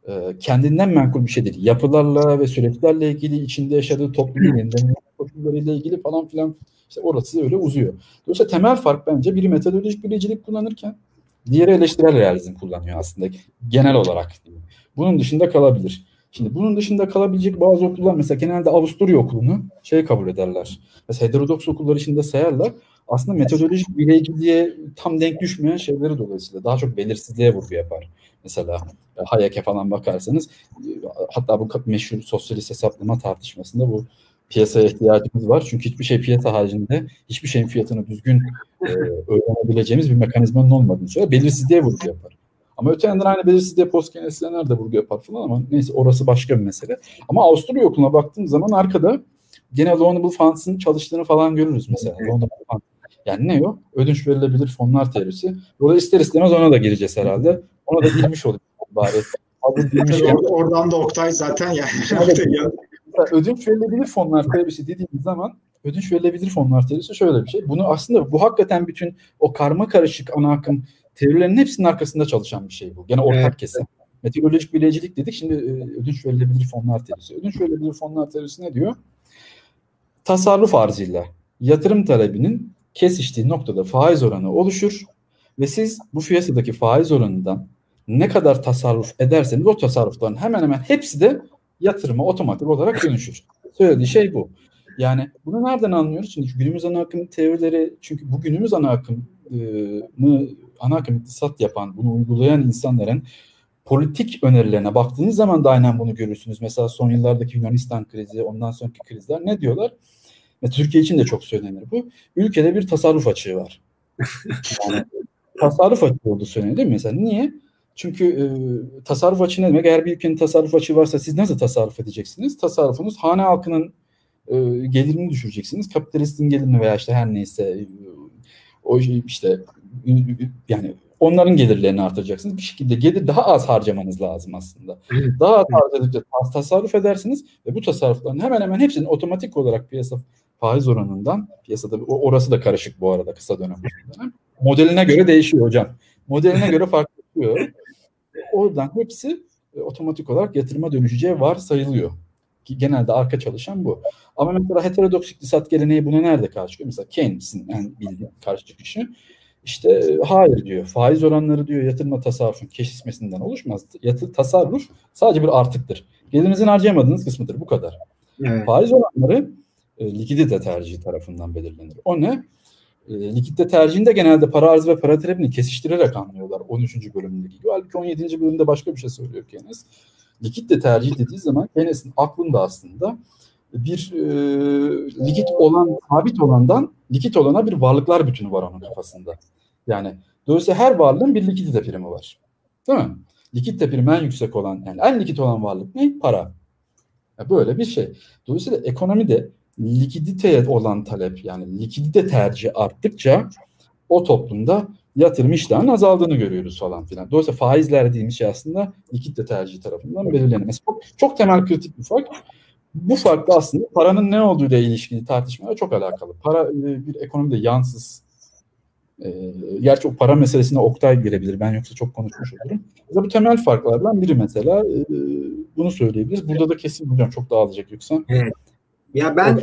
e, 0.08 0.38
kendinden 0.40 0.90
menkul 0.90 1.26
bir 1.26 1.32
şey 1.32 1.46
değil. 1.46 1.66
Yapılarla 1.66 2.40
ve 2.40 2.48
süreçlerle 2.48 3.12
ilgili 3.12 3.40
içinde 3.40 3.76
yaşadığı 3.76 4.12
toplumun 4.12 4.58
yeniden 4.58 5.74
ilgili 5.74 6.02
falan 6.02 6.28
filan 6.28 6.56
işte 6.92 7.02
orası 7.02 7.44
öyle 7.44 7.58
uzuyor. 7.58 7.94
Dolayısıyla 8.28 8.50
temel 8.50 8.76
fark 8.76 9.08
bence 9.08 9.36
biri 9.36 9.50
metodolojik 9.50 10.04
biricilik 10.04 10.46
kullanırken 10.46 10.98
diğeri 11.52 11.72
eleştirel 11.72 12.14
realizm 12.14 12.54
kullanıyor 12.54 13.00
aslında 13.00 13.28
genel 13.68 13.96
olarak. 13.96 14.32
Bunun 14.98 15.20
dışında 15.20 15.50
kalabilir. 15.50 16.06
Şimdi 16.32 16.56
bunun 16.56 16.78
dışında 16.78 17.10
kalabilecek 17.10 17.60
bazı 17.60 17.86
okullar 17.86 18.14
mesela 18.14 18.40
genelde 18.40 18.70
Avusturya 18.70 19.18
okulunu 19.18 19.64
şey 19.84 20.06
kabul 20.06 20.28
ederler. 20.28 20.80
Mesela 21.10 21.28
heterodoks 21.28 21.68
okullar 21.68 21.96
içinde 21.96 22.24
sayarlar. 22.24 22.72
Aslında 23.08 23.38
metodolojik 23.38 23.98
bireyciliğe 23.98 24.78
tam 24.96 25.22
denk 25.22 25.42
düşmeyen 25.42 25.78
şeyleri 25.78 26.18
dolayısıyla 26.18 26.64
daha 26.64 26.78
çok 26.78 26.98
belirsizliğe 26.98 27.54
vurgu 27.54 27.74
yapar. 27.74 28.10
Mesela 28.44 28.78
e, 29.18 29.22
Hayek'e 29.26 29.62
falan 29.62 29.92
bakarsanız 29.92 30.50
e, 30.78 30.90
hatta 31.34 31.60
bu 31.60 31.70
meşhur 31.86 32.22
sosyalist 32.22 32.70
hesaplama 32.70 33.20
tartışmasında 33.20 33.92
bu 33.92 34.06
piyasaya 34.52 34.86
ihtiyacımız 34.86 35.50
var. 35.50 35.64
Çünkü 35.70 35.90
hiçbir 35.90 36.04
şey 36.04 36.22
piyasa 36.22 36.54
haricinde 36.54 37.08
hiçbir 37.30 37.48
şeyin 37.48 37.68
fiyatını 37.68 38.08
düzgün 38.08 38.42
e, 38.88 38.92
öğrenebileceğimiz 39.28 40.10
bir 40.10 40.16
mekanizmanın 40.16 40.72
olmadığını 40.72 41.08
söyler. 41.08 41.32
Belirsizliğe 41.32 41.82
vurgu 41.82 42.08
yapar. 42.08 42.38
Ama 42.78 42.92
öte 42.92 43.08
yandan 43.08 43.26
aynı 43.26 43.46
belirsizliğe 43.46 43.90
postkeynesiyenler 43.90 44.70
de 44.70 44.74
vurgu 44.74 44.96
yapar 44.96 45.22
falan 45.22 45.44
ama 45.44 45.64
neyse 45.72 45.94
orası 45.94 46.28
başka 46.28 46.60
bir 46.60 46.64
mesele. 46.64 46.98
Ama 47.30 47.44
Avusturya 47.44 47.86
okuluna 47.86 48.14
baktığım 48.14 48.48
zaman 48.48 48.72
arkada 48.72 49.22
gene 49.74 49.90
Loanable 49.90 50.30
Funds'ın 50.30 50.78
çalıştığını 50.78 51.24
falan 51.24 51.56
görürüz 51.56 51.90
mesela. 51.90 52.16
Loanable 52.22 52.66
Funds. 52.72 52.84
Yani 53.26 53.48
ne 53.48 53.68
o? 53.68 53.78
Ödünç 53.94 54.28
verilebilir 54.28 54.68
fonlar 54.68 55.12
teorisi. 55.12 55.56
Burada 55.80 55.98
ister 55.98 56.20
istemez 56.20 56.52
ona 56.52 56.72
da 56.72 56.78
gireceğiz 56.78 57.18
herhalde. 57.18 57.62
Ona 57.86 58.06
da 58.06 58.08
girmiş 58.08 58.46
olduk 58.46 58.62
bari. 58.92 59.18
Oradan 60.50 60.92
da 60.92 60.96
Oktay 60.96 61.32
zaten 61.32 61.72
yani. 61.72 61.90
ödünç 63.32 63.68
verilebilir 63.68 64.06
fonlar 64.06 64.46
teorisi 64.54 64.88
dediğimiz 64.88 65.24
zaman 65.24 65.58
ödünç 65.84 66.12
verilebilir 66.12 66.50
fonlar 66.50 66.88
teorisi 66.88 67.16
şöyle 67.16 67.46
bir 67.46 67.50
şey. 67.50 67.70
Bunu 67.70 67.88
aslında 67.88 68.32
bu 68.32 68.42
hakikaten 68.42 68.88
bütün 68.88 69.18
o 69.40 69.54
karma 69.54 69.88
karışık 69.88 70.38
ana 70.38 70.52
akım 70.52 70.84
teorilerin 71.16 71.58
hepsinin 71.58 71.88
arkasında 71.88 72.26
çalışan 72.26 72.68
bir 72.68 72.74
şey 72.74 72.96
bu. 72.96 73.08
Gene 73.08 73.22
ortak 73.22 73.44
evet. 73.44 73.58
kesim. 73.58 73.86
Meteorolojik 74.24 74.74
bilecilik 74.74 75.18
dedik. 75.18 75.34
Şimdi 75.34 75.54
ödünç 76.00 76.26
verilebilir 76.26 76.68
fonlar 76.72 77.06
teorisi. 77.06 77.36
Ödünç 77.36 77.62
verilebilir 77.62 77.94
fonlar 77.94 78.30
teorisi 78.30 78.62
ne 78.62 78.74
diyor? 78.74 78.96
Tasarruf 80.24 80.76
arzıyla 80.76 81.26
yatırım 81.60 82.06
talebinin 82.06 82.74
kesiştiği 82.94 83.50
noktada 83.50 83.84
faiz 83.84 84.24
oranı 84.24 84.52
oluşur 84.52 85.02
ve 85.60 85.68
siz 85.68 86.00
bu 86.14 86.20
piyasadaki 86.20 86.74
faiz 86.74 87.12
oranından 87.12 87.68
ne 88.08 88.28
kadar 88.28 88.64
tasarruf 88.64 89.14
ederseniz 89.20 89.66
o 89.66 89.78
tasarrufların 89.78 90.36
hemen 90.36 90.62
hemen 90.62 90.78
hepsi 90.78 91.20
de 91.22 91.42
yatırıma 91.82 92.26
otomatik 92.26 92.68
olarak 92.68 93.04
dönüşür. 93.04 93.44
Söylediği 93.78 94.08
şey 94.08 94.34
bu. 94.34 94.50
Yani 94.98 95.30
bunu 95.46 95.64
nereden 95.64 95.92
anlıyoruz? 95.92 96.30
Çünkü 96.30 96.58
günümüz 96.58 96.86
ana 96.86 97.00
akım 97.00 97.26
teorileri 97.26 97.94
çünkü 98.02 98.32
bu 98.32 98.42
günümüz 98.42 98.74
ana 98.74 98.90
akımı 98.90 99.24
ana 100.80 100.96
akım 100.96 101.18
iktisat 101.18 101.62
yapan, 101.62 101.98
bunu 101.98 102.14
uygulayan 102.14 102.62
insanların 102.62 103.24
politik 103.86 104.44
önerilerine 104.44 104.96
baktığınız 104.96 105.36
zaman 105.36 105.64
da 105.64 105.70
aynen 105.70 106.00
bunu 106.00 106.16
görürsünüz. 106.16 106.62
Mesela 106.62 106.90
son 106.90 107.10
yıllardaki 107.10 107.58
Yunanistan 107.58 108.08
krizi, 108.08 108.44
ondan 108.44 108.72
sonraki 108.72 109.00
krizler 109.00 109.42
ne 109.46 109.62
diyorlar? 109.62 109.94
Ve 110.64 110.70
Türkiye 110.70 111.04
için 111.04 111.18
de 111.18 111.24
çok 111.24 111.44
söylenir 111.44 111.84
bu. 111.92 112.10
Ülkede 112.36 112.76
bir 112.76 112.88
tasarruf 112.88 113.28
açığı 113.28 113.56
var. 113.56 113.82
Yani, 114.90 115.06
tasarruf 115.60 116.04
açığı 116.04 116.20
olduğu 116.24 116.46
söyleniyor 116.46 116.78
değil 116.78 116.88
mi? 116.88 116.94
Mesela 116.94 117.16
niye? 117.16 117.54
Çünkü 117.96 118.26
e, 118.26 118.46
tasarruf 119.04 119.42
açığı 119.42 119.62
ne 119.62 119.68
demek? 119.68 119.86
Eğer 119.86 120.06
bir 120.06 120.16
ülkenin 120.16 120.36
tasarruf 120.36 120.76
açığı 120.76 120.96
varsa 120.96 121.20
siz 121.20 121.38
nasıl 121.38 121.58
tasarruf 121.58 122.00
edeceksiniz? 122.00 122.58
Tasarrufunuz 122.58 123.18
hane 123.18 123.42
halkının 123.42 123.94
e, 124.48 124.56
gelirini 124.88 125.30
düşüreceksiniz. 125.30 125.94
Kapitalistin 125.94 126.50
gelirini 126.50 126.80
veya 126.80 126.96
işte 126.96 127.14
her 127.14 127.34
neyse 127.34 127.64
e, 127.64 127.88
o 128.84 129.00
işte 129.00 129.60
yani 130.70 130.94
onların 131.20 131.56
gelirlerini 131.56 132.02
artıracaksınız. 132.02 132.58
Bir 132.58 132.62
şekilde 132.62 132.96
gelir 132.96 133.28
daha 133.28 133.46
az 133.46 133.70
harcamanız 133.70 134.22
lazım 134.22 134.56
aslında. 134.56 135.00
Daha 135.40 135.58
az 135.58 135.66
harcadıkça 135.72 136.22
tasarruf 136.54 136.96
edersiniz 136.96 137.46
ve 137.66 137.76
bu 137.76 137.82
tasarrufların 137.82 138.40
hemen 138.40 138.62
hemen 138.62 138.80
hepsinin 138.80 139.06
otomatik 139.06 139.58
olarak 139.58 139.90
piyasa 139.90 140.18
faiz 140.60 140.88
oranından 140.88 141.48
piyasada 141.64 141.96
orası 141.96 142.52
da 142.52 142.60
karışık 142.60 143.02
bu 143.02 143.12
arada 143.12 143.34
kısa 143.34 143.60
dönem. 143.60 143.78
Modeline 144.62 145.04
göre 145.04 145.28
değişiyor 145.28 145.66
hocam. 145.66 145.88
Modeline 146.28 146.68
göre 146.68 146.86
farklı. 146.86 147.12
Oradan 148.54 148.92
hepsi 148.96 149.44
e, 149.76 149.82
otomatik 149.82 150.30
olarak 150.30 150.56
yatırıma 150.56 150.92
dönüşeceği 150.92 151.40
var 151.40 151.56
sayılıyor. 151.56 152.12
Ki 152.66 152.78
genelde 152.78 153.14
arka 153.14 153.40
çalışan 153.40 153.86
bu. 153.86 154.02
Ama 154.38 154.52
mesela 154.52 154.84
heterodoks 154.84 155.32
iktisat 155.32 155.70
geleneği 155.70 156.06
buna 156.06 156.22
nerede 156.22 156.48
karşı 156.48 156.72
çıkıyor? 156.72 156.86
Mesela 156.86 157.10
Keynes'in 157.10 157.70
en 157.70 158.00
bildiğim 158.00 158.32
karşı 158.46 158.66
çıkışı. 158.66 159.10
İşte 159.64 159.92
e, 159.92 160.18
hayır 160.26 160.66
diyor. 160.66 160.86
Faiz 160.86 161.24
oranları 161.24 161.68
diyor 161.68 161.84
yatırma 161.84 162.20
tasarrufun 162.20 162.68
kesişmesinden 162.68 163.40
oluşmaz. 163.40 163.86
Yatır, 164.04 164.34
tasarruf 164.34 164.90
sadece 165.14 165.44
bir 165.44 165.60
artıktır. 165.60 166.06
Gelirinizin 166.32 166.68
harcayamadığınız 166.68 167.26
kısmıdır. 167.26 167.60
Bu 167.60 167.66
kadar. 167.66 167.98
Evet. 168.46 168.66
Faiz 168.66 168.94
oranları 168.94 169.52
e, 169.98 170.14
likidite 170.20 170.60
tercihi 170.60 171.02
tarafından 171.02 171.56
belirlenir. 171.56 171.98
O 172.06 172.22
ne? 172.22 172.44
E, 173.08 173.36
likidite 173.36 173.68
tercihinde 173.68 174.12
genelde 174.12 174.52
para 174.52 174.72
arz 174.72 174.88
ve 174.88 175.00
para 175.00 175.20
talebini 175.20 175.50
kesiştirerek 175.50 176.16
anlıyorlar 176.16 176.62
13. 176.68 177.16
bölümündeki 177.16 177.58
gibi. 177.58 177.68
Halbuki 177.72 177.98
17. 177.98 178.42
bölümde 178.42 178.68
başka 178.68 178.96
bir 178.96 179.00
şey 179.00 179.10
söylüyor 179.10 179.46
Keynes. 179.48 179.86
Likidite 180.44 180.80
tercih 180.80 181.18
dediği 181.18 181.40
zaman 181.40 181.70
Keynes'in 181.74 182.14
aklında 182.18 182.62
aslında 182.62 183.18
bir 183.74 184.14
e, 184.14 185.26
likit 185.26 185.50
olan, 185.52 185.98
sabit 186.10 186.42
olandan 186.42 186.92
likit 187.12 187.38
olana 187.38 187.68
bir 187.68 187.74
varlıklar 187.74 188.28
bütünü 188.28 188.52
var 188.52 188.64
onun 188.64 188.80
kafasında. 188.80 189.36
Yani 189.88 190.16
dolayısıyla 190.48 190.80
her 190.80 190.96
varlığın 190.96 191.36
bir 191.36 191.48
likidite 191.48 191.82
primi 191.82 192.10
var. 192.10 192.40
Değil 192.88 193.00
mi? 193.00 193.16
Likidite 193.56 193.90
primi 193.90 194.12
en 194.12 194.24
yüksek 194.24 194.56
olan, 194.56 194.84
yani 194.86 195.02
en 195.02 195.20
likit 195.20 195.40
olan 195.40 195.64
varlık 195.64 195.96
ne? 195.96 196.20
Para. 196.22 196.52
Böyle 197.50 197.78
bir 197.78 197.86
şey. 197.86 198.14
Dolayısıyla 198.48 198.78
ekonomide 198.78 199.50
likiditeye 199.82 200.68
olan 200.68 201.04
talep 201.04 201.46
yani 201.46 201.80
likidite 201.80 202.28
tercihi 202.28 202.74
arttıkça 202.74 203.50
o 204.10 204.24
toplumda 204.24 204.88
yatırım 205.16 205.54
iştahının 205.54 205.88
azaldığını 205.88 206.36
görüyoruz 206.36 206.80
falan 206.80 207.06
filan. 207.06 207.32
Dolayısıyla 207.32 207.58
faizler 207.58 208.10
dediğimiz 208.10 208.38
şey 208.38 208.48
aslında 208.48 208.94
likidite 209.14 209.46
tercihi 209.46 209.82
tarafından 209.82 210.34
belirlenmesi. 210.34 210.82
Çok, 210.86 211.02
çok 211.18 211.38
temel 211.38 211.66
kritik 211.66 211.98
bir 211.98 212.04
fark. 212.04 212.28
Bu 212.96 213.16
fark 213.16 213.48
da 213.48 213.54
aslında 213.54 213.88
paranın 213.96 214.32
ne 214.32 214.42
olduğu 214.42 214.66
ile 214.66 214.82
ilişkili 214.82 215.26
tartışmaya 215.26 215.76
çok 215.76 215.94
alakalı. 215.94 216.34
Para 216.44 216.70
e, 216.70 217.08
bir 217.08 217.16
ekonomide 217.22 217.58
yansız. 217.58 218.24
E, 219.24 219.54
gerçi 219.82 220.08
o 220.08 220.16
para 220.16 220.36
meselesine 220.36 220.80
Oktay 220.80 221.24
girebilir. 221.24 221.60
Ben 221.60 221.74
yoksa 221.74 221.96
çok 221.96 222.14
konuşmuş 222.14 222.54
olurum. 222.54 222.84
Bu 223.16 223.28
temel 223.28 223.64
farklardan 223.64 224.22
biri 224.22 224.36
mesela 224.36 224.80
e, 224.80 225.06
bunu 225.78 225.92
söyleyebiliriz. 225.92 226.48
Burada 226.48 226.70
da 226.70 226.78
kesin 226.78 227.10
hocam 227.10 227.30
çok 227.30 227.50
dağılacak 227.50 227.92
yoksa. 227.92 228.24
Evet. 228.30 228.54
Ya 229.14 229.36
ben 229.36 229.62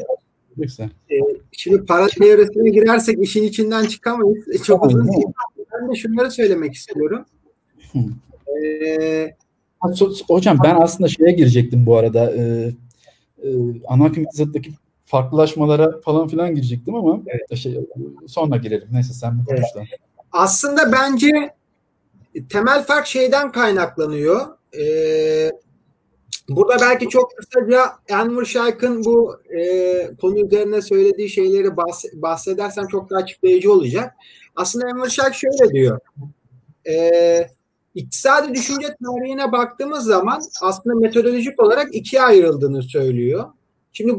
e, 1.10 1.16
şimdi 1.52 1.84
para 1.84 2.06
teorisine 2.06 2.70
girersek 2.70 3.18
işin 3.22 3.42
içinden 3.42 3.86
çıkamayız. 3.86 4.48
E, 4.48 4.58
çok 4.58 4.86
uzun 4.86 5.12
değil. 5.12 5.26
Ben 5.72 5.90
de 5.90 5.96
şunları 5.96 6.30
söylemek 6.30 6.74
istiyorum. 6.74 7.24
Ee, 8.64 9.34
Hocam 10.28 10.58
ben 10.64 10.76
aslında 10.80 11.08
şeye 11.08 11.32
girecektim 11.32 11.86
bu 11.86 11.96
arada. 11.96 12.32
E, 12.32 12.40
e, 13.42 13.48
ana 13.88 14.04
akım 14.04 14.22
iktisattaki 14.22 14.72
farklılaşmalara 15.06 16.00
falan 16.00 16.28
filan 16.28 16.54
girecektim 16.54 16.94
ama 16.94 17.20
evet. 17.26 17.58
şey, 17.58 17.80
sonra 18.26 18.56
girelim. 18.56 18.88
Neyse 18.92 19.12
sen 19.12 19.38
bu 19.38 19.44
konuştan. 19.44 19.82
Evet. 19.82 20.00
Aslında 20.32 20.92
bence 20.92 21.54
temel 22.48 22.84
fark 22.84 23.06
şeyden 23.06 23.52
kaynaklanıyor. 23.52 24.46
Ee, 24.78 25.52
Burada 26.48 26.76
belki 26.80 27.08
çok 27.08 27.32
kısaca 27.36 27.86
Enver 28.08 28.44
Şayk'ın 28.44 29.04
bu 29.04 29.36
e, 29.58 30.16
konu 30.20 30.46
üzerine 30.46 30.82
söylediği 30.82 31.28
şeyleri 31.28 31.76
bahsedersem 32.14 32.86
çok 32.86 33.10
daha 33.10 33.20
açıklayıcı 33.20 33.72
olacak. 33.72 34.14
Aslında 34.56 34.88
Enver 34.88 35.08
Şayk 35.08 35.34
şöyle 35.34 35.74
diyor. 35.74 36.00
E, 36.88 37.48
iktisadi 37.94 38.54
düşünce 38.54 38.86
tarihine 39.04 39.52
baktığımız 39.52 40.04
zaman 40.04 40.42
aslında 40.62 40.96
metodolojik 40.96 41.62
olarak 41.62 41.94
ikiye 41.94 42.22
ayrıldığını 42.22 42.82
söylüyor. 42.82 43.44
Şimdi 43.92 44.14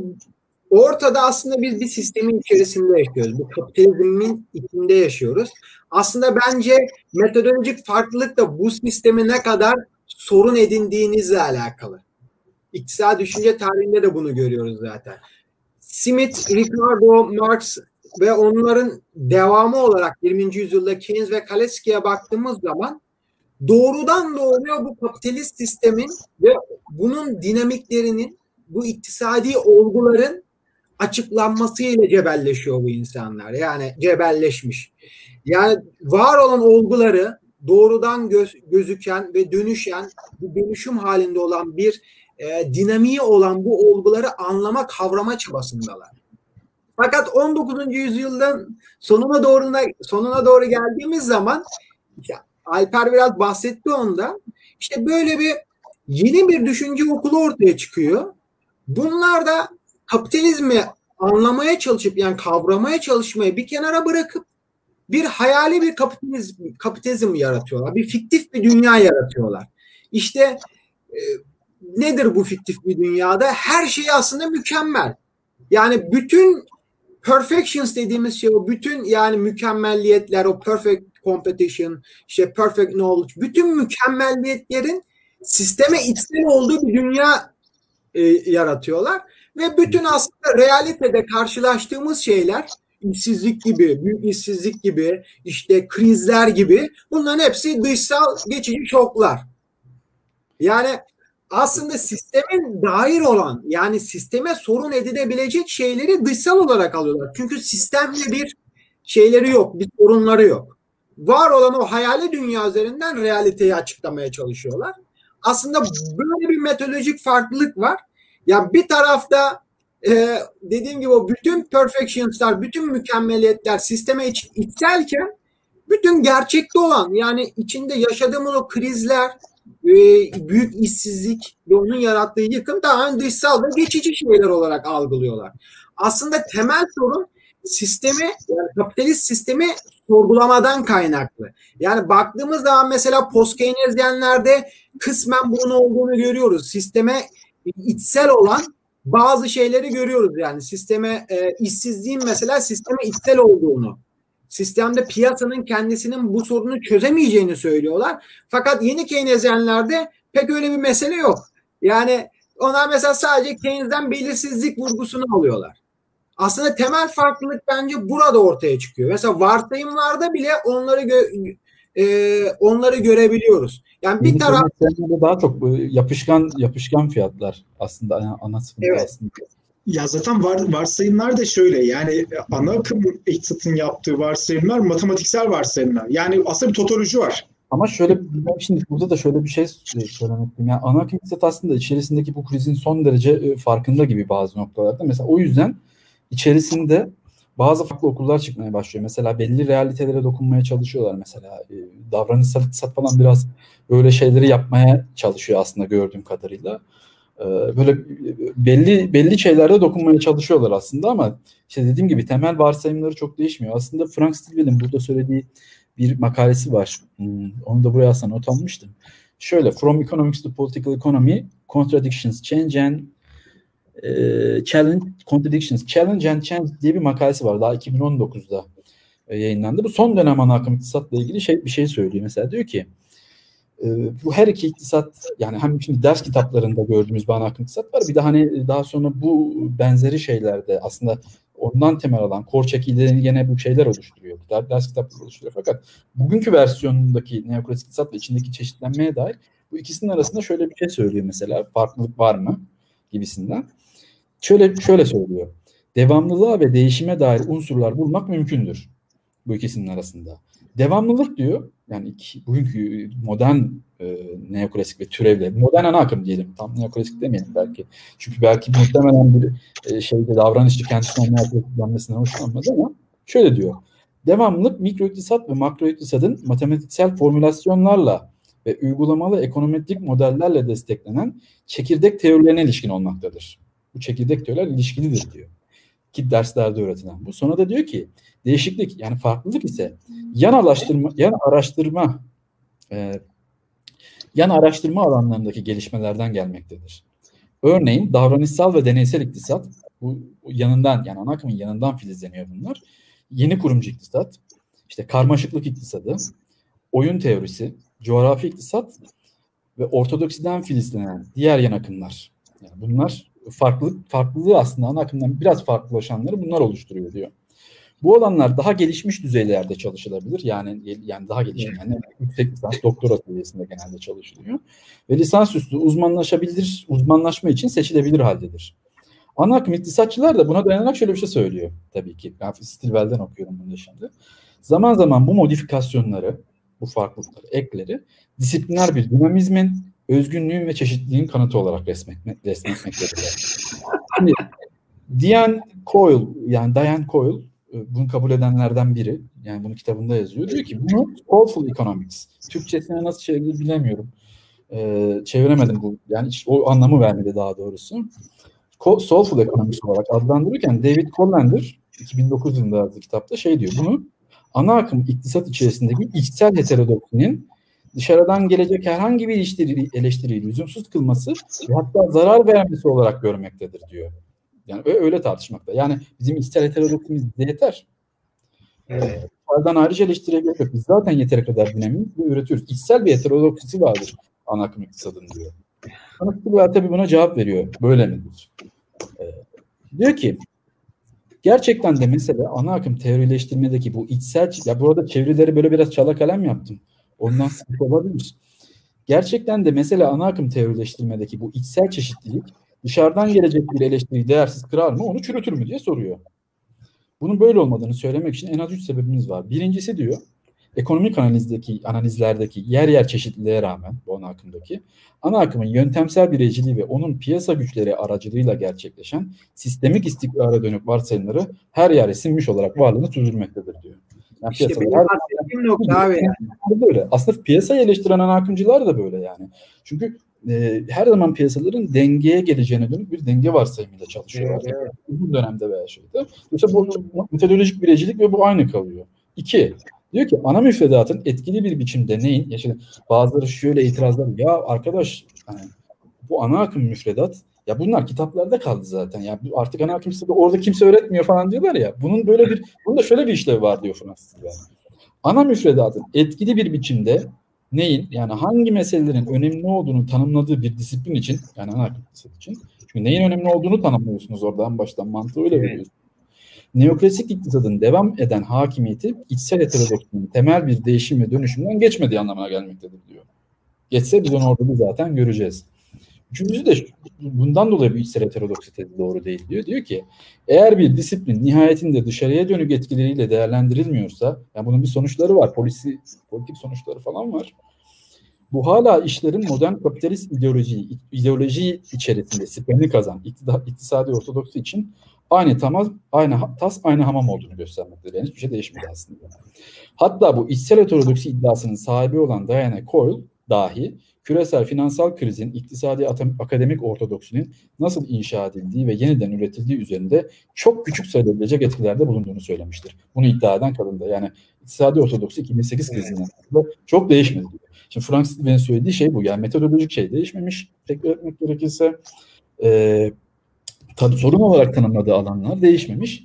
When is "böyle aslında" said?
426.82-427.42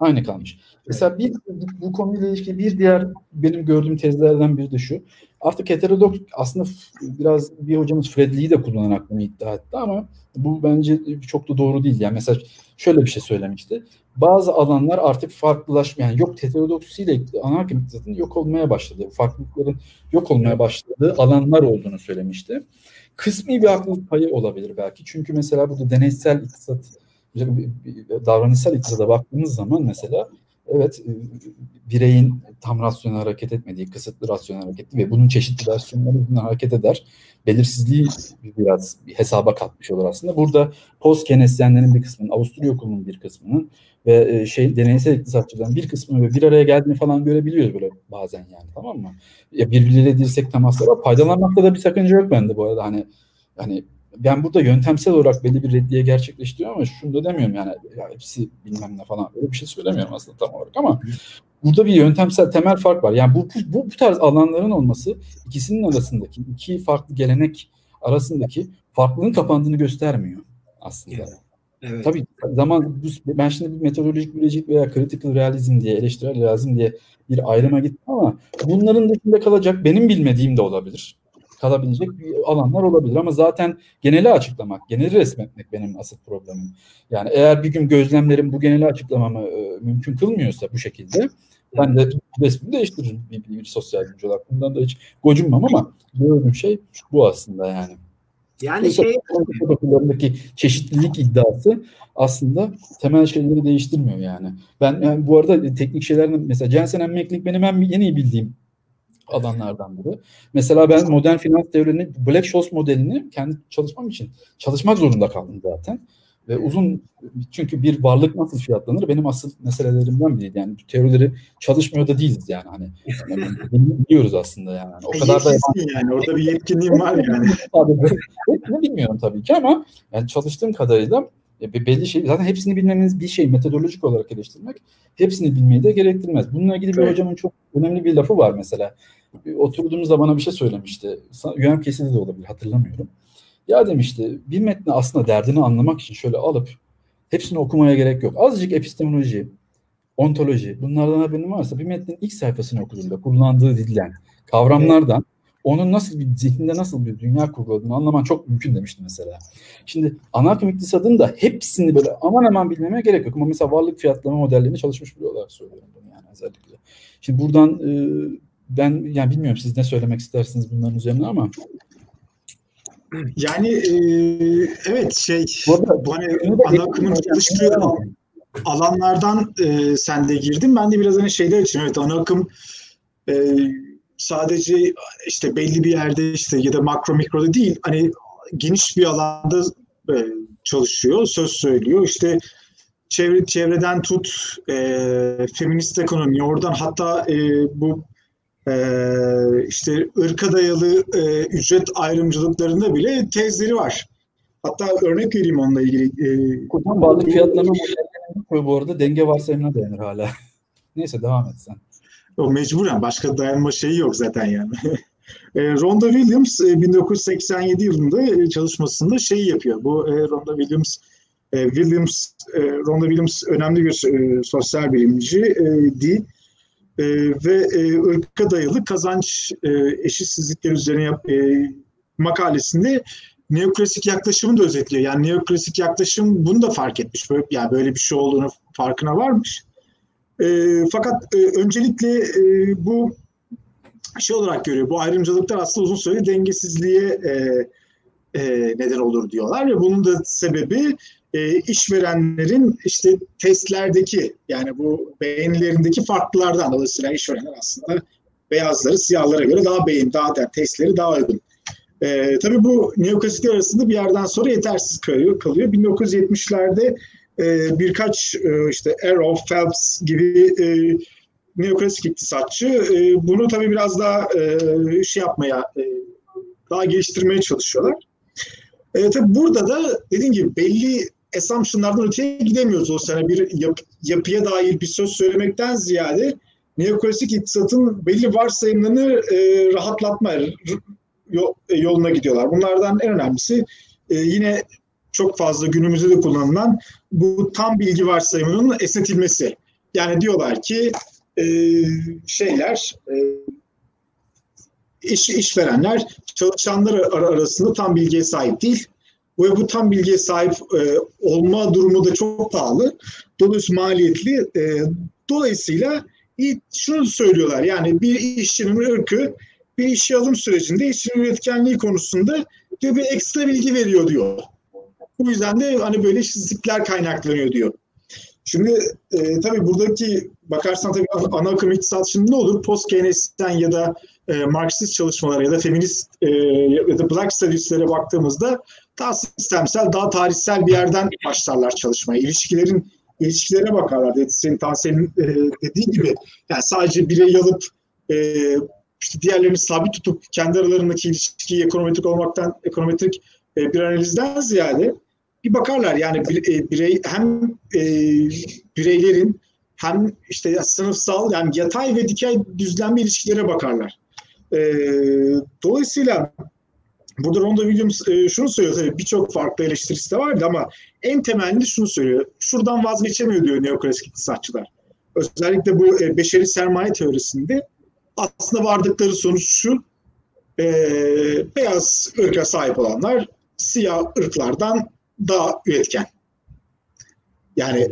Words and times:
Aynı 0.00 0.22
kalmış. 0.22 0.58
Mesela 0.86 1.18
bir 1.18 1.32
bu 1.80 1.92
konuyla 1.92 2.28
ilgili 2.28 2.58
bir 2.58 2.78
diğer 2.78 3.06
benim 3.32 3.66
gördüğüm 3.66 3.96
tezlerden 3.96 4.58
biri 4.58 4.70
de 4.70 4.78
şu. 4.78 5.02
Artık 5.42 5.70
heterodoks 5.70 6.18
aslında 6.32 6.68
biraz 7.02 7.52
bir 7.58 7.76
hocamız 7.76 8.10
Fredli'yi 8.10 8.50
de 8.50 8.62
kullanarak 8.62 9.10
bunu 9.10 9.22
iddia 9.22 9.54
etti 9.54 9.76
ama 9.76 10.08
bu 10.36 10.62
bence 10.62 11.00
çok 11.26 11.48
da 11.48 11.58
doğru 11.58 11.84
değil. 11.84 12.00
Yani 12.00 12.14
mesela 12.14 12.38
şöyle 12.76 13.00
bir 13.00 13.10
şey 13.10 13.22
söylemişti. 13.22 13.82
Bazı 14.16 14.52
alanlar 14.52 14.98
artık 15.02 15.30
farklılaşmıyor. 15.30 16.10
Yani 16.10 16.20
yok 16.20 16.42
heterodoksiyle 16.42 17.20
anarki 17.42 17.74
iktisadın 17.74 18.14
yok 18.14 18.36
olmaya 18.36 18.70
başladı. 18.70 19.08
Farklılıkların 19.12 19.76
yok 20.12 20.30
olmaya 20.30 20.58
başladığı 20.58 21.14
alanlar 21.18 21.62
olduğunu 21.62 21.98
söylemişti. 21.98 22.60
Kısmi 23.16 23.62
bir 23.62 23.68
haklılık 23.68 24.10
payı 24.10 24.34
olabilir 24.34 24.76
belki. 24.76 25.04
Çünkü 25.04 25.32
mesela 25.32 25.70
burada 25.70 25.90
deneysel 25.90 26.42
iktisat 26.42 26.84
davranışsal 28.26 28.74
iktisada 28.74 29.08
baktığımız 29.08 29.54
zaman 29.54 29.82
mesela 29.82 30.28
evet 30.68 31.00
e, 31.00 31.10
bireyin 31.90 32.42
tam 32.60 32.80
rasyonel 32.80 33.18
hareket 33.18 33.52
etmediği, 33.52 33.90
kısıtlı 33.90 34.28
rasyonel 34.28 34.62
hareketli 34.62 34.98
ve 34.98 35.10
bunun 35.10 35.28
çeşitli 35.28 35.72
versiyonları 35.72 36.40
hareket 36.40 36.72
eder. 36.72 37.04
Belirsizliği 37.46 38.06
biraz 38.58 38.96
bir 39.06 39.14
hesaba 39.14 39.54
katmış 39.54 39.90
olur 39.90 40.04
aslında. 40.04 40.36
Burada 40.36 40.72
post 41.00 41.26
kenesyenlerin 41.26 41.94
bir 41.94 42.02
kısmının, 42.02 42.30
Avusturya 42.30 42.72
okulunun 42.72 43.06
bir 43.06 43.20
kısmının 43.20 43.70
ve 44.06 44.40
e, 44.40 44.46
şey 44.46 44.76
deneysel 44.76 45.18
iktisatçıların 45.18 45.76
bir 45.76 45.88
kısmı 45.88 46.22
ve 46.22 46.34
bir 46.34 46.42
araya 46.42 46.62
geldiğini 46.62 46.94
falan 46.94 47.24
görebiliyoruz 47.24 47.74
böyle 47.74 47.90
bazen 48.10 48.38
yani 48.38 48.70
tamam 48.74 48.98
mı? 48.98 49.12
Ya 49.52 49.70
birbirleriyle 49.70 50.18
dirsek 50.18 50.52
temaslara 50.52 51.02
faydalanmakta 51.02 51.62
da 51.62 51.74
bir 51.74 51.78
sakınca 51.78 52.16
yok 52.16 52.30
bende 52.30 52.56
bu 52.56 52.64
arada 52.64 52.84
hani 52.84 53.06
hani 53.56 53.84
ben 54.18 54.44
burada 54.44 54.60
yöntemsel 54.60 55.14
olarak 55.14 55.44
belli 55.44 55.62
bir 55.62 55.72
reddiye 55.72 56.02
gerçekleştiriyorum 56.02 56.76
ama 56.76 56.86
şunu 56.86 57.14
da 57.14 57.24
demiyorum 57.24 57.54
yani 57.54 57.72
ya 57.96 58.08
hepsi 58.10 58.48
bilmem 58.64 58.98
ne 58.98 59.04
falan 59.04 59.28
öyle 59.36 59.50
bir 59.52 59.56
şey 59.56 59.68
söylemiyorum 59.68 60.14
aslında 60.14 60.38
tam 60.38 60.54
olarak 60.54 60.76
ama 60.76 61.00
burada 61.64 61.86
bir 61.86 61.94
yöntemsel 61.94 62.50
temel 62.50 62.76
fark 62.76 63.04
var. 63.04 63.12
Yani 63.12 63.34
bu, 63.34 63.48
bu, 63.66 63.86
bu 63.86 63.96
tarz 63.96 64.18
alanların 64.18 64.70
olması 64.70 65.16
ikisinin 65.46 65.82
arasındaki 65.82 66.40
iki 66.40 66.78
farklı 66.78 67.14
gelenek 67.14 67.70
arasındaki 68.02 68.66
farklılığın 68.92 69.32
kapandığını 69.32 69.76
göstermiyor 69.76 70.40
aslında. 70.80 71.16
Evet. 71.16 71.28
Evet. 71.82 72.04
Tabii 72.04 72.26
zaman 72.54 73.02
ben 73.26 73.48
şimdi 73.48 73.76
bir 73.76 73.80
metodolojik 73.82 74.34
bilecik 74.34 74.68
veya 74.68 74.92
critical 74.92 75.34
realizm 75.34 75.80
diye 75.80 75.94
eleştirel 75.94 76.34
realizm 76.34 76.76
diye 76.76 76.96
bir 77.30 77.52
ayrıma 77.52 77.80
gittim 77.80 77.98
ama 78.06 78.38
bunların 78.64 79.08
dışında 79.08 79.40
kalacak 79.40 79.84
benim 79.84 80.08
bilmediğim 80.08 80.56
de 80.56 80.62
olabilir 80.62 81.16
kalabilecek 81.62 82.08
alanlar 82.46 82.82
olabilir 82.82 83.16
ama 83.16 83.30
zaten 83.30 83.78
geneli 84.00 84.28
açıklamak, 84.28 84.88
geneli 84.88 85.10
resmetmek 85.10 85.72
benim 85.72 85.98
asıl 85.98 86.16
problemim. 86.26 86.74
Yani 87.10 87.30
eğer 87.32 87.62
bir 87.62 87.68
gün 87.68 87.88
gözlemlerim 87.88 88.52
bu 88.52 88.60
geneli 88.60 88.86
açıklamamı 88.86 89.40
e, 89.40 89.78
mümkün 89.80 90.16
kılmıyorsa 90.16 90.66
bu 90.72 90.78
şekilde 90.78 91.28
ben 91.78 91.96
de 91.96 92.08
resmimi 92.40 92.72
değiştiririm 92.72 93.22
bir, 93.30 93.44
bir, 93.44 93.58
bir 93.58 93.64
sosyal 93.64 94.04
güncü 94.04 94.26
olarak. 94.26 94.50
Bundan 94.50 94.74
da 94.74 94.80
hiç 94.80 94.98
gocunmam 95.22 95.64
ama 95.64 95.92
gördüğüm 96.14 96.54
şey 96.54 96.78
bu 97.12 97.26
aslında 97.26 97.66
yani. 97.66 97.96
Yani 98.62 98.88
bu 98.88 98.92
şey 98.92 99.14
fotoğraflarındaki 99.58 100.34
çeşitlilik 100.56 101.18
iddiası 101.18 101.82
aslında 102.16 102.70
temel 103.00 103.26
şeyleri 103.26 103.64
değiştirmiyor 103.64 104.18
yani. 104.18 104.48
Ben 104.80 105.00
yani 105.02 105.26
bu 105.26 105.38
arada 105.38 105.74
teknik 105.74 106.02
şeylerden 106.02 106.40
mesela 106.40 106.70
Jensen 106.70 107.00
Emeklik 107.00 107.44
benim 107.44 107.64
en, 107.64 107.80
en 107.80 108.00
iyi 108.00 108.16
bildiğim 108.16 108.54
alanlardan 109.28 109.98
biri. 109.98 110.18
Mesela 110.54 110.88
ben 110.88 111.10
modern 111.10 111.36
finans 111.36 111.70
teorini, 111.70 112.02
Black-Scholes 112.26 112.74
modelini 112.74 113.30
kendi 113.30 113.56
çalışmam 113.70 114.08
için 114.08 114.30
çalışmak 114.58 114.98
zorunda 114.98 115.28
kaldım 115.28 115.60
zaten. 115.62 116.00
Ve 116.48 116.58
uzun 116.58 117.02
çünkü 117.50 117.82
bir 117.82 118.02
varlık 118.02 118.36
nasıl 118.36 118.58
fiyatlanır 118.58 119.08
benim 119.08 119.26
asıl 119.26 119.50
meselelerimden 119.60 120.38
biriydi. 120.38 120.58
Yani 120.58 120.76
teorileri 120.88 121.32
çalışmıyor 121.60 122.08
da 122.08 122.18
değiliz 122.18 122.48
yani 122.48 122.64
hani. 122.66 122.88
yani 123.30 123.44
biliyoruz 123.70 124.34
aslında 124.34 124.72
yani. 124.72 124.92
O 125.04 125.10
kadar 125.10 125.44
da 125.44 125.50
yani 125.94 126.14
orada 126.14 126.36
bir 126.36 126.42
yetkinliğim 126.42 127.00
var 127.00 127.24
yani. 127.28 127.46
Hepsini 128.50 128.82
bilmiyorum 128.82 129.18
tabii 129.18 129.42
ki 129.42 129.56
ama 129.56 129.84
yani 130.12 130.28
çalıştığım 130.28 130.72
kadarıyla 130.72 131.28
e, 131.62 131.86
belli 131.86 132.06
şey 132.06 132.26
zaten 132.26 132.44
hepsini 132.44 132.76
bilmeniz 132.76 133.20
bir 133.20 133.28
şey 133.28 133.46
metodolojik 133.46 134.04
olarak 134.04 134.32
eleştirmek 134.32 134.76
hepsini 135.14 135.54
bilmeyi 135.56 135.82
de 135.82 135.92
gerektirmez. 135.92 136.52
Bununla 136.52 136.76
ilgili 136.76 136.92
bir 136.92 136.98
evet. 136.98 137.10
hocamın 137.10 137.34
çok 137.34 137.52
önemli 137.74 138.04
bir 138.04 138.14
lafı 138.14 138.36
var 138.36 138.52
mesela. 138.52 138.94
Oturduğumuzda 139.56 140.18
bana 140.18 140.36
bir 140.36 140.42
şey 140.42 140.52
söylemişti. 140.52 141.18
UM 141.44 141.80
kesildi 141.80 142.14
de 142.14 142.18
olabilir 142.18 142.46
hatırlamıyorum. 142.46 143.08
Ya 143.68 143.86
demişti 143.86 144.38
bir 144.46 144.60
metni 144.60 144.92
aslında 144.92 145.26
derdini 145.26 145.60
anlamak 145.60 146.00
için 146.00 146.14
şöyle 146.14 146.36
alıp 146.36 146.68
hepsini 147.30 147.58
okumaya 147.58 147.94
gerek 147.94 148.22
yok. 148.22 148.34
Azıcık 148.36 148.72
epistemoloji, 148.72 149.48
ontoloji 150.16 150.82
bunlardan 150.82 151.18
haberin 151.18 151.50
varsa 151.50 151.78
bir 151.78 151.84
metnin 151.84 152.18
ilk 152.20 152.32
sayfasını 152.32 152.82
okuduğunda 152.82 153.20
kullandığı 153.20 153.76
dilden, 153.76 154.12
kavramlardan 154.46 155.24
onun 155.64 155.92
nasıl 155.92 156.18
bir 156.18 156.36
zihninde 156.36 156.74
nasıl 156.74 157.06
bir 157.06 157.18
dünya 157.18 157.52
kurguladığını 157.52 157.94
anlaman 157.94 158.24
çok 158.24 158.48
mümkün 158.48 158.74
demişti 158.74 159.02
mesela. 159.02 159.38
Şimdi 159.86 160.16
anarkim 160.32 160.68
iktisadın 160.68 161.18
da 161.18 161.34
hepsini 161.36 161.94
böyle 161.94 162.10
aman 162.20 162.44
aman 162.44 162.70
bilmeme 162.70 163.00
gerek 163.00 163.26
yok. 163.26 163.36
Ama 163.36 163.46
mesela 163.46 163.72
varlık 163.72 163.98
fiyatlama 163.98 164.36
modellerini 164.36 164.78
çalışmış 164.78 165.16
biri 165.16 165.26
olarak 165.26 165.52
söylüyorum 165.52 165.88
bunu 165.94 166.10
yani 166.10 166.24
özellikle. 166.32 166.76
Şimdi 167.20 167.42
buradan 167.42 167.70
e, 167.70 167.90
ben 168.68 169.04
yani 169.12 169.30
bilmiyorum 169.30 169.56
siz 169.56 169.76
ne 169.76 169.84
söylemek 169.84 170.20
istersiniz 170.20 170.70
bunların 170.72 170.96
üzerine 170.96 171.26
ama 171.26 171.50
yani 173.36 173.68
e, 173.68 173.94
evet 174.88 175.14
şey 175.16 175.44
bu, 175.68 175.74
arada, 175.74 176.04
bu 176.04 176.14
hani 176.16 176.26
ana 176.66 176.82
akımın 176.82 177.14
çalıştığı 177.14 177.76
alanlardan 178.64 179.54
e, 179.64 179.96
sen 179.96 180.28
de 180.28 180.36
girdin. 180.36 180.76
Ben 180.76 180.92
de 180.92 181.00
biraz 181.00 181.18
hani 181.18 181.30
şeyler 181.30 181.62
için 181.62 181.80
evet 181.80 181.98
ana 181.98 182.20
akım 182.20 182.48
e, 183.28 183.34
sadece 184.22 184.94
işte 185.26 185.56
belli 185.56 185.84
bir 185.84 185.90
yerde 185.90 186.32
işte 186.32 186.58
ya 186.58 186.72
da 186.72 186.82
makro 186.82 187.14
mikroda 187.14 187.54
değil 187.54 187.76
hani 187.82 188.10
geniş 188.56 188.96
bir 188.96 189.04
alanda 189.04 189.62
e, 190.10 190.14
çalışıyor, 190.64 191.26
söz 191.26 191.50
söylüyor. 191.50 192.04
İşte 192.04 192.38
çevre 193.08 193.46
çevreden 193.46 194.02
tut 194.02 194.56
e, 194.68 194.74
feminist 195.54 195.98
ekonomi 195.98 196.42
oradan 196.42 196.72
hatta 196.72 197.26
e, 197.28 197.36
bu 197.74 198.04
e, 198.68 198.74
işte 199.68 200.08
ırka 200.18 200.52
dayalı 200.52 201.04
e, 201.14 201.46
ücret 201.46 201.88
ayrımcılıklarında 201.94 202.94
bile 202.94 203.28
tezleri 203.34 203.76
var. 203.76 204.08
Hatta 204.62 204.86
örnek 205.02 205.34
vereyim 205.34 205.58
onunla 205.58 205.82
ilgili. 205.82 206.04
E, 206.04 206.58
Hocam 206.70 207.02
varlık 207.02 207.30
fiyatlarına 207.30 207.72
bu 208.50 208.76
arada 208.76 208.98
denge 208.98 209.26
varsayımına 209.26 209.74
dayanır 209.74 209.98
hala. 209.98 210.28
Neyse 210.96 211.22
devam 211.22 211.48
et 211.48 211.54
sen. 211.58 211.76
O 212.36 212.50
mecburen 212.50 213.02
başka 213.02 213.38
dayanma 213.38 213.70
şeyi 213.70 213.98
yok 213.98 214.16
zaten 214.16 214.44
yani. 214.44 214.70
E, 215.54 215.72
Rhonda 215.72 216.12
Williams 216.12 216.60
e, 216.60 216.82
1987 216.82 217.84
yılında 217.84 218.22
e, 218.22 218.48
çalışmasında 218.48 219.18
şey 219.18 219.46
yapıyor. 219.46 219.84
Bu 219.84 220.08
e, 220.08 220.12
Rhonda 220.12 220.56
Williams 220.56 220.96
e, 221.52 221.64
Williams 221.64 222.26
e, 222.54 222.60
Rhonda 222.60 223.06
Williams 223.06 223.42
önemli 223.48 223.84
bir 223.84 224.14
e, 224.14 224.42
sosyal 224.42 224.92
bilimci 224.92 225.40
e, 225.40 225.64
di 226.00 226.24
e, 226.98 227.04
ve 227.44 227.68
e, 227.72 228.00
ırka 228.00 228.50
dayalı 228.50 228.84
kazanç 228.84 229.52
e, 229.62 229.70
eşitsizlikler 230.02 230.72
üzerine 230.72 231.02
yap, 231.02 231.30
e, 231.30 231.66
makalesinde 232.18 233.02
neoklasik 233.50 234.06
yaklaşımı 234.06 234.56
da 234.56 234.62
özetliyor. 234.62 235.02
Yani 235.02 235.26
neoklasik 235.26 235.78
yaklaşım 235.78 236.46
bunu 236.46 236.62
da 236.62 236.70
fark 236.70 237.00
etmiş. 237.00 237.30
Böyle, 237.30 237.46
yani 237.50 237.70
böyle 237.70 237.94
bir 237.94 238.00
şey 238.00 238.18
olduğunu 238.18 238.48
farkına 238.72 239.16
varmış. 239.16 239.64
E, 240.40 240.76
fakat 240.92 241.34
e, 241.34 241.60
öncelikle 241.60 242.18
e, 242.18 242.74
bu 242.84 243.16
şey 244.18 244.36
olarak 244.36 244.64
görüyor. 244.64 244.90
Bu 244.90 245.00
ayrımcılıklar 245.00 245.58
aslında 245.58 245.84
uzun 245.84 245.96
süre 245.96 246.26
dengesizliğe 246.26 247.02
e, 247.02 247.32
e, 248.34 248.74
neden 248.78 248.98
olur 248.98 249.30
diyorlar 249.30 249.66
ve 249.66 249.76
bunun 249.76 250.04
da 250.04 250.20
sebebi 250.24 250.96
e, 251.34 251.58
işverenlerin 251.58 252.78
işte 252.84 253.18
testlerdeki 253.38 254.36
yani 254.48 254.78
bu 254.78 255.14
beğenilerindeki 255.20 256.04
farklılardan 256.04 256.72
dolayısıyla 256.72 257.12
işverenler 257.12 257.54
aslında 257.58 258.02
beyazları 258.50 258.98
siyahlara 258.98 259.44
göre 259.44 259.64
daha 259.64 259.86
beğen, 259.86 260.12
daha 260.12 260.32
yani 260.36 260.50
testleri 260.54 260.96
daha 260.96 261.12
uygun. 261.12 261.40
E, 262.02 262.38
tabii 262.38 262.64
bu 262.64 262.92
neoklasikler 262.96 263.54
arasında 263.54 263.88
bir 263.88 263.94
yerden 263.94 264.24
sonra 264.24 264.50
yetersiz 264.50 264.98
kalıyor. 264.98 265.40
kalıyor. 265.40 265.72
1970'lerde 265.72 266.96
e, 267.42 267.78
birkaç 267.78 268.34
e, 268.34 268.70
işte 268.70 268.96
Arrow, 269.04 269.54
Phelps 269.54 270.02
gibi 270.04 270.54
e, 270.62 270.96
neoklasik 271.56 272.06
iktisatçı 272.06 272.84
bunu 273.22 273.48
tabii 273.48 273.70
biraz 273.70 273.98
daha 273.98 274.28
e, 274.38 275.04
şey 275.04 275.20
yapmaya, 275.20 275.64
daha 276.70 276.84
geliştirmeye 276.84 277.40
çalışıyorlar. 277.40 277.94
E, 278.94 279.10
tabii 279.10 279.34
burada 279.34 279.68
da 279.68 280.00
dediğim 280.10 280.32
gibi 280.32 280.56
belli 280.56 281.08
assumption'lardan 281.36 282.06
öteye 282.06 282.38
gidemiyoruz 282.38 282.90
o 282.90 282.98
sene 282.98 283.28
bir 283.28 283.60
yap, 283.60 283.78
yapıya 284.02 284.44
dair 284.44 284.80
bir 284.80 284.86
söz 284.86 285.10
söylemekten 285.10 285.76
ziyade 285.76 286.34
neoklasik 286.78 287.32
iktisatın 287.32 288.06
belli 288.06 288.34
varsayımlarını 288.34 289.20
e, 289.34 289.68
rahatlatma 289.72 290.32
yoluna 291.68 292.10
gidiyorlar. 292.10 292.50
Bunlardan 292.50 292.98
en 293.02 293.10
önemlisi 293.10 293.64
e, 294.10 294.14
yine 294.14 294.62
çok 295.12 295.38
fazla 295.38 295.66
günümüzde 295.66 296.10
de 296.10 296.20
kullanılan 296.20 296.78
bu 297.12 297.52
tam 297.52 297.78
bilgi 297.78 298.06
varsayımının 298.06 298.76
esnetilmesi. 298.80 299.56
Yani 299.94 300.20
diyorlar 300.20 300.62
ki 300.62 300.92
e, 301.36 301.44
şeyler 302.26 302.94
e, 303.08 303.14
iş 305.02 305.30
işverenler 305.30 306.06
çalışanlar 306.34 306.94
arasında 307.12 307.72
tam 307.72 307.96
bilgiye 307.96 308.24
sahip 308.24 308.62
değil 308.62 308.86
ve 309.38 309.56
bu 309.56 309.66
tam 309.66 309.90
bilgiye 309.90 310.18
sahip 310.18 310.52
e, 310.52 310.98
olma 311.20 311.74
durumu 311.74 312.04
da 312.04 312.14
çok 312.14 312.52
pahalı. 312.52 312.98
Dolayısıyla 313.40 313.82
maliyetli. 313.82 314.50
E, 314.56 314.62
dolayısıyla 315.30 316.04
şunu 316.74 317.06
söylüyorlar 317.06 317.62
yani 317.62 318.00
bir 318.00 318.20
işçinin 318.20 318.76
ırkı 318.76 319.34
bir 319.78 319.88
işe 319.88 320.16
alım 320.16 320.36
sürecinde 320.36 320.86
işçinin 320.86 321.24
üretkenliği 321.24 321.78
konusunda 321.78 322.44
bir 322.82 323.04
ekstra 323.12 323.46
bilgi 323.46 323.74
veriyor 323.74 324.08
diyor. 324.08 324.42
Bu 325.18 325.30
yüzden 325.30 325.60
de 325.60 325.76
hani 325.76 326.04
böyle 326.04 326.20
işsizlikler 326.20 326.84
kaynaklanıyor 326.84 327.52
diyor. 327.52 327.72
Şimdi 328.44 328.78
e, 329.12 329.40
tabii 329.40 329.66
buradaki 329.66 330.30
bakarsan 330.42 330.92
tabii 330.92 331.06
ana 331.32 331.50
akım 331.50 331.72
iktisat 331.72 332.08
şimdi 332.08 332.30
ne 332.30 332.36
olur? 332.36 332.62
Post 332.62 332.90
Keynesyen 332.90 333.50
ya 333.50 333.72
da 333.72 333.94
e, 334.28 334.44
Marksist 334.44 334.94
çalışmalara 334.94 335.44
ya 335.44 335.50
da 335.50 335.58
feminist 335.58 336.10
e, 336.22 336.30
ya 336.88 336.98
da 336.98 337.10
Black 337.10 337.32
Studies'lere 337.32 337.88
baktığımızda 337.88 338.62
daha 338.98 339.14
sistemsel, 339.14 339.92
daha 339.92 340.10
tarihsel 340.10 340.66
bir 340.66 340.72
yerden 340.72 341.08
başlarlar 341.26 341.70
çalışmaya. 341.70 342.18
İlişkilerin 342.18 342.92
ilişkilere 343.20 343.72
bakarlar. 343.72 344.16
Dedi, 344.16 344.30
senin 344.30 344.58
Tansel'in 344.58 345.12
e, 345.18 345.26
dediği 345.62 345.86
gibi 345.86 346.14
yani 346.48 346.62
sadece 346.62 347.08
birey 347.08 347.36
alıp 347.36 347.64
e, 348.10 348.16
işte 349.02 349.20
diğerlerini 349.22 349.58
sabit 349.58 349.92
tutup 349.92 350.22
kendi 350.32 350.58
aralarındaki 350.58 351.08
ilişkiyi 351.08 351.64
ekonometrik 351.64 352.06
olmaktan 352.06 352.54
ekonometrik 352.64 353.22
e, 353.56 353.72
bir 353.72 353.80
analizden 353.80 354.40
ziyade 354.40 354.94
bir 355.44 355.54
bakarlar 355.54 355.94
yani 355.94 356.18
e, 356.18 356.70
birey 356.70 357.00
hem 357.04 357.42
e, 357.74 357.82
bireylerin 358.76 359.40
hem 359.76 360.16
işte 360.28 360.58
sınıfsal 360.62 361.32
yani 361.32 361.58
yatay 361.58 361.96
ve 361.96 362.08
dikey 362.08 362.38
düzlemli 362.58 363.00
ilişkilere 363.00 363.48
bakarlar. 363.48 363.98
E, 364.52 364.58
dolayısıyla 365.62 366.32
burada 367.18 367.40
Ronda 367.40 367.62
Williams 367.62 368.08
e, 368.08 368.28
şunu 368.28 368.48
söylüyor 368.48 368.76
tabii 368.76 368.98
birçok 368.98 369.32
farklı 369.32 369.64
eleştirisi 369.64 370.10
de 370.10 370.16
vardı 370.16 370.46
ama 370.46 370.68
en 371.02 371.22
temelli 371.22 371.66
şunu 371.66 371.86
söylüyor. 371.86 372.24
Şuradan 372.38 372.84
vazgeçemiyor 372.84 373.44
diyor 373.44 373.62
neoklasik 373.62 374.06
iktisatçılar. 374.06 374.66
Özellikle 375.14 375.78
bu 375.78 376.02
e, 376.02 376.16
beşeri 376.16 376.46
sermaye 376.46 376.92
teorisinde 376.92 377.68
aslında 378.16 378.64
vardıkları 378.64 379.12
sonuç 379.12 379.44
şu 379.44 379.84
e, 380.58 380.64
beyaz 381.56 382.12
ırka 382.18 382.44
sahip 382.44 382.78
olanlar 382.78 383.26
siyah 383.56 384.02
ırklardan 384.18 384.88
daha 385.28 385.60
üretken. 385.66 386.06
Yani 387.56 387.88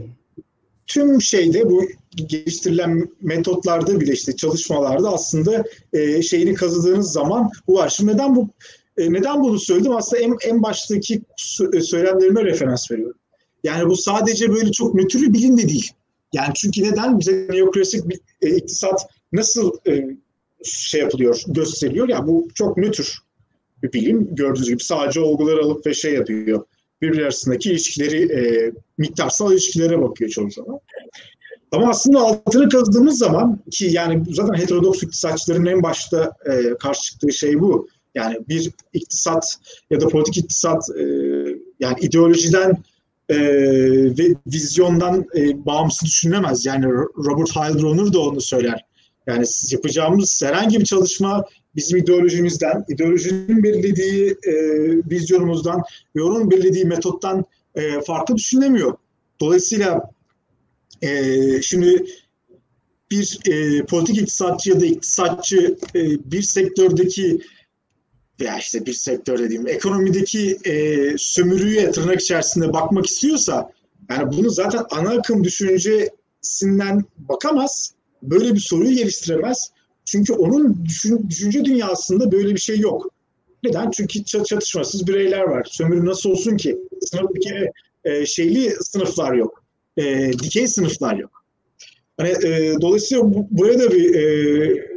tüm 0.87 1.23
şeyde 1.23 1.71
bu 1.71 1.89
geliştirilen 2.17 3.09
metotlarda 3.21 4.01
bile 4.01 4.13
işte 4.13 4.37
çalışmalarda 4.37 5.13
aslında 5.13 5.65
e, 5.93 6.23
şeyini 6.23 6.55
kazıdığınız 6.55 7.13
zaman 7.13 7.51
bu 7.67 7.75
var. 7.75 7.89
Şimdi 7.89 8.13
neden 8.13 8.37
bu 8.37 8.49
e, 8.99 9.13
neden 9.13 9.43
bunu 9.43 9.59
söyledim? 9.59 9.97
Aslında 9.97 10.23
en, 10.23 10.37
en 10.45 10.63
baştaki 10.63 11.23
e, 11.73 11.81
söylemlerime 11.81 12.45
referans 12.45 12.91
veriyorum. 12.91 13.17
Yani 13.65 13.89
bu 13.89 13.97
sadece 13.97 14.53
böyle 14.53 14.73
çok 14.73 14.95
nötr 14.95 15.19
bir 15.19 15.33
bilim 15.33 15.59
de 15.59 15.69
değil. 15.69 15.93
Yani 16.33 16.53
çünkü 16.55 16.83
neden 16.83 17.19
bize 17.19 17.49
neoklasik 17.51 18.09
bir 18.09 18.21
e, 18.43 18.57
iktisat 18.57 19.07
nasıl 19.33 19.73
e, 19.87 20.17
şey 20.65 21.01
yapılıyor, 21.01 21.43
gösteriliyor? 21.47 22.09
Ya 22.09 22.17
yani 22.17 22.29
bu 22.29 22.49
çok 22.55 22.77
nötr 22.77 23.19
bir 23.83 23.93
bilim. 23.93 24.35
Gördüğünüz 24.35 24.69
gibi 24.69 24.83
sadece 24.83 25.21
olguları 25.21 25.65
alıp 25.65 25.87
ve 25.87 25.95
şey 25.95 26.15
yapıyor 26.15 26.65
birbiri 27.03 27.23
arasındaki 27.23 27.71
ilişkileri, 27.71 28.33
e, 28.33 28.73
miktarsal 28.99 29.53
ilişkilere 29.53 30.03
bakıyor 30.03 30.31
çoğu 30.31 30.51
zaman. 30.51 30.81
Ama 31.73 31.89
aslında 31.89 32.21
altını 32.21 32.69
kazdığımız 32.69 33.19
zaman 33.19 33.61
ki 33.71 33.89
yani 33.93 34.23
zaten 34.31 34.55
heterodoks 34.55 35.03
iktisatçıların 35.03 35.67
en 35.67 35.83
başta 35.83 36.33
e, 36.47 36.75
karşı 36.75 37.03
çıktığı 37.03 37.33
şey 37.33 37.61
bu. 37.61 37.89
Yani 38.15 38.37
bir 38.49 38.71
iktisat 38.93 39.57
ya 39.91 40.01
da 40.01 40.09
politik 40.09 40.39
iktisat 40.39 40.83
e, 40.99 41.05
yani 41.81 41.97
ideolojiden 42.01 42.85
e, 43.29 43.39
ve 44.19 44.35
vizyondan 44.47 45.27
e, 45.37 45.67
bağımsız 45.67 46.09
düşünülemez. 46.09 46.67
Yani 46.67 46.87
Robert 47.19 47.51
Haldronur 47.51 48.13
da 48.13 48.21
onu 48.21 48.41
söyler. 48.41 48.85
Yani 49.27 49.45
yapacağımız 49.71 50.43
herhangi 50.45 50.81
bir 50.81 50.85
çalışma 50.85 51.45
bizim 51.77 51.99
ideolojimizden, 51.99 52.85
ideolojinin 52.89 53.63
belirlediği 53.63 54.31
e, 54.31 54.55
vizyonumuzdan 55.11 55.83
onun 56.21 56.51
belirlediği 56.51 56.85
metottan 56.85 57.45
e, 57.75 58.01
farklı 58.01 58.37
düşünülemiyor. 58.37 58.97
Dolayısıyla 59.41 60.11
e, 61.03 61.63
şimdi 61.63 62.07
bir 63.11 63.39
e, 63.47 63.85
politik 63.85 64.19
iktisatçı 64.19 64.71
ya 64.71 64.81
da 64.81 64.87
iktisatçı 64.87 65.79
e, 65.95 66.31
bir 66.33 66.43
sektördeki 66.43 67.41
veya 68.41 68.59
işte 68.59 68.87
bir 68.87 68.93
sektör 68.93 69.39
dediğim 69.39 69.69
ekonomideki 69.69 70.59
e, 70.65 70.75
sömürüye 71.19 71.91
tırnak 71.91 72.21
içerisinde 72.21 72.73
bakmak 72.73 73.07
istiyorsa 73.07 73.73
yani 74.11 74.37
bunu 74.37 74.51
zaten 74.51 74.85
ana 74.91 75.11
akım 75.11 75.45
düşüncesinden 75.45 77.05
bakamaz. 77.17 77.95
Böyle 78.23 78.55
bir 78.55 78.61
soruyu 78.61 78.97
geliştiremez. 78.97 79.71
Çünkü 80.11 80.33
onun 80.33 80.85
düşün, 80.85 81.27
düşünce 81.31 81.65
dünyasında 81.65 82.33
böyle 82.33 82.55
bir 82.55 82.61
şey 82.61 82.79
yok. 82.79 83.11
Neden? 83.65 83.91
Çünkü 83.91 84.25
çatışmasız 84.25 85.07
bireyler 85.07 85.43
var. 85.43 85.67
Sömürü 85.71 86.07
nasıl 86.07 86.31
olsun 86.31 86.57
ki? 86.57 86.79
Sınıf 87.01 87.35
bir 87.35 87.41
kere 87.41 87.73
e, 88.05 88.27
şeyli 88.27 88.71
sınıflar 88.71 89.35
yok. 89.35 89.65
E, 89.97 90.33
dikey 90.33 90.69
sınıflar 90.69 91.17
yok. 91.17 91.45
Hani, 92.17 92.29
e, 92.29 92.75
dolayısıyla 92.81 93.35
bu, 93.35 93.47
buraya 93.51 93.79
da 93.79 93.91
bir 93.91 94.15
e, 94.15 94.23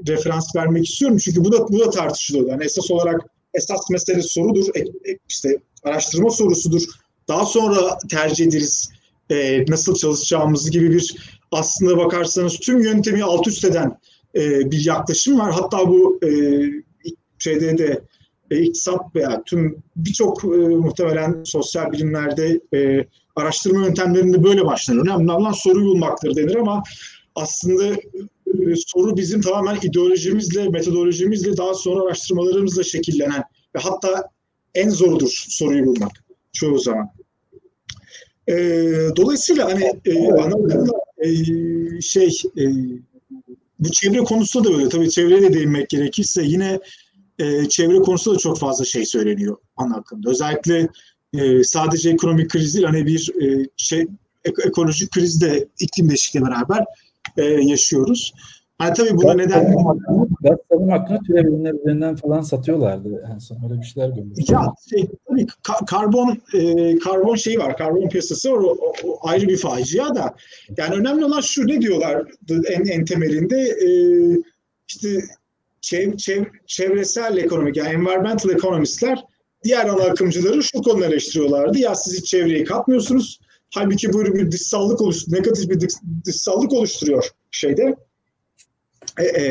referans 0.07 0.55
vermek 0.55 0.89
istiyorum. 0.89 1.17
Çünkü 1.17 1.43
bu 1.43 1.51
da 1.51 1.67
bu 1.67 1.79
da 1.79 1.89
tartışılıyor. 1.89 2.49
Yani 2.49 2.63
esas 2.63 2.91
olarak 2.91 3.21
esas 3.53 3.89
mesele 3.89 4.21
sorudur. 4.21 4.65
E, 4.75 4.79
e, 4.79 5.17
işte 5.29 5.57
araştırma 5.83 6.29
sorusudur. 6.29 6.83
Daha 7.27 7.45
sonra 7.45 7.97
tercih 8.09 8.45
ederiz 8.45 8.89
e, 9.31 9.65
nasıl 9.67 9.95
çalışacağımızı 9.95 10.71
gibi 10.71 10.91
bir 10.91 11.15
aslında 11.51 11.97
bakarsanız 11.97 12.59
tüm 12.59 12.83
yöntemi 12.83 13.23
alt 13.23 13.47
üst 13.47 13.65
eden 13.65 13.97
e, 14.35 14.71
bir 14.71 14.85
yaklaşım 14.85 15.39
var. 15.39 15.51
Hatta 15.51 15.87
bu 15.87 16.19
e, 16.25 16.29
şeyde 17.39 17.77
de 17.77 18.01
e, 18.51 18.61
iktisat 18.61 19.15
veya 19.15 19.43
tüm 19.45 19.83
birçok 19.95 20.43
e, 20.43 20.47
muhtemelen 20.57 21.43
sosyal 21.43 21.91
bilimlerde 21.91 22.61
e, 22.73 23.07
araştırma 23.35 23.85
yöntemlerinde 23.85 24.43
böyle 24.43 24.65
başlanır. 24.65 25.01
Önemli 25.01 25.31
olan 25.31 25.51
soruyu 25.51 25.85
bulmaktır 25.85 26.35
denir 26.35 26.55
ama 26.55 26.83
aslında 27.35 27.95
soru 28.75 29.17
bizim 29.17 29.41
tamamen 29.41 29.79
ideolojimizle, 29.81 30.69
metodolojimizle, 30.69 31.57
daha 31.57 31.73
sonra 31.73 32.05
araştırmalarımızla 32.05 32.83
şekillenen 32.83 33.43
ve 33.75 33.79
hatta 33.79 34.29
en 34.75 34.89
zorudur 34.89 35.45
soruyu 35.49 35.85
bulmak 35.85 36.11
çoğu 36.53 36.79
zaman. 36.79 37.09
E, 38.47 38.55
dolayısıyla 39.15 39.73
hani 39.73 39.91
e, 40.05 40.31
ana 40.31 40.55
e, 41.17 42.01
şey 42.01 42.29
e, 42.57 42.63
bu 43.79 43.91
çevre 43.91 44.17
konusunda 44.17 44.69
da 44.69 44.73
öyle. 44.77 44.89
Tabii 44.89 45.09
çevreye 45.09 45.41
de 45.41 45.53
değinmek 45.53 45.89
gerekirse 45.89 46.43
yine 46.43 46.79
e, 47.39 47.69
çevre 47.69 47.99
konusunda 47.99 48.35
da 48.35 48.39
çok 48.39 48.59
fazla 48.59 48.85
şey 48.85 49.05
söyleniyor 49.05 49.57
ana 49.77 49.95
akımda. 49.95 50.29
Özellikle 50.29 50.87
e, 51.33 51.63
sadece 51.63 52.09
ekonomik 52.09 52.49
kriz 52.49 52.73
değil 52.75 52.85
hani 52.85 53.05
bir 53.05 53.31
e, 53.43 53.67
şey 53.77 53.99
ek- 54.45 54.61
ekolojik 54.67 55.11
kriz 55.11 55.41
de 55.41 55.67
iklim 55.79 56.09
değişikliğiyle 56.09 56.49
beraber 56.49 56.85
e, 57.37 57.43
yaşıyoruz. 57.43 58.33
Yani 58.83 58.93
tabii 58.93 59.17
buna 59.17 59.33
neden... 59.33 59.75
Gaz 60.41 60.57
savunma 60.71 60.93
hakkını 60.93 61.19
türev 61.23 61.45
ürünler 61.45 61.73
üzerinden 61.73 62.15
falan 62.15 62.41
satıyorlardı. 62.41 63.29
En 63.33 63.39
son 63.39 63.57
öyle 63.69 63.81
bir 63.81 63.85
şeyler 63.85 64.09
görmüştüm. 64.09 64.55
Ya 64.55 64.73
şey, 64.89 65.07
tabii 65.27 65.41
ka- 65.41 65.85
karbon 65.85 66.37
e, 66.53 66.97
karbon 66.99 67.35
şeyi 67.35 67.59
var, 67.59 67.77
karbon 67.77 68.09
piyasası 68.09 68.51
var, 68.51 68.57
o, 68.57 68.77
o, 68.81 68.93
o 69.03 69.27
ayrı 69.27 69.47
bir 69.47 69.57
facia 69.57 70.15
da. 70.15 70.35
Yani 70.77 70.95
önemli 70.95 71.25
olan 71.25 71.41
şu 71.41 71.67
ne 71.67 71.81
diyorlar 71.81 72.27
en, 72.49 72.85
en 72.85 73.05
temelinde 73.05 73.57
e, 73.57 73.87
işte 74.87 75.23
çev, 75.81 76.17
çev, 76.17 76.43
çevresel 76.65 77.37
ekonomik 77.37 77.77
yani 77.77 77.89
environmental 77.89 78.49
economistler 78.49 79.23
diğer 79.63 79.85
ana 79.85 80.03
akımcıları 80.03 80.63
şu 80.63 80.81
konuda 80.81 81.05
eleştiriyorlardı. 81.05 81.77
Ya 81.79 81.95
siz 81.95 82.17
hiç 82.17 82.25
çevreyi 82.25 82.63
katmıyorsunuz. 82.63 83.39
Halbuki 83.75 84.13
bu 84.13 84.25
bir 84.25 84.51
dışsallık 84.51 85.01
oluşturuyor, 85.01 85.43
negatif 85.43 85.69
bir 85.69 85.79
dış, 85.79 85.93
dışsallık 86.25 86.73
oluşturuyor 86.73 87.29
şeyde 87.51 87.95
e, 89.19 89.23
e, 89.23 89.45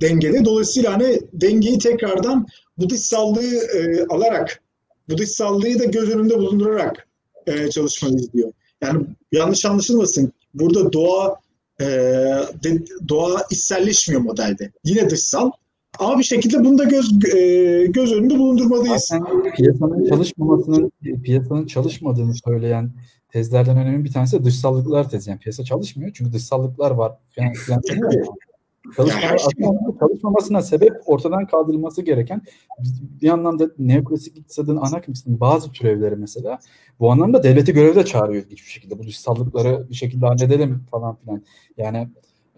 dengede. 0.00 0.44
Dolayısıyla 0.44 0.92
hani 0.92 1.20
dengeyi 1.32 1.78
tekrardan 1.78 2.46
bu 2.78 2.90
dışsallığı 2.90 3.54
e, 3.54 4.04
alarak, 4.08 4.62
bu 5.08 5.18
dışsallığı 5.18 5.78
da 5.78 5.84
göz 5.84 6.10
önünde 6.10 6.38
bulundurarak 6.38 7.06
e, 7.46 7.70
çalışmalıyız 7.70 8.32
diyor. 8.32 8.52
Yani 8.82 9.06
yanlış 9.32 9.64
anlaşılmasın. 9.64 10.32
Burada 10.54 10.92
doğa 10.92 11.36
e, 11.80 11.84
de, 12.64 12.84
doğa 13.08 13.46
içselleşmiyor 13.50 14.22
modelde. 14.22 14.72
Yine 14.84 15.10
dışsal 15.10 15.50
ama 15.98 16.18
bir 16.18 16.24
şekilde 16.24 16.64
bunu 16.64 16.78
da 16.78 16.84
göz 16.84 17.34
e, 17.34 17.86
göz 17.86 18.12
önünde 18.12 18.38
bulundurmalıyız. 18.38 19.02
Zaten 19.02 19.52
piyasanın 19.56 20.04
çalışmamasının 20.08 20.92
piyasanın 21.24 21.66
çalışmadığını 21.66 22.34
söyleyen 22.44 22.92
tezlerden 23.28 23.76
önemli 23.76 24.04
bir 24.04 24.12
tanesi 24.12 24.40
de 24.40 24.44
dışsallıklar 24.44 25.10
tezi. 25.10 25.30
Yani 25.30 25.40
piyasa 25.40 25.64
çalışmıyor 25.64 26.10
çünkü 26.14 26.32
dışsallıklar 26.32 26.90
var. 26.90 27.12
Yani, 27.36 27.52
yani 27.68 27.82
Çalışma, 28.96 29.20
çalışmamasına 30.00 30.62
sebep 30.62 30.92
ortadan 31.06 31.46
kaldırılması 31.46 32.02
gereken 32.02 32.42
bir 33.22 33.28
anlamda 33.28 33.70
neoklasik 33.78 34.38
iktisadın 34.38 34.76
ana 34.76 35.00
kimsinin 35.00 35.40
bazı 35.40 35.72
türevleri 35.72 36.16
mesela 36.16 36.58
bu 37.00 37.12
anlamda 37.12 37.42
devleti 37.42 37.72
görevde 37.72 38.04
çağırıyor 38.04 38.44
hiçbir 38.50 38.70
şekilde. 38.70 38.98
Bu 38.98 39.06
dışsallıkları 39.06 39.86
bir 39.90 39.94
şekilde 39.94 40.26
halledelim 40.26 40.82
falan 40.90 41.16
filan. 41.16 41.42
Yani 41.76 42.08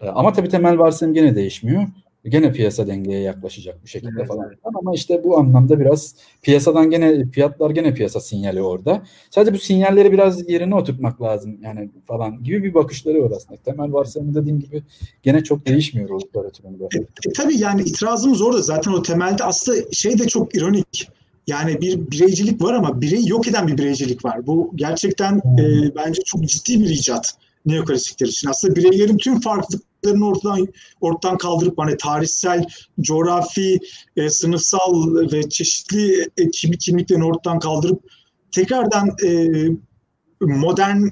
ama 0.01 0.33
tabii 0.33 0.49
temel 0.49 0.79
varsayım 0.79 1.13
gene 1.13 1.35
değişmiyor. 1.35 1.83
Gene 2.29 2.51
piyasa 2.51 2.87
dengeye 2.87 3.19
yaklaşacak 3.19 3.83
bir 3.83 3.89
şekilde 3.89 4.11
evet, 4.17 4.27
falan. 4.27 4.47
Evet. 4.47 4.59
Ama 4.63 4.93
işte 4.95 5.23
bu 5.23 5.37
anlamda 5.37 5.79
biraz 5.79 6.15
piyasadan 6.41 6.89
gene 6.89 7.29
fiyatlar 7.31 7.69
gene 7.69 7.93
piyasa 7.93 8.19
sinyali 8.19 8.61
orada. 8.61 9.03
Sadece 9.29 9.53
bu 9.53 9.59
sinyalleri 9.59 10.11
biraz 10.11 10.49
yerine 10.49 10.75
oturtmak 10.75 11.21
lazım 11.21 11.57
yani 11.63 11.89
falan 12.05 12.43
gibi 12.43 12.63
bir 12.63 12.73
bakışları 12.73 13.23
var 13.23 13.31
aslında. 13.35 13.61
Temel 13.65 13.93
varsayım 13.93 14.35
dediğim 14.35 14.59
gibi 14.59 14.83
gene 15.23 15.43
çok 15.43 15.65
değişmiyor 15.65 16.09
o 16.09 16.19
literatüründe. 16.19 16.83
E, 16.83 16.99
e, 16.99 17.33
tabii 17.33 17.57
yani 17.57 17.81
itirazımız 17.81 18.41
orada 18.41 18.61
zaten 18.61 18.91
o 18.91 19.01
temelde 19.01 19.43
aslında 19.43 19.91
şey 19.91 20.19
de 20.19 20.27
çok 20.27 20.55
ironik. 20.55 21.09
Yani 21.47 21.81
bir 21.81 22.11
bireycilik 22.11 22.61
var 22.61 22.73
ama 22.73 23.01
bireyi 23.01 23.29
yok 23.29 23.47
eden 23.47 23.67
bir 23.67 23.77
bireycilik 23.77 24.25
var. 24.25 24.47
Bu 24.47 24.71
gerçekten 24.75 25.31
hmm. 25.31 25.59
e, 25.59 25.95
bence 25.95 26.21
çok 26.25 26.43
ciddi 26.43 26.79
bir 26.83 26.89
icat 26.89 27.33
neoklasikler 27.67 28.27
için. 28.27 28.49
Aslında 28.49 28.75
bireylerin 28.75 29.17
tüm 29.17 29.39
farklılıklarını 29.39 30.27
ortadan 30.27 30.67
ortadan 31.01 31.37
kaldırıp 31.37 31.77
hani 31.77 31.97
tarihsel, 31.97 32.65
coğrafi, 33.01 33.79
e, 34.15 34.29
sınıfsal 34.29 35.15
ve 35.31 35.49
çeşitli 35.49 36.29
e, 36.37 36.51
kimlik 36.51 36.81
kimliklerini 36.81 37.25
ortadan 37.25 37.59
kaldırıp 37.59 37.99
tekrardan 38.51 39.09
e, 39.23 39.49
modern 40.41 41.07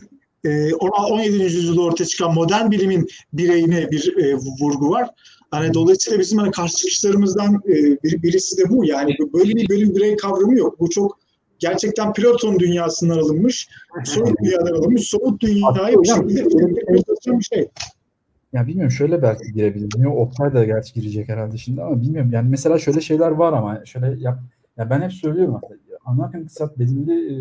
e, 0.45 0.73
17. 0.73 1.43
yüzyılda 1.43 1.81
ortaya 1.81 2.05
çıkan 2.05 2.33
modern 2.33 2.71
bilimin 2.71 3.07
bireyine 3.33 3.91
bir 3.91 4.17
e, 4.17 4.35
vurgu 4.35 4.89
var. 4.89 5.09
Hani 5.51 5.73
dolayısıyla 5.73 6.19
bizim 6.19 6.37
hani 6.37 6.51
karşı 6.51 6.75
çıkışlarımızdan 6.77 7.55
e, 7.55 7.73
bir, 8.03 8.23
birisi 8.23 8.57
de 8.57 8.69
bu. 8.69 8.85
Yani 8.85 9.15
böyle 9.33 9.55
bir 9.55 9.69
bölüm 9.69 9.95
birey 9.95 10.15
kavramı 10.15 10.57
yok. 10.57 10.79
Bu 10.79 10.89
çok 10.89 11.24
gerçekten 11.69 12.13
Platon 12.13 12.59
dünyasından 12.59 13.17
alınmış, 13.17 13.69
somut 14.03 14.39
dünyadan 14.43 14.73
alınmış, 14.73 15.09
somut 15.09 15.41
dünyayı 15.41 15.97
bir 16.01 16.07
şekilde 16.07 17.39
bir 17.39 17.43
şey. 17.43 17.69
Ya 18.53 18.67
bilmiyorum 18.67 18.91
şöyle 18.91 19.21
belki 19.21 19.53
girebilir. 19.53 19.91
Bilmiyorum 19.91 20.17
Oktay 20.17 20.53
da 20.53 20.65
gerçi 20.65 20.93
girecek 20.93 21.29
herhalde 21.29 21.57
şimdi 21.57 21.81
ama 21.81 22.01
bilmiyorum. 22.01 22.31
Yani 22.33 22.49
mesela 22.49 22.79
şöyle 22.79 23.01
şeyler 23.01 23.31
var 23.31 23.53
ama 23.53 23.85
şöyle 23.85 24.21
yap. 24.21 24.39
Ya 24.77 24.89
ben 24.89 25.01
hep 25.01 25.13
söylüyorum 25.13 25.55
aslında. 25.55 25.79
Ana 26.05 26.25
akım 26.25 26.41
iktisat 26.41 26.79
belirli 26.79 27.13
e, 27.33 27.35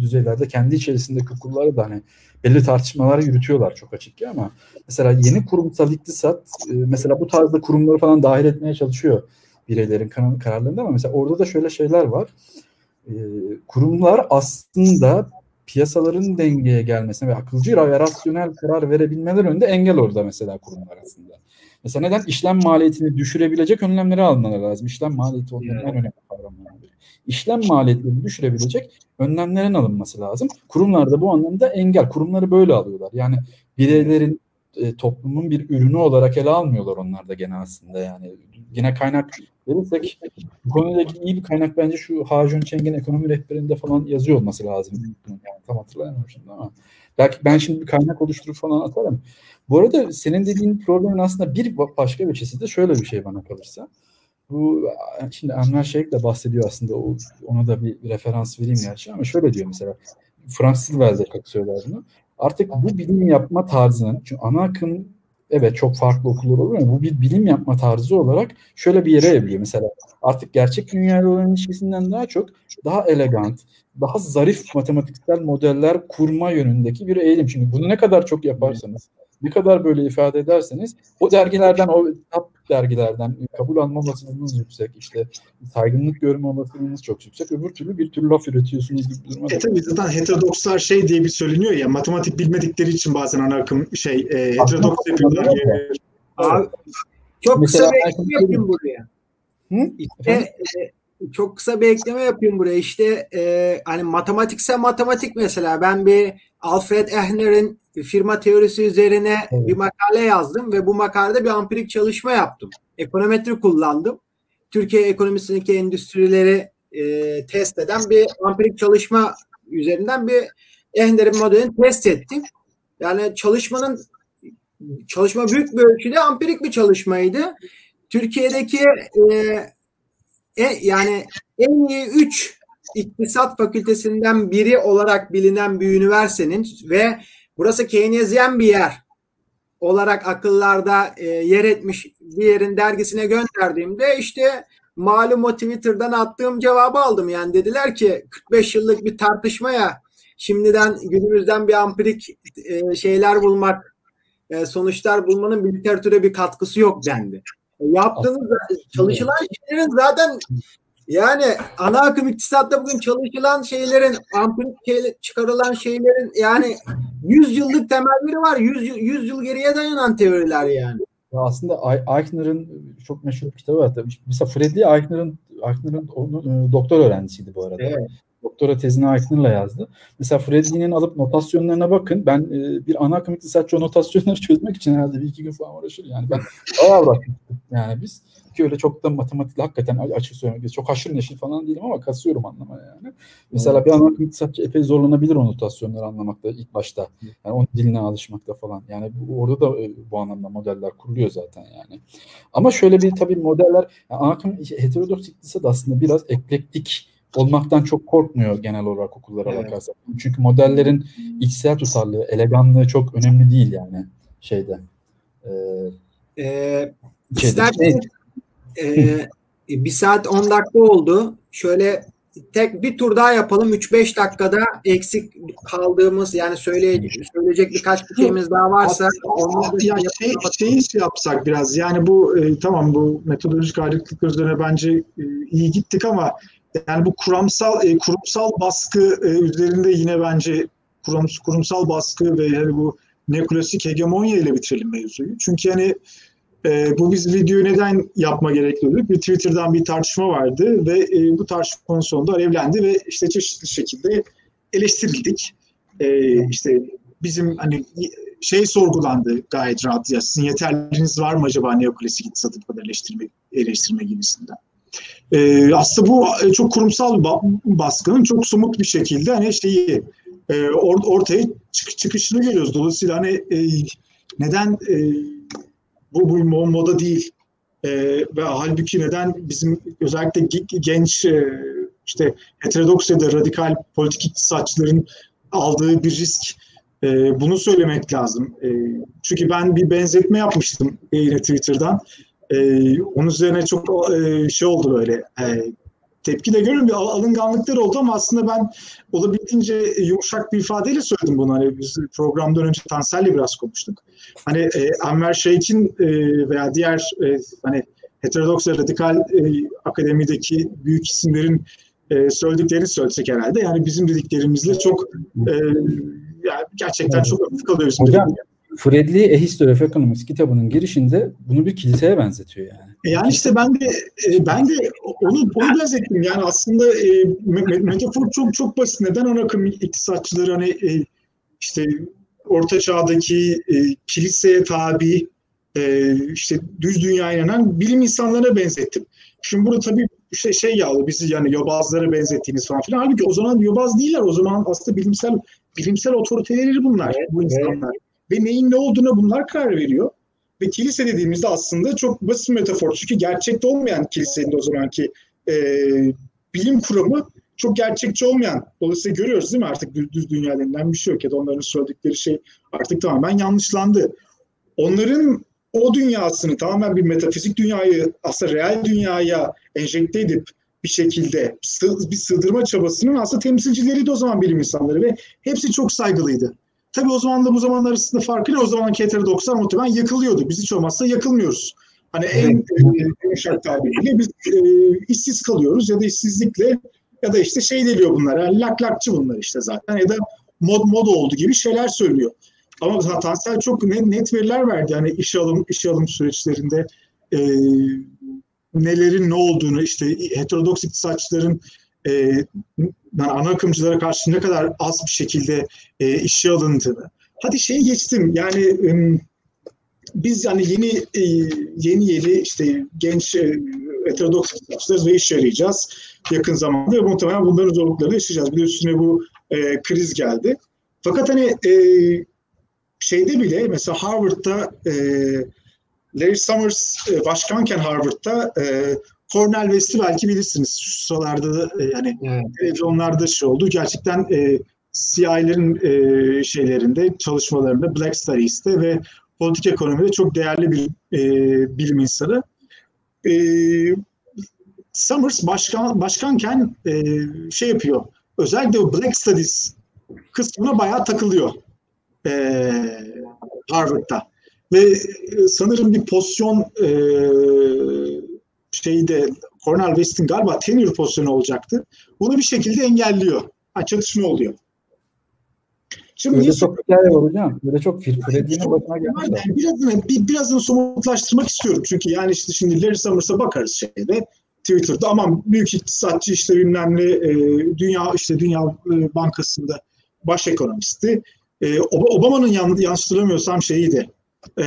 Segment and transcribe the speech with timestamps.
[0.00, 2.02] düzeylerde kendi içerisinde kurulları da hani
[2.44, 4.50] belli tartışmalar yürütüyorlar çok açık ki ama
[4.88, 9.22] mesela yeni kurumsal iktisat e, mesela bu tarzda kurumları falan dahil etmeye çalışıyor
[9.68, 10.08] bireylerin
[10.38, 12.28] kararlarında ama mesela orada da şöyle şeyler var
[13.08, 13.14] e,
[13.68, 15.30] kurumlar aslında
[15.66, 21.34] piyasaların dengeye gelmesine ve akılcı ve rasyonel karar verebilmeler önünde engel orada mesela kurumlar aslında.
[21.84, 22.22] Mesela neden?
[22.26, 24.86] işlem maliyetini düşürebilecek önlemleri almaları lazım.
[24.86, 26.90] İşlem maliyeti onun en önemli kavramlarından biri.
[27.26, 30.48] İşlem maliyetlerini düşürebilecek önlemlerin alınması lazım.
[30.68, 32.08] Kurumlar da bu anlamda engel.
[32.08, 33.10] Kurumları böyle alıyorlar.
[33.12, 33.36] Yani
[33.78, 34.40] bireylerin
[34.76, 38.36] e, toplumun bir ürünü olarak ele almıyorlar onlar da gene aslında yani.
[38.72, 39.38] Yine kaynak
[39.68, 40.18] verirsek
[40.64, 45.16] bu konudaki iyi bir kaynak bence şu Hacun Çeng'in ekonomi rehberinde falan yazıyor olması lazım.
[45.28, 46.72] Yani tam hatırlayamıyorum şimdi ama.
[47.18, 49.22] Belki ben şimdi bir kaynak oluşturup falan atarım.
[49.68, 53.88] Bu arada senin dediğin problemin aslında bir başka veçesi de şöyle bir şey bana kalırsa.
[54.50, 54.90] Bu
[55.30, 57.16] şimdi Enver Şeyh de bahsediyor aslında o,
[57.46, 59.96] ona da bir, referans vereyim gerçi ama şöyle diyor mesela
[60.48, 62.04] Frank Silvel de çok söyler bunu.
[62.38, 65.08] Artık bu bilim yapma tarzının çünkü ana akım
[65.50, 69.26] evet çok farklı okullar olur ama bu bir bilim yapma tarzı olarak şöyle bir yere
[69.26, 69.60] evriliyor.
[69.60, 69.90] Mesela
[70.22, 72.48] artık gerçek dünyayla olan ilişkisinden daha çok
[72.84, 73.60] daha elegant,
[74.00, 77.46] daha zarif matematiksel modeller kurma yönündeki bir eğilim.
[77.46, 79.08] Çünkü bunu ne kadar çok yaparsanız,
[79.42, 84.90] ne kadar böyle ifade ederseniz o dergilerden, o kitap dergilerden kabul alma olasılığınız yüksek.
[84.96, 85.28] işte
[85.74, 87.52] saygınlık görme olasılığınız çok yüksek.
[87.52, 89.46] Öbür türlü bir tür laf üretiyorsunuz gibi bir duruma.
[89.50, 93.96] E tabii zaten heterodokslar şey diye bir söyleniyor ya matematik bilmedikleri için bazen ana akım
[93.96, 95.48] şey e, heterodoks yapıyorlar.
[96.36, 96.68] Abi,
[97.40, 99.08] çok Mesela, kısa bir ekleme yapayım buraya.
[99.68, 99.92] Hı?
[99.98, 102.76] İşte, e, çok kısa bir ekleme yapayım buraya.
[102.76, 109.68] İşte e, hani matematiksel matematik mesela ben bir Alfred Ehner'in firma teorisi üzerine evet.
[109.68, 112.70] bir makale yazdım ve bu makalede bir ampirik çalışma yaptım.
[112.98, 114.20] Ekonometri kullandım.
[114.70, 119.34] Türkiye ekonomisindeki endüstrileri e, test eden bir ampirik çalışma
[119.70, 120.44] üzerinden bir
[120.94, 122.42] Ehner'in modelini test ettim.
[123.00, 124.00] Yani çalışmanın
[125.08, 127.54] çalışma büyük bir ölçüde ampirik bir çalışmaydı.
[128.10, 128.80] Türkiye'deki
[129.30, 129.34] e,
[130.56, 131.24] e, yani
[131.58, 132.57] en iyi 3
[132.94, 137.18] iktisat fakültesinden biri olarak bilinen bir üniversitenin ve
[137.58, 139.02] burası Keynesyen bir yer
[139.80, 144.64] olarak akıllarda e, yer etmiş bir yerin dergisine gönderdiğimde işte
[144.96, 147.28] malum o Twitter'dan attığım cevabı aldım.
[147.28, 150.02] Yani dediler ki 45 yıllık bir tartışmaya
[150.36, 152.28] şimdiden günümüzden bir ampirik
[152.64, 153.96] e, şeyler bulmak,
[154.50, 157.42] e, sonuçlar bulmanın bir literatüre bir katkısı yok dendi.
[157.80, 158.50] E, yaptığınız
[158.96, 160.38] çalışılan şeylerin zaten
[161.08, 161.44] yani
[161.78, 166.76] ana akım iktisatta bugün çalışılan şeylerin, ampirik çıkarılan şeylerin yani
[167.24, 168.56] 100 yıllık temelleri var.
[168.56, 171.00] 100, 100 yıl geriye dayanan teoriler yani.
[171.32, 171.80] Ya aslında
[172.18, 172.68] Eichner'ın
[173.06, 173.92] çok meşhur bir kitabı var.
[174.26, 177.82] Mesela Friedrich Eichner'ın Eichner'ın doktor öğrencisiydi bu arada.
[177.82, 178.10] Evet
[178.42, 179.88] doktora tezini Aykın'la yazdı.
[180.18, 182.26] Mesela Freddy'nin alıp notasyonlarına bakın.
[182.26, 185.76] Ben e, bir ana akım iktisatçı o notasyonları çözmek için herhalde bir iki gün falan
[185.76, 186.04] uğraşır.
[186.04, 186.40] Yani ben
[186.82, 187.36] bayağı uğraşmıştım.
[187.70, 188.22] Yani biz
[188.58, 192.46] ki öyle çok da matematik hakikaten açık söylemek çok haşır neşir falan değilim ama kasıyorum
[192.46, 193.14] anlamaya yani.
[193.52, 197.06] Mesela bir akım iktisatçı epey zorlanabilir o notasyonları anlamakta ilk başta.
[197.22, 198.82] Yani onun diline alışmakta falan.
[198.88, 202.00] Yani bu, orada da e, bu anlamda modeller kuruluyor zaten yani.
[202.52, 208.62] Ama şöyle bir tabii modeller yani akım heterodoks iktisat aslında biraz eklektik olmaktan çok korkmuyor
[208.62, 209.64] genel olarak okullara evet.
[209.64, 209.96] bakarsak.
[210.18, 211.04] Çünkü modellerin
[211.40, 214.06] içsel tutarlığı, eleganlığı çok önemli değil yani
[214.40, 214.80] şeyde.
[215.44, 215.50] Ee,
[216.38, 216.94] ee,
[217.30, 218.17] isterseniz
[218.82, 219.28] e,
[219.68, 221.34] bir saat 10 dakika oldu.
[221.50, 222.04] Şöyle
[222.52, 223.74] tek bir tur daha yapalım.
[223.74, 225.32] 3-5 dakikada eksik
[225.64, 231.46] kaldığımız yani söyleyecek, söyleyecek birkaç bir şeyimiz daha varsa onu ya şey, şeyi şey yapsak
[231.46, 236.32] biraz yani bu e, tamam bu metodolojik ayrıklık üzerine bence e, iyi gittik ama
[236.88, 240.66] yani bu kuramsal e, kurumsal baskı e, üzerinde yine bence
[241.06, 242.96] kurum, kurumsal baskı ve yani bu
[243.28, 245.38] neoklasik hegemonya ile bitirelim mevzuyu.
[245.38, 245.94] Çünkü yani
[246.66, 249.10] e, bu biz videoyu neden yapma gerekliyorduk?
[249.10, 254.22] Bir Twitter'dan bir tartışma vardı ve e, bu tartışmanın sonunda alevlendi ve işte çeşitli şekilde
[254.72, 255.54] eleştirildik.
[256.00, 256.82] E, işte
[257.22, 257.84] bizim hani
[258.40, 264.04] şey sorgulandı gayet rahat ya sizin yeterliliğiniz var mı acaba neoklasik bu kadar eleştirme, eleştirme
[264.04, 264.56] gibisinden.
[265.32, 267.24] E, aslında bu e, çok kurumsal
[267.64, 270.02] baskının çok somut bir şekilde hani şeyi
[270.48, 271.42] e, or, ortaya
[271.72, 272.74] çık, çıkışını görüyoruz.
[272.74, 273.68] Dolayısıyla hani e,
[274.38, 274.94] neden e,
[276.12, 277.30] bu, bu moda değil
[277.84, 277.90] e,
[278.36, 280.48] ve halbuki neden bizim özellikle
[280.80, 281.48] genç e,
[282.06, 285.06] işte heterodoks ya da radikal politik iktisatçıların
[285.52, 286.54] aldığı bir risk
[287.02, 288.54] e, bunu söylemek lazım.
[288.62, 288.68] E,
[289.22, 292.00] çünkü ben bir benzetme yapmıştım yine Twitter'dan.
[292.50, 292.56] E,
[293.02, 295.72] onun üzerine çok e, şey oldu böyle e,
[296.30, 298.70] tepki de görüyorum bir alınganlıklar oldu ama aslında ben
[299.12, 301.52] olabildiğince yumuşak bir ifadeyle söyledim bunu.
[301.52, 304.02] Hani biz programdan önce Tansel'le biraz konuştuk.
[304.44, 306.08] Hani e, Enver Şeyh'in e,
[306.48, 307.82] veya diğer e, hani
[308.20, 311.64] heterodoks ve radikal e, akademideki büyük isimlerin
[312.10, 313.60] e, söylediklerini söylesek herhalde.
[313.60, 315.04] Yani bizim dediklerimizle çok
[315.48, 315.52] e,
[316.44, 318.34] yani gerçekten çok hafif kalıyor bizim Hocam,
[318.78, 322.92] Fredli A History of Economics kitabının girişinde bunu bir kiliseye benzetiyor yani.
[323.04, 323.86] E, yani işte ben de
[324.28, 324.72] e, ben de
[325.04, 326.22] onu onu benzettim.
[326.22, 327.24] Yani aslında e,
[327.80, 329.00] metafor çok çok basit.
[329.00, 331.04] Neden ana akım iktisatçıları hani e,
[331.60, 331.86] işte
[332.44, 333.74] orta çağdaki e,
[334.06, 335.28] kiliseye tabi
[335.76, 339.06] e, işte düz dünya inanan bilim insanlarına benzettim.
[339.42, 342.98] Şimdi burada tabii işte şey yağlı bizi yani yobazlara benzettiğiniz falan filan.
[342.98, 344.20] Halbuki o zaman yobaz değiller.
[344.20, 345.32] O zaman aslında bilimsel
[345.78, 347.90] bilimsel otoriteleri bunlar evet, bu insanlar.
[347.94, 350.10] Evet ve neyin ne olduğuna bunlar karar veriyor.
[350.60, 352.94] Ve kilise dediğimizde aslında çok basit metafor.
[352.94, 355.12] Çünkü gerçekte olmayan kilisenin o zamanki
[355.48, 355.54] e,
[356.54, 358.64] bilim kuramı çok gerçekçi olmayan.
[358.80, 362.16] Dolayısıyla görüyoruz değil mi artık düz dünya denilen bir şey yok ya da onların söyledikleri
[362.16, 362.40] şey
[362.72, 364.12] artık tamamen yanlışlandı.
[364.76, 370.44] Onların o dünyasını tamamen bir metafizik dünyayı aslında real dünyaya enjekte edip
[370.84, 371.58] bir şekilde
[372.10, 376.54] bir sığdırma çabasının aslında temsilcileriydi o zaman bilim insanları ve hepsi çok saygılıydı.
[376.92, 378.58] Tabii o zaman da bu zaman arasında farkı ne?
[378.58, 380.48] O zaman heterodokslar muhtemelen yakılıyordu.
[380.48, 381.74] Biz hiç olmazsa yakılmıyoruz.
[382.12, 382.64] Hani en e,
[383.24, 384.52] yumuşak tabiriyle biz e,
[385.08, 386.78] işsiz kalıyoruz ya da işsizlikle
[387.22, 388.38] ya da işte şey deliyor bunlar.
[388.38, 390.14] Yani lak lakçı bunlar işte zaten ya da
[390.60, 392.30] mod mod oldu gibi şeyler söylüyor.
[392.80, 394.92] Ama Tansel çok net, net veriler verdi.
[394.92, 396.86] Yani iş alım iş alım süreçlerinde
[397.32, 397.38] e,
[398.74, 400.06] nelerin ne olduğunu işte
[400.36, 401.60] heterodoks iktisatçıların
[402.08, 402.32] e,
[403.18, 405.66] yani ana akımcılara karşı ne kadar az bir şekilde
[406.00, 407.10] e, işe alındığını.
[407.42, 409.20] Hadi şey geçtim yani e,
[410.14, 411.22] biz yani yeni e,
[411.76, 413.60] yeni yeni işte genç e,
[414.06, 415.88] heterodoks iktisatçılarız ve iş arayacağız
[416.30, 418.52] yakın zamanda ve muhtemelen bunların zorluklarını yaşayacağız.
[418.52, 420.56] Bir de üstüne bu e, kriz geldi.
[421.02, 421.72] Fakat hani e,
[423.00, 424.92] şeyde bile mesela Harvard'da e,
[426.14, 428.94] Larry Summers e, başkanken Harvard'da e,
[429.32, 430.78] Cornel West'i belki bilirsiniz.
[430.82, 432.44] Şu sıralarda da e, yani evet.
[432.60, 433.68] televizyonlarda şey oldu.
[433.68, 434.58] Gerçekten e,
[434.92, 439.00] CIA'lerin e, şeylerinde, çalışmalarında, Black Studies'te ve
[439.38, 442.42] politik ekonomide çok değerli bir e, bilim insanı.
[443.26, 443.32] E,
[444.92, 447.02] Summers başkan başkanken e,
[447.50, 448.04] şey yapıyor.
[448.38, 449.74] Özellikle o Black Studies
[450.32, 451.52] kısmına bayağı takılıyor
[452.26, 452.72] e,
[453.70, 454.28] Harvard'da.
[454.72, 456.88] Ve e, sanırım bir pozisyon e,
[458.82, 459.28] şeyde
[459.64, 461.84] Cornel West'in galiba tenure pozisyonu olacaktı.
[462.20, 463.42] Bunu bir şekilde engelliyor.
[463.74, 464.54] Ha, çatışma oluyor.
[466.16, 467.60] Şimdi Öyle çok hikaye var hocam.
[467.62, 469.42] Böyle çok firfirediğine başına gelmiş.
[469.46, 471.82] Yani birazını, bir, birazını somutlaştırmak istiyorum.
[471.86, 474.26] Çünkü yani işte şimdi Larry Summers'a bakarız şeyde.
[474.64, 477.32] Twitter'da aman büyük iktisatçı işte bilmem ne e,
[477.78, 479.80] dünya işte Dünya e, Bankası'nda
[480.24, 481.22] baş ekonomisti.
[481.60, 484.10] E, Obama'nın yan, yansıtılamıyorsam şeyiydi.
[484.58, 484.64] E,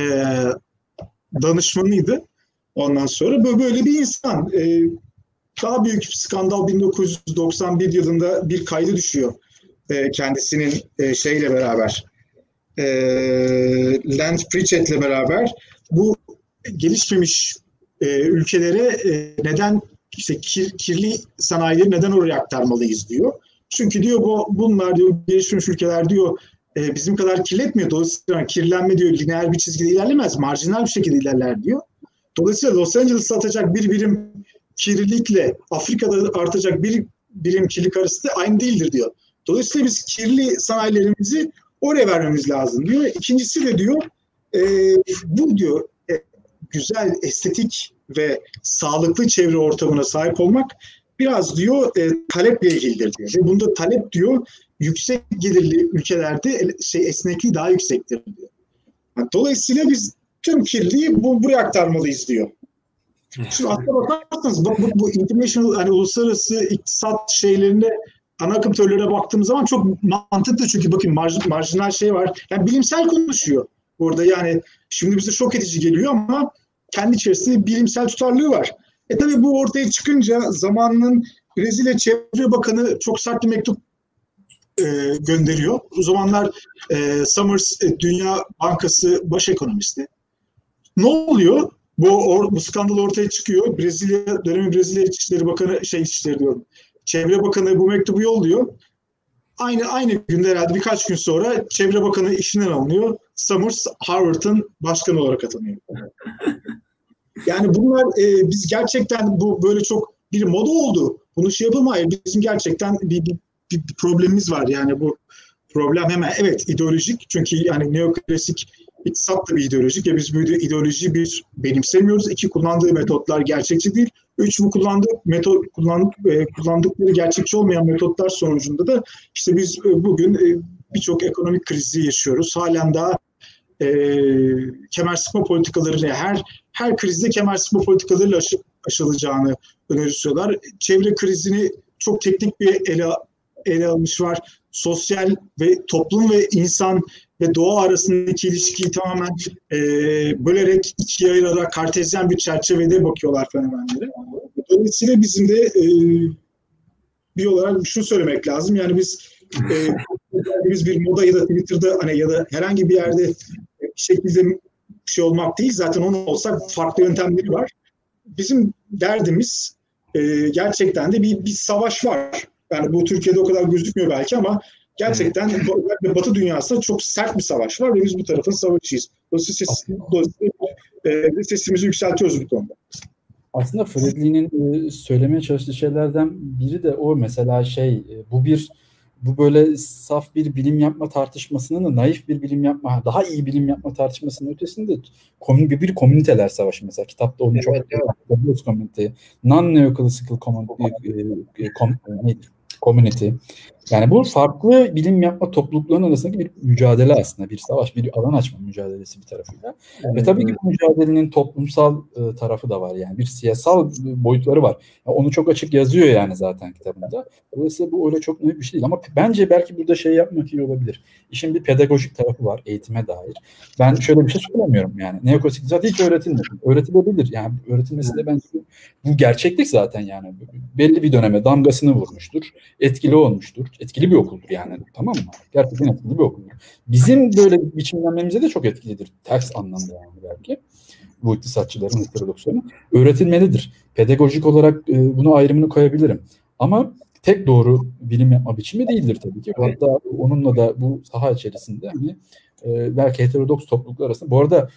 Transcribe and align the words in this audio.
danışmanıydı. 1.42 2.22
Ondan 2.74 3.06
sonra 3.06 3.44
böyle, 3.44 3.84
bir 3.84 4.00
insan. 4.00 4.52
E, 4.52 4.82
daha 5.62 5.84
büyük 5.84 6.04
skandal 6.06 6.68
1991 6.68 7.92
yılında 7.92 8.48
bir 8.48 8.64
kaydı 8.64 8.96
düşüyor. 8.96 9.34
E, 9.90 10.10
kendisinin 10.10 10.74
e, 10.98 11.14
şeyle 11.14 11.50
beraber 11.50 12.04
e, 12.78 12.84
Land 14.18 14.38
Pritchett'le 14.52 15.00
beraber 15.02 15.50
bu 15.90 16.16
gelişmemiş 16.76 17.56
e, 18.00 18.20
ülkelere 18.20 18.96
neden 19.44 19.80
işte 20.16 20.40
kir, 20.40 20.70
kirli 20.78 21.16
sanayileri 21.38 21.90
neden 21.90 22.12
oraya 22.12 22.36
aktarmalıyız 22.36 23.08
diyor. 23.08 23.32
Çünkü 23.68 24.02
diyor 24.02 24.20
bu 24.20 24.46
bunlar 24.50 24.96
diyor 24.96 25.14
gelişmiş 25.26 25.68
ülkeler 25.68 26.08
diyor 26.08 26.38
bizim 26.76 27.16
kadar 27.16 27.44
kirletmiyor. 27.44 27.90
Dolayısıyla 27.90 28.46
kirlenme 28.46 28.98
diyor 28.98 29.12
lineer 29.12 29.52
bir 29.52 29.58
çizgide 29.58 29.88
ilerlemez. 29.88 30.38
Marjinal 30.38 30.84
bir 30.84 30.90
şekilde 30.90 31.16
ilerler 31.16 31.62
diyor. 31.62 31.80
Dolayısıyla 32.38 32.76
Los 32.76 32.96
Angeles'ta 32.96 33.36
atacak 33.36 33.74
bir 33.74 33.90
birim 33.90 34.32
kirlilikle 34.76 35.56
Afrika'da 35.70 36.40
artacak 36.40 36.82
bir 36.82 37.06
birim 37.30 37.68
kirlilik 37.68 37.96
arası 37.96 38.28
da 38.28 38.32
aynı 38.36 38.60
değildir 38.60 38.92
diyor. 38.92 39.10
Dolayısıyla 39.46 39.86
biz 39.86 40.02
kirli 40.02 40.60
sanayilerimizi 40.60 41.52
oraya 41.80 42.06
vermemiz 42.06 42.50
lazım 42.50 42.86
diyor. 42.86 43.04
İkincisi 43.04 43.66
de 43.66 43.78
diyor 43.78 44.02
e, 44.54 44.60
bu 45.24 45.56
diyor 45.56 45.88
e, 46.10 46.14
güzel 46.70 47.14
estetik 47.22 47.94
ve 48.16 48.42
sağlıklı 48.62 49.26
çevre 49.26 49.58
ortamına 49.58 50.04
sahip 50.04 50.40
olmak 50.40 50.70
biraz 51.18 51.56
diyor 51.56 51.96
e, 51.98 52.10
taleple 52.32 52.68
ilgilidir 52.68 53.12
diyor. 53.18 53.30
Ve 53.36 53.48
bunda 53.48 53.74
talep 53.74 54.12
diyor 54.12 54.46
yüksek 54.80 55.22
gelirli 55.38 55.88
ülkelerde 55.92 56.74
şey 56.80 57.08
esnekliği 57.08 57.54
daha 57.54 57.70
yüksektir 57.70 58.20
diyor. 58.36 58.48
Dolayısıyla 59.32 59.88
biz 59.88 60.14
tüm 60.42 60.64
kirliliği 60.64 61.22
bu, 61.22 61.42
buraya 61.42 61.58
aktarmalıyız 61.58 62.28
diyor. 62.28 62.50
Şimdi 63.50 63.70
aslına 63.70 63.94
bakarsanız 63.94 64.64
bu, 64.64 64.74
bu, 64.78 64.90
bu 64.94 65.10
international 65.10 65.74
hani 65.74 65.90
uluslararası 65.90 66.64
iktisat 66.64 67.30
şeylerinde 67.30 67.96
ana 68.40 68.54
akım 68.54 68.72
teorilere 68.72 69.10
baktığımız 69.10 69.48
zaman 69.48 69.64
çok 69.64 70.02
mantıklı 70.02 70.66
çünkü 70.68 70.92
bakın 70.92 71.14
marj, 71.14 71.46
marjinal 71.46 71.90
şey 71.90 72.14
var. 72.14 72.46
Yani 72.50 72.66
bilimsel 72.66 73.06
konuşuyor 73.08 73.66
burada 73.98 74.24
yani 74.24 74.60
şimdi 74.88 75.16
bize 75.16 75.30
şok 75.30 75.54
edici 75.54 75.80
geliyor 75.80 76.12
ama 76.12 76.50
kendi 76.90 77.16
içerisinde 77.16 77.66
bilimsel 77.66 78.06
tutarlığı 78.06 78.50
var. 78.50 78.72
E 79.10 79.18
tabi 79.18 79.42
bu 79.42 79.60
ortaya 79.60 79.90
çıkınca 79.90 80.40
zamanının 80.50 81.24
Brezilya 81.56 81.98
Çevre 81.98 82.50
Bakanı 82.52 82.98
çok 82.98 83.20
sert 83.20 83.42
bir 83.42 83.48
mektup 83.48 83.78
e, 84.78 84.84
gönderiyor. 85.20 85.80
O 85.98 86.02
zamanlar 86.02 86.50
e, 86.90 87.24
Summers 87.26 87.82
e, 87.82 87.98
Dünya 87.98 88.36
Bankası 88.60 89.20
baş 89.24 89.48
ekonomisti. 89.48 90.06
Ne 90.96 91.06
oluyor? 91.06 91.70
Bu, 91.98 92.08
or, 92.08 92.52
bu 92.52 92.60
skandal 92.60 92.98
ortaya 92.98 93.28
çıkıyor. 93.28 93.78
Brezilya 93.78 94.44
dönemi 94.44 94.72
Brezilya 94.72 95.04
İçişleri 95.04 95.46
Bakanı 95.46 95.86
şey 95.86 96.02
İçişleri 96.02 96.38
diyorum. 96.38 96.64
Çevre 97.04 97.42
Bakanı 97.42 97.78
bu 97.78 97.86
mektubu 97.86 98.22
yolluyor. 98.22 98.66
Aynı 99.58 99.86
aynı 99.86 100.12
günde 100.12 100.48
herhalde 100.48 100.74
birkaç 100.74 101.06
gün 101.06 101.16
sonra 101.16 101.68
Çevre 101.68 102.02
Bakanı 102.02 102.34
işinden 102.34 102.72
alınıyor. 102.72 103.16
Summers 103.34 103.86
Harvard'ın 103.98 104.70
başkanı 104.80 105.20
olarak 105.20 105.44
atanıyor. 105.44 105.76
Yani 107.46 107.74
bunlar 107.74 108.02
e, 108.02 108.50
biz 108.50 108.66
gerçekten 108.66 109.40
bu 109.40 109.62
böyle 109.62 109.80
çok 109.80 110.14
bir 110.32 110.42
moda 110.42 110.70
oldu. 110.70 111.18
Bunu 111.36 111.50
şey 111.50 111.64
yapamayız. 111.64 112.08
Bizim 112.24 112.40
gerçekten 112.40 112.96
bir, 113.02 113.26
bir, 113.26 113.36
bir 113.72 113.94
problemimiz 113.98 114.52
var. 114.52 114.68
Yani 114.68 115.00
bu 115.00 115.16
problem 115.74 116.10
hemen 116.10 116.32
evet 116.38 116.68
ideolojik 116.68 117.30
çünkü 117.30 117.56
yani 117.56 117.92
neoklasik 117.92 118.72
iktisat 119.04 119.50
da 119.50 119.56
bir 119.56 119.64
ideolojik 119.64 120.06
ya 120.06 120.16
biz 120.16 120.34
bu 120.34 120.40
ideolojiyi 120.42 121.14
bir 121.14 121.44
benimsemiyoruz. 121.56 122.30
İki 122.30 122.48
kullandığı 122.48 122.92
metotlar 122.92 123.40
gerçekçi 123.40 123.94
değil. 123.94 124.10
Üç 124.38 124.60
bu 124.60 124.70
kullandığı 124.70 125.08
metot 125.24 125.72
kullan, 125.72 126.10
e, 126.30 126.46
kullandıkları 126.46 127.12
gerçekçi 127.12 127.56
olmayan 127.56 127.86
metotlar 127.86 128.28
sonucunda 128.28 128.86
da 128.86 129.02
işte 129.34 129.56
biz 129.56 129.78
e, 129.78 130.04
bugün 130.04 130.34
e, 130.34 130.62
birçok 130.94 131.22
ekonomik 131.22 131.66
krizi 131.66 132.04
yaşıyoruz. 132.04 132.56
Halen 132.56 132.94
daha 132.94 133.18
e, 133.80 133.86
kemer 134.90 135.16
sıkma 135.16 135.44
politikalarıyla 135.44 136.14
her 136.14 136.42
her 136.72 136.96
krizde 136.96 137.30
kemer 137.30 137.56
sıkma 137.56 137.80
politikalarıyla 137.80 138.38
aşı, 138.38 138.56
aşılacağını 138.86 139.56
öneriyorlar. 139.88 140.56
Çevre 140.78 141.14
krizini 141.14 141.70
çok 141.98 142.20
teknik 142.20 142.60
bir 142.60 142.90
ele 142.90 143.06
ele 143.66 143.86
almış 143.86 144.20
var. 144.20 144.38
Sosyal 144.70 145.34
ve 145.60 145.86
toplum 145.86 146.30
ve 146.30 146.48
insan 146.52 147.02
ve 147.42 147.54
doğa 147.54 147.82
arasındaki 147.82 148.48
ilişkiyi 148.48 148.90
tamamen 148.90 149.36
e, 149.72 149.78
bölerek 150.46 150.94
ikiye 150.98 151.32
ayırarak 151.32 151.72
kartezyen 151.72 152.30
bir 152.30 152.36
çerçevede 152.36 153.04
bakıyorlar 153.04 153.48
fenomenlere. 153.52 154.10
Dolayısıyla 154.70 155.20
bizim 155.20 155.48
de 155.48 155.62
e, 155.62 155.84
bir 157.36 157.46
olarak 157.46 157.86
şunu 157.86 158.04
söylemek 158.04 158.48
lazım. 158.48 158.76
Yani 158.76 158.96
biz 158.96 159.18
e, 159.56 159.76
biz 160.64 160.86
bir 160.86 161.00
moda 161.00 161.24
ya 161.24 161.34
da 161.34 161.46
Twitter'da 161.46 161.98
hani 162.00 162.18
ya 162.18 162.28
da 162.28 162.46
herhangi 162.50 162.88
bir 162.88 162.94
yerde 162.94 163.28
bir 163.82 163.92
şekilde 163.96 164.44
bir 164.44 164.58
şey 165.06 165.24
olmak 165.24 165.58
değil. 165.58 165.72
Zaten 165.72 166.02
onu 166.02 166.26
olsak 166.26 166.70
farklı 166.70 167.02
yöntemleri 167.02 167.50
var. 167.50 167.70
Bizim 168.26 168.72
derdimiz 168.90 169.76
e, 170.14 170.48
gerçekten 170.48 171.12
de 171.12 171.22
bir, 171.22 171.44
bir 171.44 171.50
savaş 171.50 172.04
var. 172.04 172.44
Yani 172.72 172.92
bu 172.92 173.04
Türkiye'de 173.04 173.40
o 173.40 173.44
kadar 173.44 173.62
gözükmüyor 173.62 174.10
belki 174.10 174.36
ama 174.36 174.60
gerçekten 174.96 175.48
evet. 175.48 176.16
Batı 176.16 176.34
dünyasında 176.34 176.80
çok 176.80 177.02
sert 177.02 177.38
bir 177.38 177.42
savaş 177.42 177.80
var 177.80 177.94
ve 177.94 178.04
biz 178.04 178.18
bu 178.18 178.24
tarafın 178.24 178.52
savaşçıyız. 178.52 179.08
Dolayısıyla, 179.32 179.74
ses, 179.74 179.96
dolayısıyla 180.12 180.52
e, 181.04 181.42
sesimizi 181.42 181.86
yükseltiyoruz 181.86 182.42
bu 182.42 182.48
konuda. 182.48 182.74
Aslında 183.52 183.84
Fredli'nin 183.84 184.84
e, 184.86 184.90
söylemeye 184.90 185.40
çalıştığı 185.40 185.74
şeylerden 185.74 186.30
biri 186.32 186.82
de 186.82 186.94
o 186.94 187.16
mesela 187.16 187.64
şey 187.64 187.94
e, 187.94 188.30
bu 188.30 188.44
bir 188.44 188.68
bu 189.22 189.38
böyle 189.38 189.76
saf 189.76 190.34
bir 190.34 190.54
bilim 190.54 190.78
yapma 190.78 191.08
tartışmasının 191.08 191.84
da 191.84 191.96
naif 191.96 192.28
bir 192.28 192.42
bilim 192.42 192.64
yapma, 192.64 193.02
daha 193.04 193.24
iyi 193.24 193.46
bilim 193.46 193.68
yapma 193.68 193.94
tartışmasının 193.94 194.50
ötesinde 194.50 194.96
komün, 195.40 195.70
bir, 195.70 195.80
bir 195.80 195.94
komüniteler 195.94 196.48
savaşı 196.48 196.86
mesela. 196.86 197.06
Kitapta 197.06 197.44
onu 197.44 197.54
evet, 197.54 197.64
çok 197.64 197.76
evet. 197.76 198.62
komünite, 198.64 199.12
non-neoclassical 199.44 200.38
community, 200.40 201.66
community, 202.82 203.28
yani 203.90 204.10
bu 204.10 204.24
farklı 204.24 204.96
bilim 204.96 205.22
yapma 205.22 205.50
topluluklarının 205.50 206.08
arasındaki 206.08 206.38
bir 206.38 206.50
mücadele 206.62 207.14
aslında. 207.14 207.50
Bir 207.50 207.58
savaş, 207.58 207.96
bir 207.96 208.18
alan 208.18 208.32
açma 208.32 208.58
mücadelesi 208.58 209.20
bir 209.20 209.26
tarafıyla. 209.26 209.74
Evet, 210.04 210.16
Ve 210.16 210.22
tabii 210.22 210.46
ki 210.46 210.54
bu 210.62 210.68
mücadelenin 210.68 211.30
toplumsal 211.30 212.02
e, 212.16 212.34
tarafı 212.34 212.70
da 212.70 212.80
var 212.80 212.94
yani. 212.94 213.18
Bir 213.18 213.24
siyasal 213.24 213.90
boyutları 213.98 214.62
var. 214.62 214.76
Yani 215.06 215.16
onu 215.16 215.30
çok 215.30 215.48
açık 215.48 215.74
yazıyor 215.74 216.06
yani 216.06 216.36
zaten 216.36 216.72
kitabında. 216.72 217.24
Dolayısıyla 217.56 217.92
bu 217.92 218.08
öyle 218.08 218.20
çok 218.20 218.44
net 218.44 218.58
bir 218.58 218.64
şey 218.64 218.72
değil. 218.72 218.84
Ama 218.84 219.00
bence 219.16 219.50
belki 219.50 219.78
burada 219.78 219.94
şey 219.94 220.14
yapmak 220.14 220.52
iyi 220.52 220.62
olabilir. 220.62 221.04
İşin 221.30 221.54
bir 221.54 221.62
pedagojik 221.62 222.16
tarafı 222.16 222.44
var 222.44 222.62
eğitime 222.66 223.06
dair. 223.06 223.36
Ben 223.78 223.94
şöyle 223.94 224.26
bir 224.26 224.32
şey 224.32 224.42
söylemiyorum 224.52 224.98
yani. 224.98 225.20
Neoklasik 225.22 225.64
zaten 225.64 225.88
hiç 225.88 226.00
öğretilmedi. 226.00 226.42
Öğretilebilir. 226.64 227.32
Yani 227.32 227.54
öğretilmesi 227.68 228.16
de 228.16 228.26
bence 228.26 228.44
bu 229.04 229.16
gerçeklik 229.16 229.66
zaten 229.68 230.00
yani. 230.00 230.34
Belli 230.78 231.02
bir 231.02 231.12
döneme 231.12 231.44
damgasını 231.44 231.92
vurmuştur. 231.92 232.42
Etkili 232.80 233.16
olmuştur. 233.16 233.66
Etkili 233.80 234.10
bir 234.10 234.16
okuldur 234.16 234.50
yani. 234.50 234.78
Tamam 234.94 235.14
mı? 235.14 235.30
Gerçekten 235.52 235.86
etkili 235.86 236.18
bir 236.18 236.22
okuldur. 236.22 236.50
Bizim 236.86 237.36
böyle 237.36 237.76
biçimlenmemize 237.76 238.42
de 238.42 238.48
çok 238.48 238.66
etkilidir. 238.66 239.12
Ters 239.24 239.50
anlamda 239.54 239.94
yani 239.94 240.22
belki. 240.22 240.60
Bu 241.22 241.34
iktisatçıların 241.34 241.98
heterodoksiyonu. 241.98 242.64
Öğretilmelidir. 242.92 243.72
Pedagojik 243.94 244.46
olarak 244.46 244.88
e, 244.88 245.16
bunu 245.16 245.34
ayrımını 245.34 245.68
koyabilirim. 245.68 246.22
Ama 246.58 246.94
tek 247.22 247.46
doğru 247.46 247.86
bilim 248.00 248.32
yapma 248.32 248.56
biçimi 248.56 248.88
değildir 248.88 249.18
tabii 249.22 249.42
ki. 249.42 249.52
Hatta 249.56 249.86
onunla 250.18 250.56
da 250.56 250.80
bu 250.80 251.02
saha 251.12 251.30
içerisinde 251.30 251.88
hani 251.88 252.16
e, 252.64 252.96
belki 252.96 253.24
heterodoks 253.24 253.66
topluluklar 253.66 254.06
arasında. 254.06 254.30
Bu 254.30 254.40
arada 254.40 254.68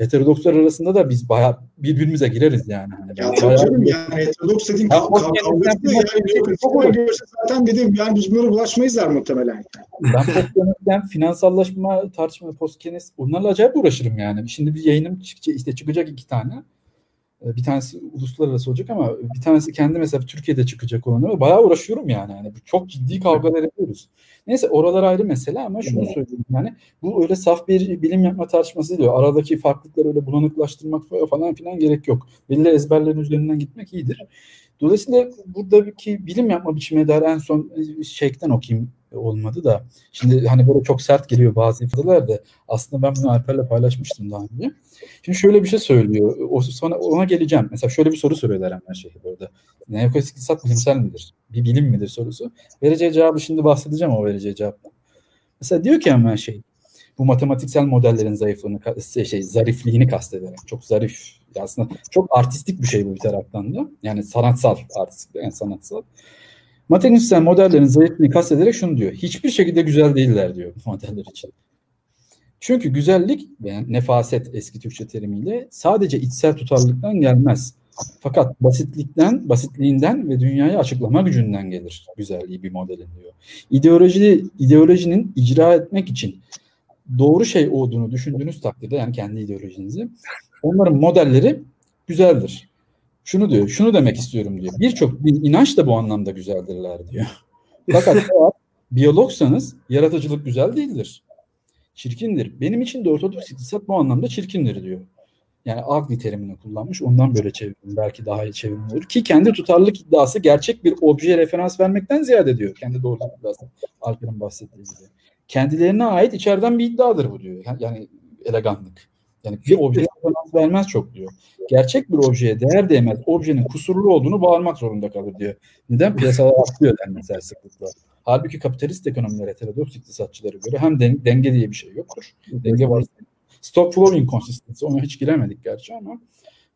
heterodokslar 0.00 0.54
arasında 0.54 0.94
da 0.94 1.10
biz 1.10 1.28
bayağı 1.28 1.58
birbirimize 1.78 2.28
gireriz 2.28 2.68
yani. 2.68 2.92
Ya 3.16 3.32
tabii 3.32 3.56
canım 3.56 3.84
yani 3.84 4.14
heterodoks 4.14 4.68
dediğin 4.68 4.88
kavgası 4.88 5.24
yani 5.24 6.92
görse 6.92 7.24
zaten 7.42 7.66
dedim 7.66 7.94
yani 7.94 8.16
biz 8.16 8.30
bunlara 8.30 8.48
bulaşmayızlar 8.48 9.08
muhtemelen. 9.08 9.64
Ben 10.02 10.26
postkenes'ten 10.26 11.06
finansallaşma 11.06 12.10
tartışma 12.16 12.52
postkenes 12.52 13.12
onlarla 13.18 13.48
acayip 13.48 13.76
uğraşırım 13.76 14.18
yani. 14.18 14.48
Şimdi 14.48 14.74
bir 14.74 14.84
yayınım 14.84 15.20
çıkacak, 15.20 15.56
işte 15.56 15.74
çıkacak 15.74 16.08
iki 16.08 16.26
tane. 16.26 16.62
Bir 17.42 17.62
tanesi 17.62 17.98
uluslararası 18.12 18.70
olacak 18.70 18.90
ama 18.90 19.16
bir 19.34 19.40
tanesi 19.40 19.72
kendi 19.72 19.98
mesela 19.98 20.26
Türkiye'de 20.26 20.66
çıkacak 20.66 21.06
olanı 21.06 21.40
bayağı 21.40 21.64
uğraşıyorum 21.64 22.08
yani. 22.08 22.32
yani 22.32 22.52
çok 22.64 22.88
ciddi 22.88 23.20
kavgalar 23.20 23.62
ediyoruz. 23.62 24.08
Neyse 24.46 24.68
oralar 24.68 25.02
ayrı 25.02 25.24
mesele 25.24 25.60
ama 25.60 25.82
şunu 25.82 26.06
söyleyeyim 26.06 26.44
yani 26.50 26.74
bu 27.02 27.22
öyle 27.22 27.36
saf 27.36 27.68
bir 27.68 28.02
bilim 28.02 28.24
yapma 28.24 28.46
tartışması 28.46 28.98
değil. 28.98 29.10
Aradaki 29.12 29.58
farklılıkları 29.58 30.08
öyle 30.08 30.26
bulanıklaştırmak 30.26 31.04
falan 31.30 31.54
filan 31.54 31.78
gerek 31.78 32.08
yok. 32.08 32.26
Belli 32.50 32.68
ezberlerin 32.68 33.20
üzerinden 33.20 33.58
gitmek 33.58 33.94
iyidir. 33.94 34.22
Dolayısıyla 34.80 35.30
buradaki 35.46 36.26
bilim 36.26 36.50
yapma 36.50 36.76
biçimine 36.76 37.08
dair 37.08 37.22
en 37.22 37.38
son 37.38 37.70
şeyden 38.02 38.50
okuyayım 38.50 38.92
olmadı 39.12 39.64
da. 39.64 39.84
Şimdi 40.12 40.48
hani 40.48 40.68
böyle 40.68 40.82
çok 40.82 41.02
sert 41.02 41.28
geliyor 41.28 41.54
bazı 41.54 41.84
ifadeler 41.84 42.28
de 42.28 42.42
aslında 42.68 43.02
ben 43.02 43.14
bunu 43.16 43.30
Alper'le 43.30 43.68
paylaşmıştım 43.68 44.30
daha 44.30 44.42
önce. 44.42 44.74
Şimdi 45.22 45.38
şöyle 45.38 45.62
bir 45.62 45.68
şey 45.68 45.78
söylüyor. 45.78 46.36
O 46.50 46.60
sonra 46.60 46.98
ona 46.98 47.24
geleceğim. 47.24 47.68
Mesela 47.70 47.90
şöyle 47.90 48.10
bir 48.10 48.16
soru 48.16 48.36
soruyorlar 48.36 48.72
hemen 48.72 48.92
şey 48.92 49.12
burada. 49.24 49.50
Neoklasikal 49.88 50.30
iktisat 50.30 50.64
bilimsel 50.64 50.96
midir? 50.96 51.34
Bir 51.50 51.64
bilim 51.64 51.86
midir 51.86 52.08
sorusu. 52.08 52.52
Vereceği 52.82 53.12
cevabı 53.12 53.40
şimdi 53.40 53.64
bahsedeceğim 53.64 54.14
o 54.14 54.24
vereceği 54.24 54.54
cevaptan. 54.54 54.92
Mesela 55.60 55.84
diyor 55.84 56.00
ki 56.00 56.12
hemen 56.12 56.36
şey 56.36 56.62
bu 57.18 57.24
matematiksel 57.24 57.82
modellerin 57.82 58.34
zayıflığını, 58.34 58.80
şey, 59.26 59.42
zarifliğini 59.42 60.06
kastederek. 60.06 60.58
Çok 60.66 60.84
zarif. 60.84 61.40
Aslında 61.60 61.88
çok 62.10 62.38
artistik 62.38 62.82
bir 62.82 62.86
şey 62.86 63.06
bu 63.06 63.14
bir 63.14 63.20
taraftan 63.20 63.74
da. 63.74 63.88
Yani 64.02 64.22
sanatsal, 64.22 64.76
artistik 64.96 65.34
yani 65.34 65.52
sanatsal. 65.52 66.02
Matematiksel 66.90 67.42
modellerin 67.42 67.84
zayıflığını 67.84 68.30
kastederek 68.30 68.74
şunu 68.74 68.96
diyor. 68.96 69.12
Hiçbir 69.12 69.50
şekilde 69.50 69.82
güzel 69.82 70.14
değiller 70.14 70.54
diyor 70.54 70.72
bu 70.76 70.90
modeller 70.90 71.24
için. 71.30 71.52
Çünkü 72.60 72.88
güzellik, 72.88 73.48
yani 73.64 73.92
nefaset 73.92 74.54
eski 74.54 74.80
Türkçe 74.80 75.06
terimiyle 75.06 75.68
sadece 75.70 76.20
içsel 76.20 76.56
tutarlılıktan 76.56 77.20
gelmez. 77.20 77.74
Fakat 78.20 78.60
basitlikten, 78.60 79.48
basitliğinden 79.48 80.28
ve 80.28 80.40
dünyayı 80.40 80.78
açıklama 80.78 81.22
gücünden 81.22 81.70
gelir 81.70 82.06
güzelliği 82.16 82.62
bir 82.62 82.72
modelin 82.72 83.08
diyor. 83.20 83.32
İdeoloji, 83.70 84.44
ideolojinin 84.58 85.32
icra 85.36 85.74
etmek 85.74 86.08
için 86.08 86.40
doğru 87.18 87.44
şey 87.44 87.68
olduğunu 87.68 88.10
düşündüğünüz 88.10 88.60
takdirde 88.60 88.96
yani 88.96 89.12
kendi 89.12 89.40
ideolojinizi 89.40 90.08
onların 90.62 90.96
modelleri 90.96 91.60
güzeldir. 92.06 92.69
Şunu 93.30 93.50
diyor, 93.50 93.68
şunu 93.68 93.94
demek 93.94 94.16
istiyorum 94.16 94.60
diyor. 94.60 94.74
Birçok 94.78 95.24
din 95.24 95.44
inanç 95.44 95.76
da 95.76 95.86
bu 95.86 95.96
anlamda 95.96 96.30
güzeldirler 96.30 97.08
diyor. 97.10 97.26
Fakat 97.92 98.16
eğer 98.16 98.50
biyologsanız 98.90 99.76
yaratıcılık 99.88 100.44
güzel 100.44 100.76
değildir. 100.76 101.22
Çirkindir. 101.94 102.60
Benim 102.60 102.82
için 102.82 103.04
de 103.04 103.10
ortodoks 103.10 103.50
iktisat 103.50 103.88
bu 103.88 103.96
anlamda 103.96 104.28
çirkindir 104.28 104.82
diyor. 104.82 105.00
Yani 105.64 105.80
agni 105.84 106.18
terimini 106.18 106.56
kullanmış. 106.56 107.02
Ondan 107.02 107.34
böyle 107.34 107.50
çevirdim. 107.50 107.96
Belki 107.96 108.26
daha 108.26 108.44
iyi 108.44 108.52
çevirim 108.52 108.84
olur. 108.92 109.02
Ki 109.02 109.22
kendi 109.22 109.52
tutarlılık 109.52 110.00
iddiası 110.00 110.38
gerçek 110.38 110.84
bir 110.84 110.94
objeye 111.00 111.38
referans 111.38 111.80
vermekten 111.80 112.22
ziyade 112.22 112.58
diyor. 112.58 112.74
Kendi 112.74 113.02
doğruluk 113.02 113.38
iddiası. 113.38 113.68
Alper'in 114.00 114.40
bahsettiği 114.40 114.84
gibi. 114.84 115.08
Kendilerine 115.48 116.04
ait 116.04 116.34
içeriden 116.34 116.78
bir 116.78 116.84
iddiadır 116.84 117.30
bu 117.30 117.40
diyor. 117.40 117.64
Yani 117.80 118.08
eleganlık. 118.44 119.09
Yani 119.44 119.58
bir 119.66 119.78
objeye 119.78 120.06
referans 120.16 120.54
vermez 120.54 120.86
çok 120.86 121.14
diyor. 121.14 121.32
Gerçek 121.68 122.10
bir 122.12 122.18
objeye 122.18 122.60
değer 122.60 122.88
değmez. 122.88 123.18
Objenin 123.26 123.64
kusurlu 123.64 124.14
olduğunu 124.14 124.42
bağırmak 124.42 124.78
zorunda 124.78 125.10
kalır 125.10 125.34
diyor. 125.38 125.54
Neden? 125.90 126.16
Piyasalar 126.16 126.52
atlıyor 126.52 126.98
der 126.98 127.08
mesela 127.08 127.40
sıklıkla. 127.40 127.86
Halbuki 128.22 128.58
kapitalist 128.58 129.06
ekonomiler 129.06 129.48
heterodoks 129.48 129.96
iktisatçılara 129.96 130.56
göre 130.56 130.78
hem 130.78 131.00
denge 131.00 131.52
diye 131.52 131.70
bir 131.70 131.76
şey 131.76 131.92
yoktur. 131.92 132.30
Denge 132.52 132.88
var. 132.88 133.04
Stock 133.60 133.94
flow 133.94 134.18
inconsistency 134.18 134.86
ona 134.86 135.02
hiç 135.02 135.18
giremedik 135.18 135.64
gerçi 135.64 135.94
ama 135.94 136.20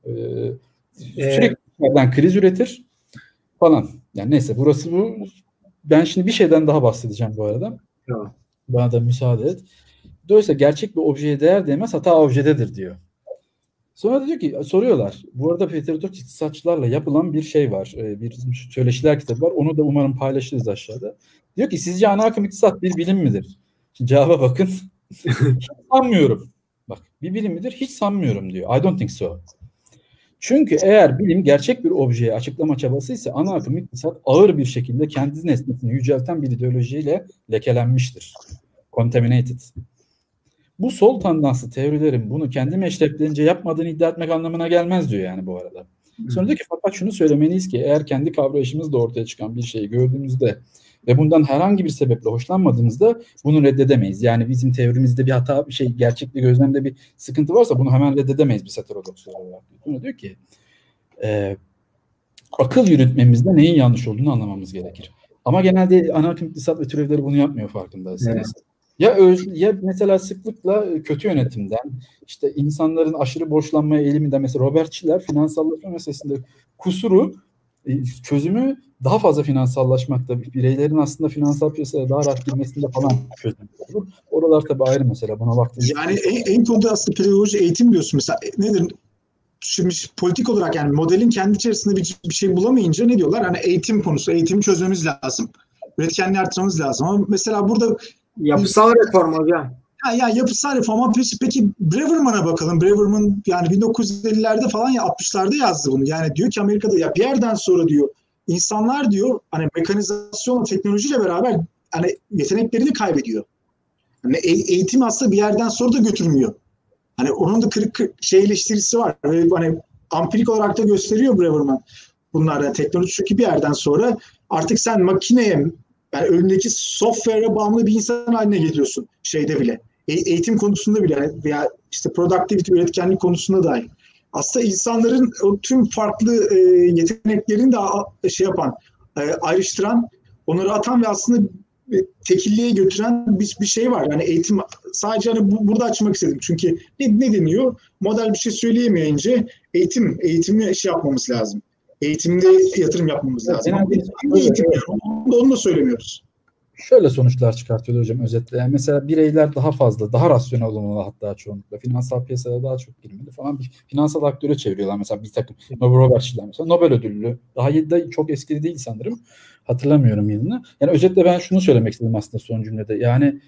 e, 0.05 0.11
sürekli 1.15 1.57
ee, 1.81 2.11
kriz 2.11 2.37
üretir 2.37 2.85
falan. 3.61 3.89
Yani 4.15 4.31
neyse 4.31 4.57
burası 4.57 4.93
bu. 4.93 5.17
Ben 5.85 6.05
şimdi 6.05 6.27
bir 6.27 6.33
şeyden 6.33 6.67
daha 6.67 6.83
bahsedeceğim 6.83 7.33
bu 7.37 7.45
arada. 7.45 7.79
Tamam. 8.09 8.35
Bana 8.69 8.93
da 8.93 9.01
müsaade 9.01 9.49
et. 9.49 9.61
Dolayısıyla 10.29 10.59
gerçek 10.59 10.97
bir 10.97 11.01
objeye 11.01 11.41
değer 11.41 11.67
demez 11.67 11.95
hata 11.95 12.21
objededir 12.21 12.75
diyor. 12.75 12.97
Sonra 13.95 14.21
da 14.21 14.27
diyor 14.27 14.41
ki 14.41 14.57
soruyorlar. 14.65 15.23
Bu 15.35 15.53
arada 15.53 15.71
heterodoks 15.71 16.21
iktisatçılarla 16.21 16.87
yapılan 16.87 17.33
bir 17.33 17.43
şey 17.43 17.73
var. 17.73 17.95
Bir 17.97 18.37
söyleşiler 18.71 19.21
kitabı 19.21 19.41
var. 19.41 19.51
Onu 19.51 19.77
da 19.77 19.83
umarım 19.83 20.17
paylaşırız 20.17 20.69
aşağıda. 20.69 21.17
Diyor 21.57 21.71
ki 21.71 21.79
sizce 21.79 22.09
ana 22.09 22.25
akım 22.25 22.45
iktisat 22.45 22.83
bir 22.83 22.97
bilim 22.97 23.19
midir? 23.19 23.59
Şimdi 23.93 24.09
cevaba 24.09 24.41
bakın. 24.41 24.69
Hiç 25.13 25.69
sanmıyorum. 25.93 26.53
Bak 26.89 26.99
bir 27.23 27.35
bilim 27.35 27.53
midir? 27.53 27.73
Hiç 27.73 27.91
sanmıyorum 27.91 28.53
diyor. 28.53 28.79
I 28.79 28.83
don't 28.83 28.99
think 28.99 29.11
so. 29.11 29.41
Çünkü 30.41 30.77
eğer 30.83 31.19
bilim 31.19 31.45
gerçek 31.45 31.85
bir 31.85 31.91
objeye 31.91 32.35
açıklama 32.35 32.77
çabası 32.77 33.13
ise 33.13 33.33
ana 33.33 33.55
akım 33.55 33.79
iktisat 33.79 34.17
ağır 34.25 34.59
bir 34.59 34.65
şekilde 34.65 35.09
kendi 35.09 35.47
nesnesini 35.47 35.93
yücelten 35.93 36.43
bir 36.43 36.51
ideolojiyle 36.51 37.27
lekelenmiştir. 37.53 38.35
Contaminated. 38.93 39.61
Bu 40.79 40.91
sol 40.91 41.21
tandanslı 41.21 41.71
teorilerin 41.71 42.31
bunu 42.31 42.51
kendi 42.51 42.77
meşreplerince 42.77 43.43
yapmadığını 43.43 43.89
iddia 43.89 44.09
etmek 44.09 44.31
anlamına 44.31 44.69
gelmez 44.69 45.11
diyor 45.11 45.23
yani 45.23 45.47
bu 45.47 45.59
arada. 45.59 45.87
Sonra 46.31 46.47
diyor 46.47 46.59
ki 46.59 46.65
fakat 46.69 46.95
şunu 46.95 47.13
söylemeliyiz 47.13 47.69
ki 47.69 47.79
eğer 47.79 48.07
kendi 48.07 48.33
kavrayışımızda 48.33 48.99
ortaya 48.99 49.27
çıkan 49.27 49.57
bir 49.57 49.63
şeyi 49.63 49.89
gördüğümüzde 49.89 50.59
ve 51.07 51.19
bundan 51.19 51.45
herhangi 51.45 51.85
bir 51.85 51.91
sebeple 51.91 52.31
hoşlanmadığımızda 52.31 53.21
bunu 53.45 53.63
reddedemeyiz. 53.63 54.23
Yani 54.23 54.49
bizim 54.49 54.73
teorimizde 54.73 55.27
bir 55.27 55.31
hata, 55.31 55.69
bir 55.69 55.73
şey, 55.73 55.89
gerçekli 55.89 56.41
gözlemde 56.41 56.85
bir 56.85 56.97
sıkıntı 57.17 57.55
varsa 57.55 57.79
bunu 57.79 57.93
hemen 57.93 58.17
reddedemeyiz 58.17 58.65
biz 58.65 58.79
heterodokslar 58.79 59.33
olarak. 59.33 59.63
Bunu 59.87 60.03
diyor 60.03 60.17
ki 60.17 60.37
e, 61.23 61.57
akıl 62.59 62.87
yürütmemizde 62.87 63.57
neyin 63.57 63.75
yanlış 63.75 64.09
olduğunu 64.09 64.33
anlamamız 64.33 64.73
gerekir. 64.73 65.13
Ama 65.45 65.61
genelde 65.61 66.13
ana 66.13 66.29
akım 66.29 66.49
iktisat 66.49 66.81
ve 66.81 66.87
türevleri 66.87 67.25
bunu 67.25 67.37
yapmıyor 67.37 67.69
farkındaysanız. 67.69 68.37
Evet. 68.37 68.74
Ya 68.99 69.19
ya 69.47 69.73
mesela 69.83 70.19
sıklıkla 70.19 71.03
kötü 71.03 71.29
yönetimden, 71.29 72.01
işte 72.27 72.53
insanların 72.57 73.13
aşırı 73.13 73.51
borçlanmaya 73.51 74.03
eğiliminden 74.03 74.43
mesela 74.43 74.65
Robert 74.65 74.93
Schiller 74.93 75.21
finansallaşma 75.23 75.91
meselesinde 75.91 76.35
kusuru 76.79 77.35
e, 77.87 78.05
çözümü 78.05 78.77
daha 79.05 79.19
fazla 79.19 79.43
finansallaşmakta, 79.43 80.43
bireylerin 80.43 80.97
aslında 80.97 81.29
finansal 81.29 81.73
piyasaya 81.73 82.09
daha 82.09 82.25
rahat 82.25 82.47
girmesinde 82.47 82.87
falan 82.95 83.13
çözüm 83.43 83.69
olur. 83.79 84.09
Oralar 84.31 84.61
tabii 84.61 84.85
ayrı 84.85 85.05
mesela 85.05 85.41
buna 85.41 85.57
baktığımız 85.57 85.93
Yani 85.97 86.19
en, 86.29 86.55
en 86.55 86.65
konuda 86.65 86.91
aslında 86.91 87.23
pedagoji 87.23 87.59
eğitim 87.59 87.93
diyorsun 87.93 88.19
mesela 88.19 88.39
e, 88.43 88.63
nedir? 88.63 88.93
Şimdi 89.61 89.95
politik 90.17 90.49
olarak 90.49 90.75
yani 90.75 90.93
modelin 90.93 91.31
kendi 91.31 91.57
içerisinde 91.57 91.97
bir, 91.97 92.17
bir 92.29 92.35
şey 92.35 92.57
bulamayınca 92.57 93.07
ne 93.07 93.19
diyorlar? 93.19 93.45
Hani 93.45 93.59
eğitim 93.59 94.03
konusu, 94.03 94.33
eğitimi 94.33 94.63
çözmemiz 94.63 95.07
lazım. 95.07 95.51
Üretkenliği 95.99 96.41
arttırmamız 96.41 96.81
lazım. 96.81 97.09
Ama 97.09 97.25
mesela 97.29 97.69
burada 97.69 97.97
Yapısal 98.41 98.93
reform 98.95 99.33
hocam. 99.33 99.75
Ya, 100.07 100.13
ya 100.13 100.29
yapısal 100.29 100.77
reform 100.77 101.01
ama 101.01 101.13
peki, 101.41 101.69
Braverman'a 101.81 102.45
bakalım. 102.45 102.81
Braverman 102.81 103.43
yani 103.47 103.69
1950'lerde 103.69 104.71
falan 104.71 104.91
ya 104.91 105.03
60'larda 105.03 105.57
yazdı 105.57 105.91
bunu. 105.93 106.09
Yani 106.09 106.37
diyor 106.37 106.51
ki 106.51 106.61
Amerika'da 106.61 106.99
ya 106.99 107.15
bir 107.15 107.21
yerden 107.21 107.55
sonra 107.55 107.89
diyor 107.89 108.09
insanlar 108.47 109.11
diyor 109.11 109.41
hani 109.51 109.69
mekanizasyon 109.77 110.65
teknolojiyle 110.65 111.21
beraber 111.21 111.61
hani 111.91 112.17
yeteneklerini 112.31 112.93
kaybediyor. 112.93 113.45
Hani 114.23 114.37
eğitim 114.37 115.03
aslında 115.03 115.33
bir 115.33 115.37
yerden 115.37 115.69
sonra 115.69 115.93
da 115.93 115.99
götürmüyor. 115.99 116.55
Hani 117.17 117.33
onun 117.33 117.63
da 117.63 117.69
kırık, 117.69 117.95
kırık 117.95 118.23
şey 118.23 118.41
eleştirisi 118.41 118.99
var. 118.99 119.15
Ve 119.25 119.49
hani 119.55 119.79
ampirik 120.11 120.49
olarak 120.49 120.79
da 120.79 120.83
gösteriyor 120.83 121.39
Braverman. 121.39 121.81
Bunlarda 122.33 122.73
teknoloji 122.73 123.13
çünkü 123.13 123.39
bir 123.39 123.43
yerden 123.43 123.73
sonra 123.73 124.17
artık 124.51 124.81
sen 124.81 125.03
makineye 125.03 125.65
yani 126.15 126.27
önündeki 126.27 126.71
software'e 126.71 127.55
bağımlı 127.55 127.87
bir 127.87 127.93
insan 127.93 128.33
haline 128.33 128.59
geliyorsun 128.59 129.09
şeyde 129.23 129.61
bile. 129.61 129.81
E- 130.09 130.31
eğitim 130.31 130.57
konusunda 130.57 131.03
bile 131.03 131.31
veya 131.45 131.69
işte 131.93 132.13
productivity, 132.13 132.73
üretkenlik 132.73 133.21
konusunda 133.21 133.63
dahi. 133.63 133.87
Aslında 134.33 134.67
insanların 134.67 135.33
o 135.43 135.59
tüm 135.59 135.85
farklı 135.85 136.55
e, 136.55 136.59
yeteneklerini 136.87 137.73
de 138.25 138.29
şey 138.29 138.47
yapan, 138.47 138.75
e, 139.17 139.21
ayrıştıran, 139.21 140.09
onları 140.47 140.73
atan 140.73 141.03
ve 141.03 141.09
aslında 141.09 141.49
tekilliğe 142.29 142.71
götüren 142.71 143.41
bir, 143.41 143.57
bir 143.61 143.67
şey 143.67 143.91
var. 143.91 144.07
Yani 144.11 144.25
eğitim 144.25 144.59
sadece 144.93 145.31
hani 145.31 145.51
bu, 145.51 145.69
burada 145.69 145.85
açmak 145.85 146.15
istedim. 146.15 146.39
Çünkü 146.41 146.79
ne, 147.01 147.21
ne 147.21 147.33
deniyor? 147.33 147.81
Model 148.01 148.33
bir 148.33 148.39
şey 148.39 148.53
söyleyemeyince 148.53 149.47
eğitim, 149.75 150.19
eğitimi 150.21 150.77
şey 150.77 150.93
yapmamız 150.93 151.31
lazım. 151.31 151.63
Eğitimde 152.03 152.47
yatırım 152.77 153.09
yapmamız 153.09 153.49
lazım. 153.49 153.73
Genelde 153.73 154.03
Ama 154.25 154.39
eğitim, 154.39 154.65
onu, 154.89 155.33
da, 155.33 155.37
onu 155.37 155.51
da 155.51 155.57
söylemiyoruz. 155.57 156.25
Şöyle 156.77 157.11
sonuçlar 157.11 157.53
çıkartıyor 157.53 157.99
hocam 157.99 158.21
özetle. 158.21 158.59
Yani 158.59 158.73
mesela 158.73 159.09
bireyler 159.09 159.55
daha 159.55 159.73
fazla, 159.73 160.13
daha 160.13 160.31
rasyonel 160.31 160.67
olmalı 160.67 161.03
hatta 161.03 161.35
çoğunlukla. 161.35 161.79
Finansal 161.79 162.25
piyasada 162.25 162.63
daha 162.63 162.79
çok 162.79 163.03
girmeli 163.03 163.31
falan. 163.31 163.59
Bir 163.59 163.71
finansal 163.87 164.23
aktöre 164.23 164.57
çeviriyorlar 164.57 164.97
mesela 164.97 165.23
bir 165.23 165.33
takım. 165.33 165.57
Nobel 165.81 165.99
Robert'çiler 165.99 166.47
mesela. 166.47 166.67
Nobel 166.67 166.93
ödüllü. 166.93 167.39
Daha 167.57 167.75
de 167.75 168.11
çok 168.11 168.31
eski 168.31 168.63
değil 168.63 168.77
sanırım. 168.77 169.21
Hatırlamıyorum 169.65 170.31
yılını. 170.31 170.63
Yani 170.81 170.93
özetle 170.93 171.25
ben 171.25 171.39
şunu 171.39 171.61
söylemek 171.61 171.93
istedim 171.93 172.17
aslında 172.17 172.39
son 172.39 172.63
cümlede. 172.63 172.95
Yani 172.95 173.41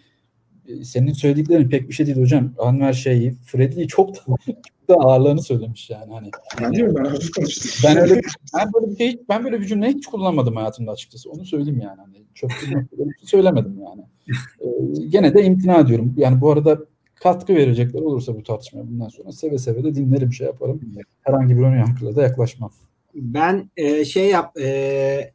e, 0.68 0.84
senin 0.84 1.12
söylediklerin 1.12 1.68
pek 1.68 1.88
bir 1.88 1.94
şey 1.94 2.06
değil 2.06 2.18
hocam. 2.18 2.54
Anver 2.58 2.92
şeyi, 2.92 3.34
Freddy'yi 3.34 3.88
çok 3.88 4.14
da, 4.14 4.20
çok 4.46 4.56
da 4.88 4.94
ağırlığını 4.94 5.42
söylemiş 5.42 5.90
yani. 5.90 6.12
Hani, 6.12 6.30
ben 6.60 6.72
diyorum 6.72 6.94
ben 6.98 7.04
hafif 7.04 7.30
konuştum. 7.30 7.70
Ben 7.84 7.96
öyle 7.96 8.20
ben 8.54 8.72
böyle 8.72 8.90
bir 8.90 8.96
şey, 8.96 9.20
ben 9.28 9.44
böyle 9.44 9.60
bir 9.60 9.66
cümle 9.66 9.88
hiç 9.88 10.06
kullanmadım 10.06 10.56
hayatımda 10.56 10.90
açıkçası. 10.90 11.30
Onu 11.30 11.44
söyleyeyim 11.44 11.80
yani. 11.80 12.00
Hani 12.00 12.24
çok 12.34 12.52
şey 12.52 12.70
söylemedim 13.24 13.78
yani. 13.84 14.02
Ee, 14.60 15.06
gene 15.08 15.34
de 15.34 15.44
imtina 15.44 15.76
ediyorum. 15.78 16.14
Yani 16.16 16.40
bu 16.40 16.52
arada 16.52 16.78
katkı 17.14 17.54
verecekler 17.54 18.00
olursa 18.00 18.36
bu 18.36 18.42
tartışmaya 18.42 18.88
bundan 18.88 19.08
sonra 19.08 19.32
seve 19.32 19.58
seve 19.58 19.84
de 19.84 19.94
dinlerim 19.94 20.32
şey 20.32 20.46
yaparım. 20.46 20.80
Herhangi 21.22 21.56
bir 21.56 21.62
ön 21.62 21.76
yargıyla 21.76 22.16
da 22.16 22.22
yaklaşmam. 22.22 22.70
Ben 23.14 23.70
e, 23.76 24.04
şey 24.04 24.28
yap 24.28 24.60
e, 24.60 25.32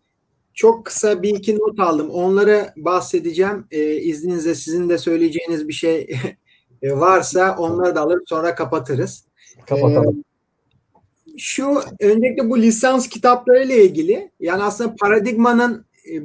çok 0.53 0.85
kısa 0.85 1.23
bir 1.23 1.35
iki 1.35 1.55
not 1.55 1.79
aldım. 1.79 2.09
Onları 2.09 2.73
bahsedeceğim. 2.77 3.65
E, 3.71 3.95
izninizle 3.95 4.55
sizin 4.55 4.89
de 4.89 4.97
söyleyeceğiniz 4.97 5.67
bir 5.67 5.73
şey 5.73 6.07
e, 6.81 6.91
varsa 6.91 7.55
onları 7.57 7.95
da 7.95 8.01
alır 8.01 8.19
sonra 8.27 8.55
kapatırız. 8.55 9.25
Kapatalım. 9.65 10.19
E, 10.19 11.37
şu 11.37 11.79
öncelikle 11.99 12.49
bu 12.49 12.61
lisans 12.61 13.09
kitapları 13.09 13.63
ile 13.63 13.85
ilgili 13.85 14.31
yani 14.39 14.63
aslında 14.63 14.95
paradigmanın 14.95 15.85
e, 16.05 16.15
e, 16.15 16.21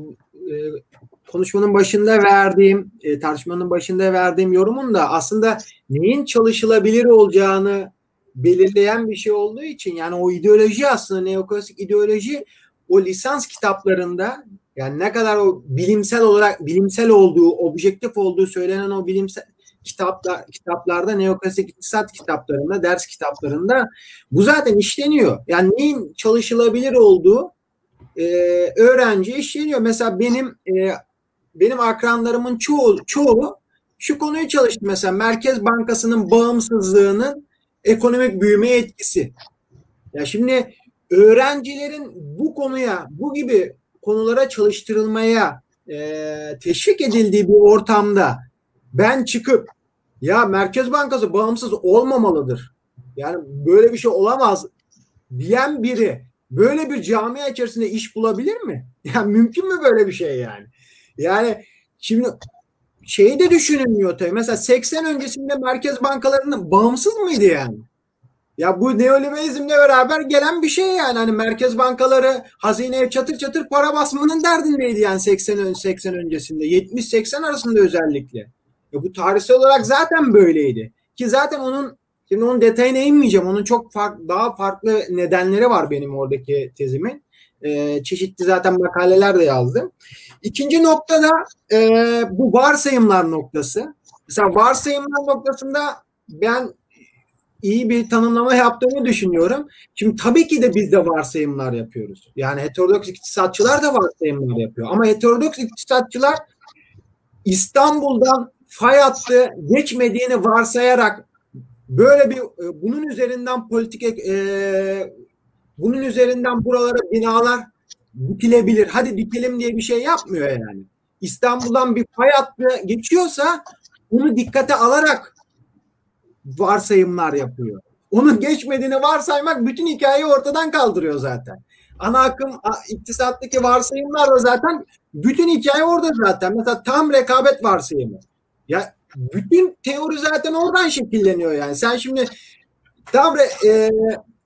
konuşmanın 1.33 1.75
başında 1.75 2.23
verdiğim 2.23 2.93
e, 3.03 3.19
tartışmanın 3.19 3.71
başında 3.71 4.13
verdiğim 4.13 4.53
yorumun 4.53 4.95
da 4.95 5.11
aslında 5.11 5.59
neyin 5.91 6.25
çalışılabilir 6.25 7.05
olacağını 7.05 7.93
belirleyen 8.35 9.11
bir 9.11 9.17
şey 9.17 9.33
olduğu 9.33 9.63
için 9.63 9.95
yani 9.95 10.15
o 10.15 10.31
ideoloji 10.31 10.89
aslında 10.89 11.21
neoklasik 11.21 11.81
ideoloji 11.81 12.45
o 12.89 13.01
lisans 13.01 13.47
kitaplarında 13.47 14.45
yani 14.77 14.99
ne 14.99 15.13
kadar 15.13 15.37
o 15.37 15.63
bilimsel 15.67 16.23
olarak 16.23 16.67
bilimsel 16.67 17.09
olduğu, 17.09 17.51
objektif 17.51 18.17
olduğu 18.17 18.47
söylenen 18.47 18.91
o 18.91 19.07
bilimsel 19.07 19.45
kitaplar 19.87 20.47
kitaplarda 20.47 21.13
neoklasik 21.13 21.71
iktisat 21.71 22.13
kitaplarında, 22.13 22.83
ders 22.83 23.07
kitaplarında 23.07 23.89
bu 24.31 24.43
zaten 24.43 24.79
işleniyor. 24.79 25.39
Yani 25.49 25.71
neyin 25.79 26.13
çalışılabilir 26.17 26.93
olduğu 26.93 27.51
e, 28.17 28.25
öğrenci 28.77 29.35
işleniyor. 29.35 29.81
Mesela 29.81 30.19
benim 30.19 30.47
e, 30.47 30.93
benim 31.55 31.81
akranlarımın 31.81 32.59
çoğu 32.59 33.07
çoğu 33.07 33.57
şu 33.99 34.19
konuyu 34.19 34.49
çalıştı 34.49 34.81
mesela 34.83 35.13
Merkez 35.13 35.65
Bankası'nın 35.65 36.31
bağımsızlığının 36.31 37.47
ekonomik 37.85 38.43
büyümeye 38.43 38.79
etkisi. 38.79 39.33
Ya 40.15 40.27
şimdi 40.27 40.75
öğrencilerin 41.11 42.13
bu 42.15 42.55
konuya, 42.55 43.07
bu 43.11 43.35
gibi 43.35 43.73
konulara 44.03 44.49
çalıştırılmaya 44.49 45.63
e, 45.91 46.59
teşvik 46.63 47.01
edildiği 47.01 47.49
bir 47.49 47.55
ortamda 47.55 48.39
ben 48.93 49.25
çıkıp 49.25 49.69
ya 50.21 50.47
Merkez 50.47 50.93
Bankası 50.93 51.33
bağımsız 51.33 51.73
olmamalıdır. 51.73 52.75
Yani 53.17 53.45
böyle 53.47 53.93
bir 53.93 53.99
şey 53.99 54.11
olamaz 54.11 54.67
diyen 55.39 55.83
biri 55.83 56.27
böyle 56.51 56.91
bir 56.91 57.03
camia 57.03 57.49
içerisinde 57.49 57.91
iş 57.91 58.17
bulabilir 58.17 58.61
mi? 58.61 58.87
Yani 59.15 59.33
mümkün 59.33 59.69
mü 59.69 59.83
böyle 59.85 60.07
bir 60.07 60.13
şey 60.13 60.39
yani? 60.39 60.67
Yani 61.19 61.65
şimdi 61.99 62.29
şeyi 63.05 63.39
de 63.39 63.51
düşünülmüyor 63.51 64.19
tabii. 64.19 64.33
Mesela 64.33 64.57
80 64.57 65.05
öncesinde 65.05 65.55
merkez 65.55 66.03
bankalarının 66.03 66.71
bağımsız 66.71 67.15
mıydı 67.15 67.45
yani? 67.45 67.79
Ya 68.59 68.81
bu 68.81 68.99
neoliberalizmle 68.99 69.75
beraber 69.79 70.21
gelen 70.21 70.63
bir 70.63 70.69
şey 70.69 70.87
yani. 70.87 71.19
Hani 71.19 71.33
merkez 71.33 71.79
bankaları 71.79 72.45
hazineye 72.59 73.11
çatır 73.11 73.39
çatır 73.39 73.69
para 73.69 73.95
basmanın 73.95 74.43
derdindeydi 74.43 75.01
yani 75.01 75.21
80 75.21 75.59
ön 75.59 75.73
80 75.73 76.15
öncesinde. 76.15 76.65
70-80 76.65 77.47
arasında 77.47 77.81
özellikle. 77.81 78.56
Ya 78.97 79.03
bu 79.03 79.13
tarihsel 79.13 79.57
olarak 79.57 79.87
zaten 79.87 80.33
böyleydi. 80.33 80.93
Ki 81.17 81.29
zaten 81.29 81.61
onun 81.61 81.99
şimdi 82.29 82.45
onun 82.45 82.61
detayına 82.61 82.99
inmeyeceğim. 82.99 83.47
Onun 83.47 83.65
çok 83.65 83.93
farklı, 83.93 84.29
daha 84.29 84.57
farklı 84.57 85.03
nedenleri 85.11 85.71
var 85.71 85.91
benim 85.91 86.17
oradaki 86.17 86.73
tezimin. 86.79 87.23
Ee, 87.63 88.03
çeşitli 88.03 88.45
zaten 88.45 88.79
makaleler 88.79 89.39
de 89.39 89.45
yazdım. 89.45 89.93
İkinci 90.43 90.83
noktada 90.83 91.31
e, 91.73 91.79
bu 92.31 92.53
varsayımlar 92.53 93.31
noktası. 93.31 93.95
Mesela 94.29 94.55
varsayımlar 94.55 95.35
noktasında 95.35 95.81
ben 96.29 96.75
iyi 97.63 97.89
bir 97.89 98.11
tanımlama 98.11 98.55
yaptığını 98.55 99.05
düşünüyorum. 99.05 99.69
Şimdi 99.95 100.17
tabii 100.17 100.47
ki 100.47 100.63
de 100.63 100.75
biz 100.75 100.93
de 100.93 101.07
varsayımlar 101.07 101.73
yapıyoruz. 101.73 102.33
Yani 102.37 102.61
heterodoks 102.61 103.09
iktisatçılar 103.09 103.83
da 103.83 103.95
varsayımlar 103.95 104.57
yapıyor. 104.57 104.89
Ama 104.91 105.07
heterodoks 105.07 105.59
iktisatçılar 105.59 106.35
İstanbul'dan 107.45 108.53
fay 108.79 108.99
hattı 108.99 109.51
geçmediğini 109.65 110.45
varsayarak 110.45 111.25
böyle 111.89 112.31
bir 112.31 112.37
e, 112.37 112.83
bunun 112.83 113.03
üzerinden 113.03 113.69
politik 113.69 114.03
e, 114.29 115.15
bunun 115.79 116.03
üzerinden 116.03 116.65
buralara 116.65 116.99
binalar 117.13 117.61
dikilebilir. 118.29 118.89
Hadi 118.89 119.17
dikelim 119.17 119.61
diye 119.61 119.77
bir 119.77 119.83
şey 119.83 120.03
yapmıyor 120.03 120.49
yani. 120.49 120.85
İstanbul'dan 121.21 121.97
bir 121.97 122.07
fay 122.17 122.31
hattı 122.31 122.87
geçiyorsa 122.87 123.65
bunu 124.11 124.37
dikkate 124.37 124.75
alarak 124.75 125.35
varsayımlar 126.45 127.33
yapıyor. 127.33 127.81
Onun 128.11 128.41
geçmediğini 128.41 128.95
varsaymak 128.95 129.67
bütün 129.67 129.87
hikayeyi 129.87 130.27
ortadan 130.27 130.71
kaldırıyor 130.71 131.19
zaten. 131.19 131.63
Ana 131.99 132.21
akım 132.21 132.51
iktisattaki 132.89 133.63
varsayımlar 133.63 134.31
da 134.31 134.37
zaten 134.37 134.87
bütün 135.15 135.49
hikaye 135.49 135.85
orada 135.85 136.11
zaten. 136.25 136.57
Mesela 136.57 136.83
tam 136.83 137.13
rekabet 137.13 137.65
varsayımı. 137.65 138.19
Ya 138.69 138.95
bütün 139.17 139.77
teori 139.83 140.19
zaten 140.19 140.55
oradan 140.55 140.89
şekilleniyor 140.89 141.53
yani. 141.53 141.77
Sen 141.77 141.97
şimdi 141.97 142.25
tam 143.13 143.37
e, 143.67 143.91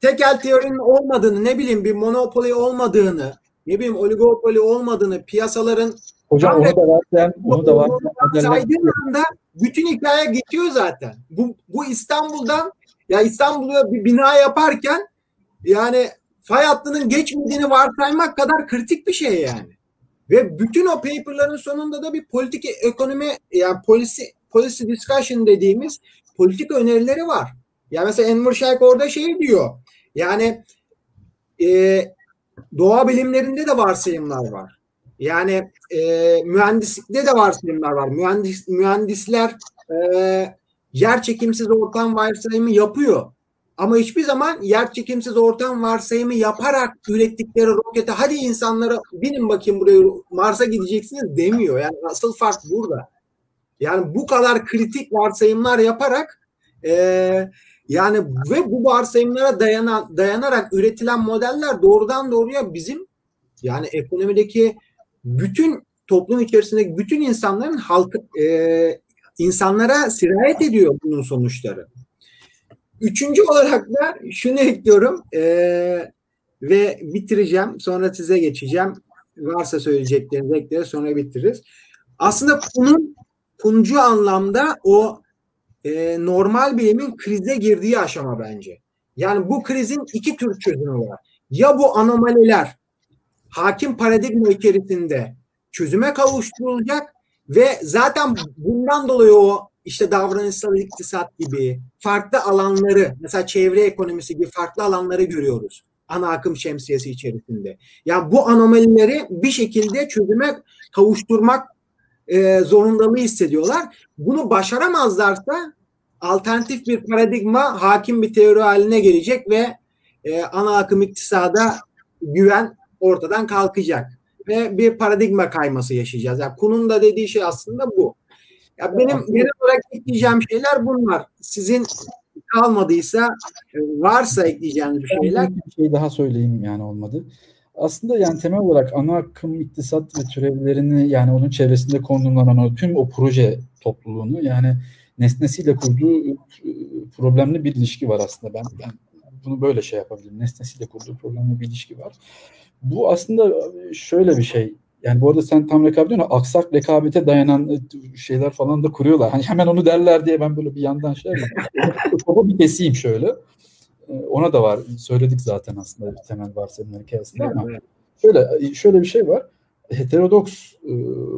tekel 0.00 0.40
teorinin 0.40 0.78
olmadığını 0.78 1.44
ne 1.44 1.58
bileyim 1.58 1.84
bir 1.84 1.94
monopoli 1.94 2.54
olmadığını 2.54 3.34
ne 3.66 3.74
bileyim 3.74 3.96
oligopoli 3.96 4.60
olmadığını 4.60 5.24
piyasaların 5.24 5.94
Hocam 6.28 6.56
onu 6.56 6.76
da 6.76 6.88
varsayan, 6.88 7.34
onu 7.44 7.66
da 7.66 7.76
varsayan 7.76 8.52
anda 9.06 9.22
bütün 9.54 9.86
hikaye 9.86 10.24
geçiyor 10.24 10.70
zaten. 10.70 11.14
Bu, 11.30 11.56
bu 11.68 11.84
İstanbul'dan 11.84 12.72
ya 13.08 13.20
İstanbul'a 13.20 13.92
bir 13.92 14.04
bina 14.04 14.34
yaparken 14.34 15.06
yani 15.64 16.08
fay 16.42 16.64
hattının 16.64 17.08
geçmediğini 17.08 17.70
varsaymak 17.70 18.36
kadar 18.36 18.68
kritik 18.68 19.06
bir 19.06 19.12
şey 19.12 19.40
yani. 19.40 19.79
Ve 20.30 20.58
bütün 20.58 20.86
o 20.86 20.94
paperların 20.94 21.56
sonunda 21.56 22.02
da 22.02 22.12
bir 22.12 22.24
politik 22.24 22.64
ekonomi 22.82 23.26
yani 23.52 23.82
policy, 23.86 24.22
policy 24.50 24.84
discussion 24.86 25.46
dediğimiz 25.46 26.00
politik 26.36 26.70
önerileri 26.70 27.26
var. 27.26 27.48
Ya 27.90 28.04
mesela 28.04 28.28
Enver 28.28 28.52
Şeyh 28.52 28.82
orada 28.82 29.08
şey 29.08 29.38
diyor. 29.38 29.70
Yani 30.14 30.64
e, 31.62 32.02
doğa 32.78 33.08
bilimlerinde 33.08 33.66
de 33.66 33.76
varsayımlar 33.76 34.50
var. 34.50 34.78
Yani 35.18 35.70
e, 35.90 36.42
mühendislikte 36.44 37.26
de 37.26 37.32
varsayımlar 37.32 37.92
var. 37.92 38.08
Mühendis, 38.08 38.68
mühendisler 38.68 39.56
e, 39.90 40.54
yer 40.92 41.22
çekimsiz 41.22 41.70
ortam 41.70 42.14
varsayımı 42.14 42.70
yapıyor. 42.70 43.32
Ama 43.80 43.96
hiçbir 43.96 44.24
zaman 44.24 44.62
yer 44.62 44.92
çekimsiz 44.92 45.36
ortam 45.36 45.82
varsayımı 45.82 46.34
yaparak 46.34 46.96
ürettikleri 47.08 47.66
rokete 47.66 48.12
hadi 48.12 48.34
insanlara 48.34 48.98
binin 49.12 49.48
bakayım 49.48 49.80
buraya 49.80 50.02
Mars'a 50.30 50.64
gideceksiniz 50.64 51.36
demiyor. 51.36 51.78
Yani 51.78 51.96
asıl 52.10 52.32
fark 52.32 52.58
burada. 52.70 53.08
Yani 53.80 54.14
bu 54.14 54.26
kadar 54.26 54.66
kritik 54.66 55.12
varsayımlar 55.12 55.78
yaparak 55.78 56.40
e, 56.84 56.92
yani 57.88 58.18
ve 58.50 58.70
bu 58.70 58.84
varsayımlara 58.84 59.60
dayanan, 59.60 60.16
dayanarak 60.16 60.72
üretilen 60.72 61.20
modeller 61.20 61.82
doğrudan 61.82 62.32
doğruya 62.32 62.74
bizim 62.74 63.06
yani 63.62 63.86
ekonomideki 63.86 64.76
bütün 65.24 65.82
toplum 66.06 66.40
içerisindeki 66.40 66.98
bütün 66.98 67.20
insanların 67.20 67.76
halk 67.76 68.14
e, 68.40 69.00
insanlara 69.38 70.10
sirayet 70.10 70.62
ediyor 70.62 70.98
bunun 71.04 71.22
sonuçları. 71.22 71.86
Üçüncü 73.00 73.42
olarak 73.42 73.88
da 73.88 74.18
şunu 74.30 74.60
ekliyorum 74.60 75.22
e, 75.34 75.42
ve 76.62 77.00
bitireceğim. 77.02 77.80
Sonra 77.80 78.14
size 78.14 78.38
geçeceğim. 78.38 78.92
Varsa 79.36 79.80
söyleyeceklerinizi 79.80 80.54
ekleriz 80.54 80.86
sonra 80.86 81.16
bitiririz. 81.16 81.62
Aslında 82.18 82.60
bunun 82.76 83.16
kuncu 83.62 84.00
anlamda 84.00 84.76
o 84.84 85.22
e, 85.84 86.16
normal 86.24 86.78
bilimin 86.78 87.16
krize 87.16 87.56
girdiği 87.56 87.98
aşama 87.98 88.38
bence. 88.38 88.78
Yani 89.16 89.48
bu 89.48 89.62
krizin 89.62 90.04
iki 90.12 90.36
tür 90.36 90.58
çözümü 90.58 91.08
var. 91.08 91.18
Ya 91.50 91.78
bu 91.78 91.98
anomaliler 91.98 92.76
hakim 93.48 93.96
paradigma 93.96 94.48
içerisinde 94.48 95.36
çözüme 95.72 96.14
kavuşturulacak 96.14 97.14
ve 97.48 97.66
zaten 97.82 98.36
bundan 98.56 99.08
dolayı 99.08 99.34
o 99.34 99.69
işte 99.84 100.10
davranışsal 100.10 100.76
iktisat 100.76 101.38
gibi 101.38 101.80
farklı 101.98 102.42
alanları 102.42 103.14
mesela 103.20 103.46
çevre 103.46 103.80
ekonomisi 103.80 104.36
gibi 104.36 104.46
farklı 104.46 104.82
alanları 104.82 105.22
görüyoruz 105.22 105.84
ana 106.10 106.28
akım 106.28 106.56
şemsiyesi 106.56 107.10
içerisinde. 107.10 107.78
Yani 108.04 108.32
bu 108.32 108.48
anomalileri 108.48 109.26
bir 109.30 109.50
şekilde 109.50 110.08
çözüme 110.08 110.62
kavuşturmak 110.92 111.68
e, 112.28 112.60
zorundalığı 112.60 113.16
hissediyorlar. 113.16 114.08
Bunu 114.18 114.50
başaramazlarsa 114.50 115.72
alternatif 116.20 116.86
bir 116.86 117.06
paradigma 117.06 117.82
hakim 117.82 118.22
bir 118.22 118.34
teori 118.34 118.60
haline 118.60 119.00
gelecek 119.00 119.50
ve 119.50 119.76
e, 120.24 120.42
ana 120.42 120.76
akım 120.76 121.02
iktisada 121.02 121.76
güven 122.22 122.76
ortadan 123.00 123.46
kalkacak 123.46 124.18
ve 124.48 124.78
bir 124.78 124.98
paradigma 124.98 125.50
kayması 125.50 125.94
yaşayacağız. 125.94 126.40
Yani 126.40 126.56
Kun'un 126.56 126.90
da 126.90 127.02
dediği 127.02 127.28
şey 127.28 127.44
aslında 127.44 127.86
bu. 127.96 128.14
Ya 128.80 128.98
benim 128.98 129.26
genel 129.26 129.50
olarak 129.60 129.82
ekleyeceğim 129.92 130.38
şeyler 130.50 130.86
bunlar. 130.86 131.26
Sizin 131.40 131.86
kalmadıysa 132.54 133.28
varsa 133.74 134.46
ekleyeceğiniz 134.46 135.02
bir 135.02 135.08
şeyler. 135.22 135.48
Bir 135.66 135.72
şey 135.76 135.92
daha 135.92 136.10
söyleyeyim 136.10 136.64
yani 136.64 136.82
olmadı. 136.82 137.24
Aslında 137.74 138.18
yani 138.18 138.38
temel 138.40 138.60
olarak 138.60 138.92
ana 138.94 139.16
akım 139.16 139.60
iktisat 139.60 140.18
ve 140.18 140.22
türevlerini 140.34 141.08
yani 141.08 141.32
onun 141.32 141.50
çevresinde 141.50 142.02
konumlanan 142.02 142.58
o 142.58 142.74
tüm 142.74 142.96
o 142.96 143.08
proje 143.08 143.58
topluluğunu 143.80 144.44
yani 144.44 144.76
nesnesiyle 145.18 145.76
kurduğu 145.76 146.36
problemli 147.16 147.64
bir 147.64 147.74
ilişki 147.74 148.08
var 148.08 148.20
aslında. 148.24 148.54
Ben, 148.54 148.62
ben 148.82 148.90
bunu 149.44 149.60
böyle 149.60 149.82
şey 149.82 149.98
yapabilirim. 149.98 150.38
Nesnesiyle 150.38 150.86
kurduğu 150.86 151.16
problemli 151.16 151.60
bir 151.60 151.66
ilişki 151.66 151.98
var. 151.98 152.12
Bu 152.82 153.10
aslında 153.10 153.52
şöyle 153.92 154.36
bir 154.36 154.42
şey. 154.42 154.74
Yani 155.02 155.20
bu 155.20 155.30
arada 155.30 155.42
sen 155.42 155.66
tam 155.66 155.84
rekabet 155.84 156.10
diyorsun. 156.10 156.26
Aksak 156.30 156.74
rekabete 156.74 157.26
dayanan 157.26 157.80
şeyler 158.16 158.50
falan 158.50 158.84
da 158.84 158.92
kuruyorlar. 158.92 159.30
Hani 159.30 159.42
hemen 159.42 159.66
onu 159.66 159.86
derler 159.86 160.26
diye 160.26 160.40
ben 160.40 160.56
böyle 160.56 160.74
bir 160.74 160.80
yandan 160.80 161.14
şey 161.14 161.32
Topu 162.26 162.48
bir 162.48 162.58
keseyim 162.58 162.94
şöyle. 162.94 163.34
Ona 164.30 164.52
da 164.52 164.62
var. 164.62 164.80
Söyledik 164.98 165.40
zaten 165.40 165.76
aslında 165.76 166.12
bir 166.12 166.18
temel 166.28 166.56
varsayımlar 166.56 167.02
hikayesinde 167.02 167.44
ama 167.44 167.64
şöyle 168.22 168.74
şöyle 168.74 169.00
bir 169.00 169.06
şey 169.06 169.28
var 169.28 169.42
heterodoks 169.90 170.72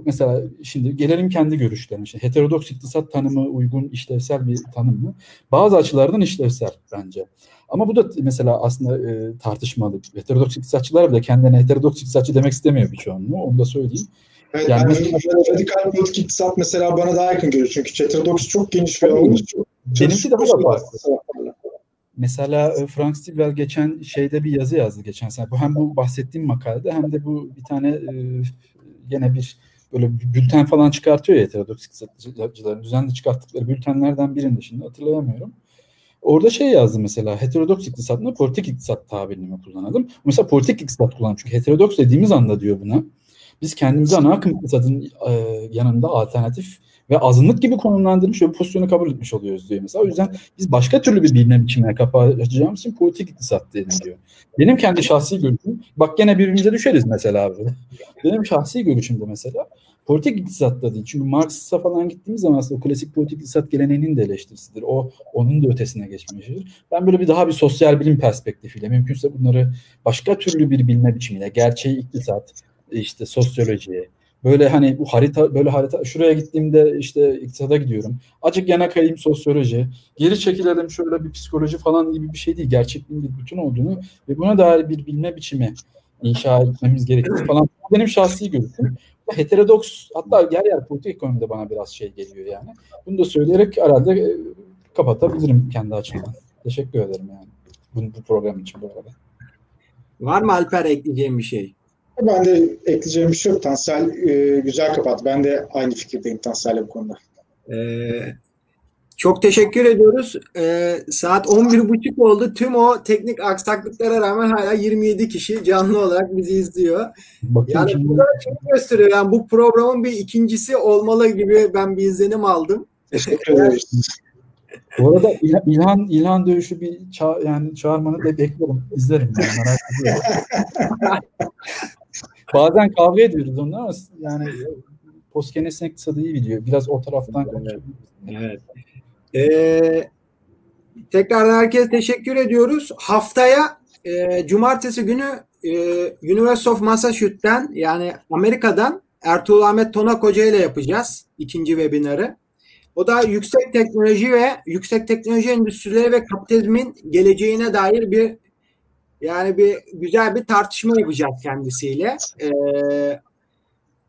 mesela 0.07 0.43
şimdi 0.63 0.97
gelelim 0.97 1.29
kendi 1.29 1.59
görüşlerine. 1.59 2.05
İşte 2.05 2.23
heterodoks 2.23 2.71
iktisat 2.71 3.13
tanımı 3.13 3.41
uygun 3.41 3.89
işlevsel 3.89 4.47
bir 4.47 4.61
tanım 4.75 5.03
mı? 5.03 5.15
Bazı 5.53 5.77
açılardan 5.77 6.21
işlevsel 6.21 6.71
bence. 6.93 7.27
Ama 7.73 7.89
bu 7.89 7.97
da 7.97 8.09
mesela 8.23 8.63
aslında 8.63 9.11
e, 9.11 9.39
tartışmalı. 9.39 10.01
Heterodoks 10.15 10.57
iktisatçılar 10.57 11.13
bile 11.13 11.21
kendine 11.21 11.59
heterodoks 11.59 12.01
iktisatçı 12.01 12.35
demek 12.35 12.53
istemiyor 12.53 12.93
birçoğunluğu. 12.93 13.43
Onu 13.43 13.59
da 13.59 13.65
söyleyeyim. 13.65 14.09
Evet, 14.55 14.69
yani, 14.69 14.81
yani 14.81 15.11
mesela, 15.13 15.55
radikal 15.55 15.91
politik 15.91 16.19
iktisat 16.19 16.57
mesela 16.57 16.97
bana 16.97 17.17
daha 17.17 17.33
yakın 17.33 17.51
geliyor. 17.51 17.69
Çünkü 17.69 18.05
heterodoks 18.05 18.49
çok 18.49 18.73
geniş 18.73 19.03
bir 19.03 19.09
alan. 19.09 19.37
Benimki 19.87 20.31
daha 20.31 20.41
da 20.41 20.63
farklı. 20.63 20.99
Mesela 22.17 22.73
e, 22.73 22.87
Frank 22.87 23.17
Stilwell 23.17 23.53
geçen 23.53 24.03
şeyde 24.03 24.45
bir 24.45 24.53
yazı 24.53 24.77
yazdı 24.77 25.03
geçen 25.03 25.29
sene. 25.29 25.51
Bu 25.51 25.57
hem 25.57 25.75
bu 25.75 25.97
bahsettiğim 25.97 26.47
makalede 26.47 26.93
hem 26.93 27.13
de 27.13 27.25
bu 27.25 27.51
bir 27.57 27.65
tane 27.65 27.89
e, 27.89 28.43
gene 29.09 29.35
bir 29.35 29.57
böyle 29.93 30.11
bülten 30.35 30.67
falan 30.67 30.91
çıkartıyor 30.91 31.39
ya 31.39 31.45
heterodoks 31.45 31.87
iktisatçıların 31.87 32.83
düzenli 32.83 33.15
çıkarttıkları 33.15 33.69
bültenlerden 33.69 34.37
birinde 34.37 34.61
şimdi 34.61 34.85
hatırlayamıyorum. 34.85 35.53
Orada 36.23 36.51
şey 36.51 36.71
yazdı 36.71 36.99
mesela 36.99 37.43
heterodoks 37.43 37.89
iktisat 37.89 38.21
mı 38.21 38.35
politik 38.35 38.69
iktisat 38.69 39.09
tabirini 39.09 39.63
kullanalım? 39.63 40.09
Mesela 40.25 40.49
politik 40.49 40.83
iktisat 40.83 41.15
kullanalım 41.15 41.37
çünkü 41.37 41.57
heterodoks 41.57 41.99
dediğimiz 41.99 42.33
anda 42.33 42.61
diyor 42.61 42.81
buna. 42.81 43.05
Biz 43.63 43.75
kendimizi 43.75 44.17
ana 44.17 44.33
akım 44.33 44.53
iktisadın 44.53 45.11
e, 45.29 45.33
yanında 45.73 46.09
alternatif 46.09 46.79
ve 47.11 47.19
azınlık 47.19 47.63
gibi 47.63 47.77
konumlandırmış 47.77 48.43
ve 48.43 48.53
pozisyonu 48.53 48.89
kabul 48.89 49.11
etmiş 49.11 49.35
oluyoruz 49.35 49.71
diyor 49.71 49.83
mesela. 49.83 50.05
O 50.05 50.07
yüzden 50.07 50.35
biz 50.59 50.73
başka 50.73 51.03
türlü 51.03 51.23
bir 51.23 51.35
bilme 51.35 51.63
biçimine 51.63 51.95
kapı 51.95 52.19
açacağımız 52.19 52.81
için 52.81 52.93
politik 52.93 53.31
iktisat 53.31 53.73
diyelim 53.73 53.93
diyor. 54.05 54.17
Benim 54.59 54.77
kendi 54.77 55.03
şahsi 55.03 55.41
görüşüm, 55.41 55.81
bak 55.97 56.19
gene 56.19 56.39
birbirimize 56.39 56.73
düşeriz 56.73 57.07
mesela 57.07 57.45
abi. 57.45 57.55
Benim 58.25 58.47
şahsi 58.47 58.85
görüşüm 58.85 59.21
de 59.21 59.25
mesela 59.27 59.69
politik 60.07 60.39
iktisat 60.39 60.83
da 60.83 60.95
değil. 60.95 61.05
Çünkü 61.05 61.25
Marx'a 61.25 61.79
falan 61.79 62.09
gittiğimiz 62.09 62.41
zaman 62.41 62.59
aslında 62.59 62.79
o 62.79 62.81
klasik 62.81 63.15
politik 63.15 63.39
iktisat 63.39 63.71
geleneğinin 63.71 64.17
de 64.17 64.23
eleştirisidir. 64.23 64.83
O 64.83 65.11
onun 65.33 65.63
da 65.63 65.69
ötesine 65.69 66.09
geçmiştir. 66.09 66.85
Ben 66.91 67.07
böyle 67.07 67.21
bir 67.21 67.29
daha 67.29 67.47
bir 67.47 67.53
sosyal 67.53 68.01
bilim 68.01 68.19
perspektifiyle 68.19 68.89
mümkünse 68.89 69.39
bunları 69.39 69.73
başka 70.05 70.39
türlü 70.39 70.71
bir 70.71 70.89
bilme 70.89 71.15
biçimiyle, 71.15 71.49
gerçeği 71.49 71.99
iktisat, 71.99 72.53
işte 72.91 73.27
sosyoloji, 73.27 74.09
Böyle 74.45 74.69
hani 74.69 74.99
bu 74.99 75.05
harita 75.05 75.55
böyle 75.55 75.71
harita 75.71 76.05
şuraya 76.05 76.33
gittiğimde 76.33 76.99
işte 76.99 77.41
iktisada 77.41 77.77
gidiyorum. 77.77 78.19
Acık 78.43 78.69
yana 78.69 78.89
kayayım 78.89 79.19
sosyoloji. 79.19 79.89
Geri 80.17 80.39
çekilelim 80.39 80.91
şöyle 80.91 81.25
bir 81.25 81.33
psikoloji 81.33 81.79
falan 81.79 82.13
gibi 82.13 82.33
bir 82.33 82.39
şey 82.39 82.57
değil. 82.57 82.71
Gerçekliğin 82.71 83.23
bir 83.23 83.39
bütün 83.41 83.57
olduğunu 83.57 84.01
ve 84.29 84.39
buna 84.39 84.59
dair 84.59 84.89
bir 84.89 85.07
bilme 85.07 85.37
biçimi 85.37 85.75
inşa 86.23 86.63
etmemiz 86.63 87.07
gerekiyor 87.07 87.47
falan. 87.47 87.69
Benim 87.93 88.09
şahsi 88.09 88.51
görüşüm. 88.51 88.97
Heterodoks 89.31 90.09
hatta 90.15 90.41
yer 90.41 90.65
yer 90.65 90.87
politik 90.87 91.15
ekonomide 91.17 91.49
bana 91.51 91.71
biraz 91.71 91.89
şey 91.89 92.13
geliyor 92.13 92.47
yani. 92.47 92.71
Bunu 93.07 93.19
da 93.19 93.25
söyleyerek 93.25 93.77
herhalde 93.77 94.13
e, 94.13 94.37
kapatabilirim 94.97 95.69
kendi 95.73 95.95
açımdan. 95.95 96.35
Teşekkür 96.65 97.01
ederim 97.01 97.29
yani. 97.31 97.47
Bu, 97.95 98.19
bu 98.19 98.23
program 98.23 98.59
için 98.59 98.83
bu 98.83 98.87
arada. 98.87 99.11
Var 100.21 100.43
mı 100.43 100.53
Alper 100.53 100.85
ekleyeceğim 100.85 101.39
bir 101.39 101.43
şey? 101.43 101.75
Ben 102.23 102.45
de 102.45 102.77
ekleyeceğim 102.87 103.31
bir 103.31 103.37
şey 103.37 103.53
yok. 103.53 103.63
Tansel 103.63 104.29
e, 104.29 104.61
güzel 104.61 104.95
kapat. 104.95 105.25
Ben 105.25 105.45
de 105.45 105.69
aynı 105.73 105.95
fikirdeyim 105.95 106.39
Tansel'le 106.39 106.83
bu 106.83 106.89
konuda. 106.89 107.15
Ee, 107.73 108.37
çok 109.17 109.43
teşekkür 109.43 109.85
ediyoruz. 109.85 110.37
Ee, 110.57 110.99
saat 111.11 111.47
11.30 111.47 112.23
oldu. 112.23 112.55
Tüm 112.55 112.75
o 112.75 113.03
teknik 113.03 113.41
aksaklıklara 113.41 114.21
rağmen 114.21 114.51
hala 114.51 114.73
27 114.73 115.29
kişi 115.29 115.65
canlı 115.65 115.99
olarak 115.99 116.37
bizi 116.37 116.53
izliyor. 116.53 117.07
Bakın 117.43 117.73
yani 117.73 117.91
şimdi... 117.91 118.09
bu 118.09 118.19
da 118.19 118.25
şey 118.45 118.53
gösteriyor. 118.73 119.11
Yani 119.11 119.33
bu 119.33 119.47
programın 119.47 120.05
bir 120.05 120.13
ikincisi 120.13 120.77
olmalı 120.77 121.29
gibi 121.29 121.71
ben 121.75 121.97
bir 121.97 122.03
izlenim 122.03 122.45
aldım. 122.45 122.87
Teşekkür 123.11 123.53
ederiz. 123.53 123.91
Bu 124.99 125.17
arada 125.17 125.29
İlhan 125.67 126.07
İlhan 126.11 126.47
dövüşü 126.47 126.81
bir 126.81 127.11
ça 127.11 127.39
yani 127.45 127.75
çağırmanı 127.75 128.19
da 128.19 128.39
bekliyorum. 128.39 128.85
İzlerim 128.97 129.33
yani 129.39 129.51
merak 129.65 129.79
ediyorum. 130.01 131.21
Bazen 132.55 132.93
kavga 132.93 133.23
ediyoruz 133.23 133.59
onunla 133.59 133.79
ama 133.79 133.93
yani 134.21 134.49
Postkenes'in 135.33 135.87
iktisadı 135.87 136.21
iyi 136.21 136.35
biliyor. 136.35 136.67
Biraz 136.67 136.89
o 136.89 137.01
taraftan 137.01 137.45
konuşuyoruz. 137.45 137.85
Evet. 138.29 138.61
Ee, 139.35 140.11
tekrardan 141.11 141.55
herkese 141.55 141.91
teşekkür 141.91 142.37
ediyoruz. 142.37 142.91
Haftaya 142.97 143.81
e, 144.05 144.47
cumartesi 144.47 145.05
günü 145.05 145.45
e, 145.65 145.73
University 146.33 146.69
of 146.69 146.81
Massachusetts'ten 146.81 147.71
yani 147.75 148.13
Amerika'dan 148.31 149.03
Ertuğrul 149.23 149.63
Ahmet 149.63 149.95
Tonak 149.95 150.23
Hoca 150.23 150.45
ile 150.45 150.57
yapacağız 150.57 151.27
ikinci 151.39 151.73
webinarı. 151.73 152.37
O 152.97 153.07
da 153.07 153.23
yüksek 153.23 153.73
teknoloji 153.73 154.33
ve 154.33 154.51
yüksek 154.67 155.09
teknoloji 155.09 155.51
endüstrileri 155.51 156.13
ve 156.13 156.25
kapitalizmin 156.25 156.95
geleceğine 157.11 157.75
dair 157.75 158.11
bir 158.11 158.37
yani 159.21 159.57
bir 159.57 159.77
güzel 159.93 160.35
bir 160.35 160.45
tartışma 160.45 161.01
yapacağız 161.01 161.35
kendisiyle. 161.43 162.17
Ee, 162.43 163.21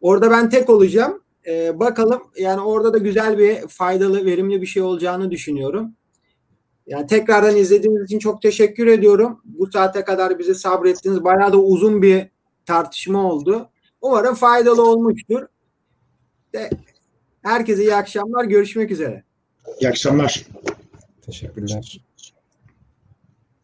orada 0.01 0.31
ben 0.31 0.49
tek 0.49 0.69
olacağım. 0.69 1.22
Ee, 1.47 1.79
bakalım 1.79 2.21
yani 2.37 2.61
orada 2.61 2.93
da 2.93 2.97
güzel 2.97 3.37
bir 3.37 3.67
faydalı, 3.67 4.25
verimli 4.25 4.61
bir 4.61 4.67
şey 4.67 4.83
olacağını 4.83 5.31
düşünüyorum. 5.31 5.95
Yani 6.87 7.07
tekrardan 7.07 7.55
izlediğiniz 7.55 8.03
için 8.03 8.19
çok 8.19 8.41
teşekkür 8.41 8.87
ediyorum. 8.87 9.41
Bu 9.45 9.71
saate 9.71 10.03
kadar 10.03 10.39
bizi 10.39 10.55
sabrettiniz. 10.55 11.23
Bayağı 11.23 11.53
da 11.53 11.57
uzun 11.57 12.01
bir 12.01 12.27
tartışma 12.65 13.31
oldu. 13.31 13.69
Umarım 14.01 14.35
faydalı 14.35 14.89
olmuştur. 14.89 15.47
De, 16.53 16.69
herkese 17.41 17.81
iyi 17.81 17.95
akşamlar. 17.95 18.45
Görüşmek 18.45 18.91
üzere. 18.91 19.23
İyi 19.81 19.89
akşamlar. 19.89 20.45
Teşekkürler. 21.21 22.01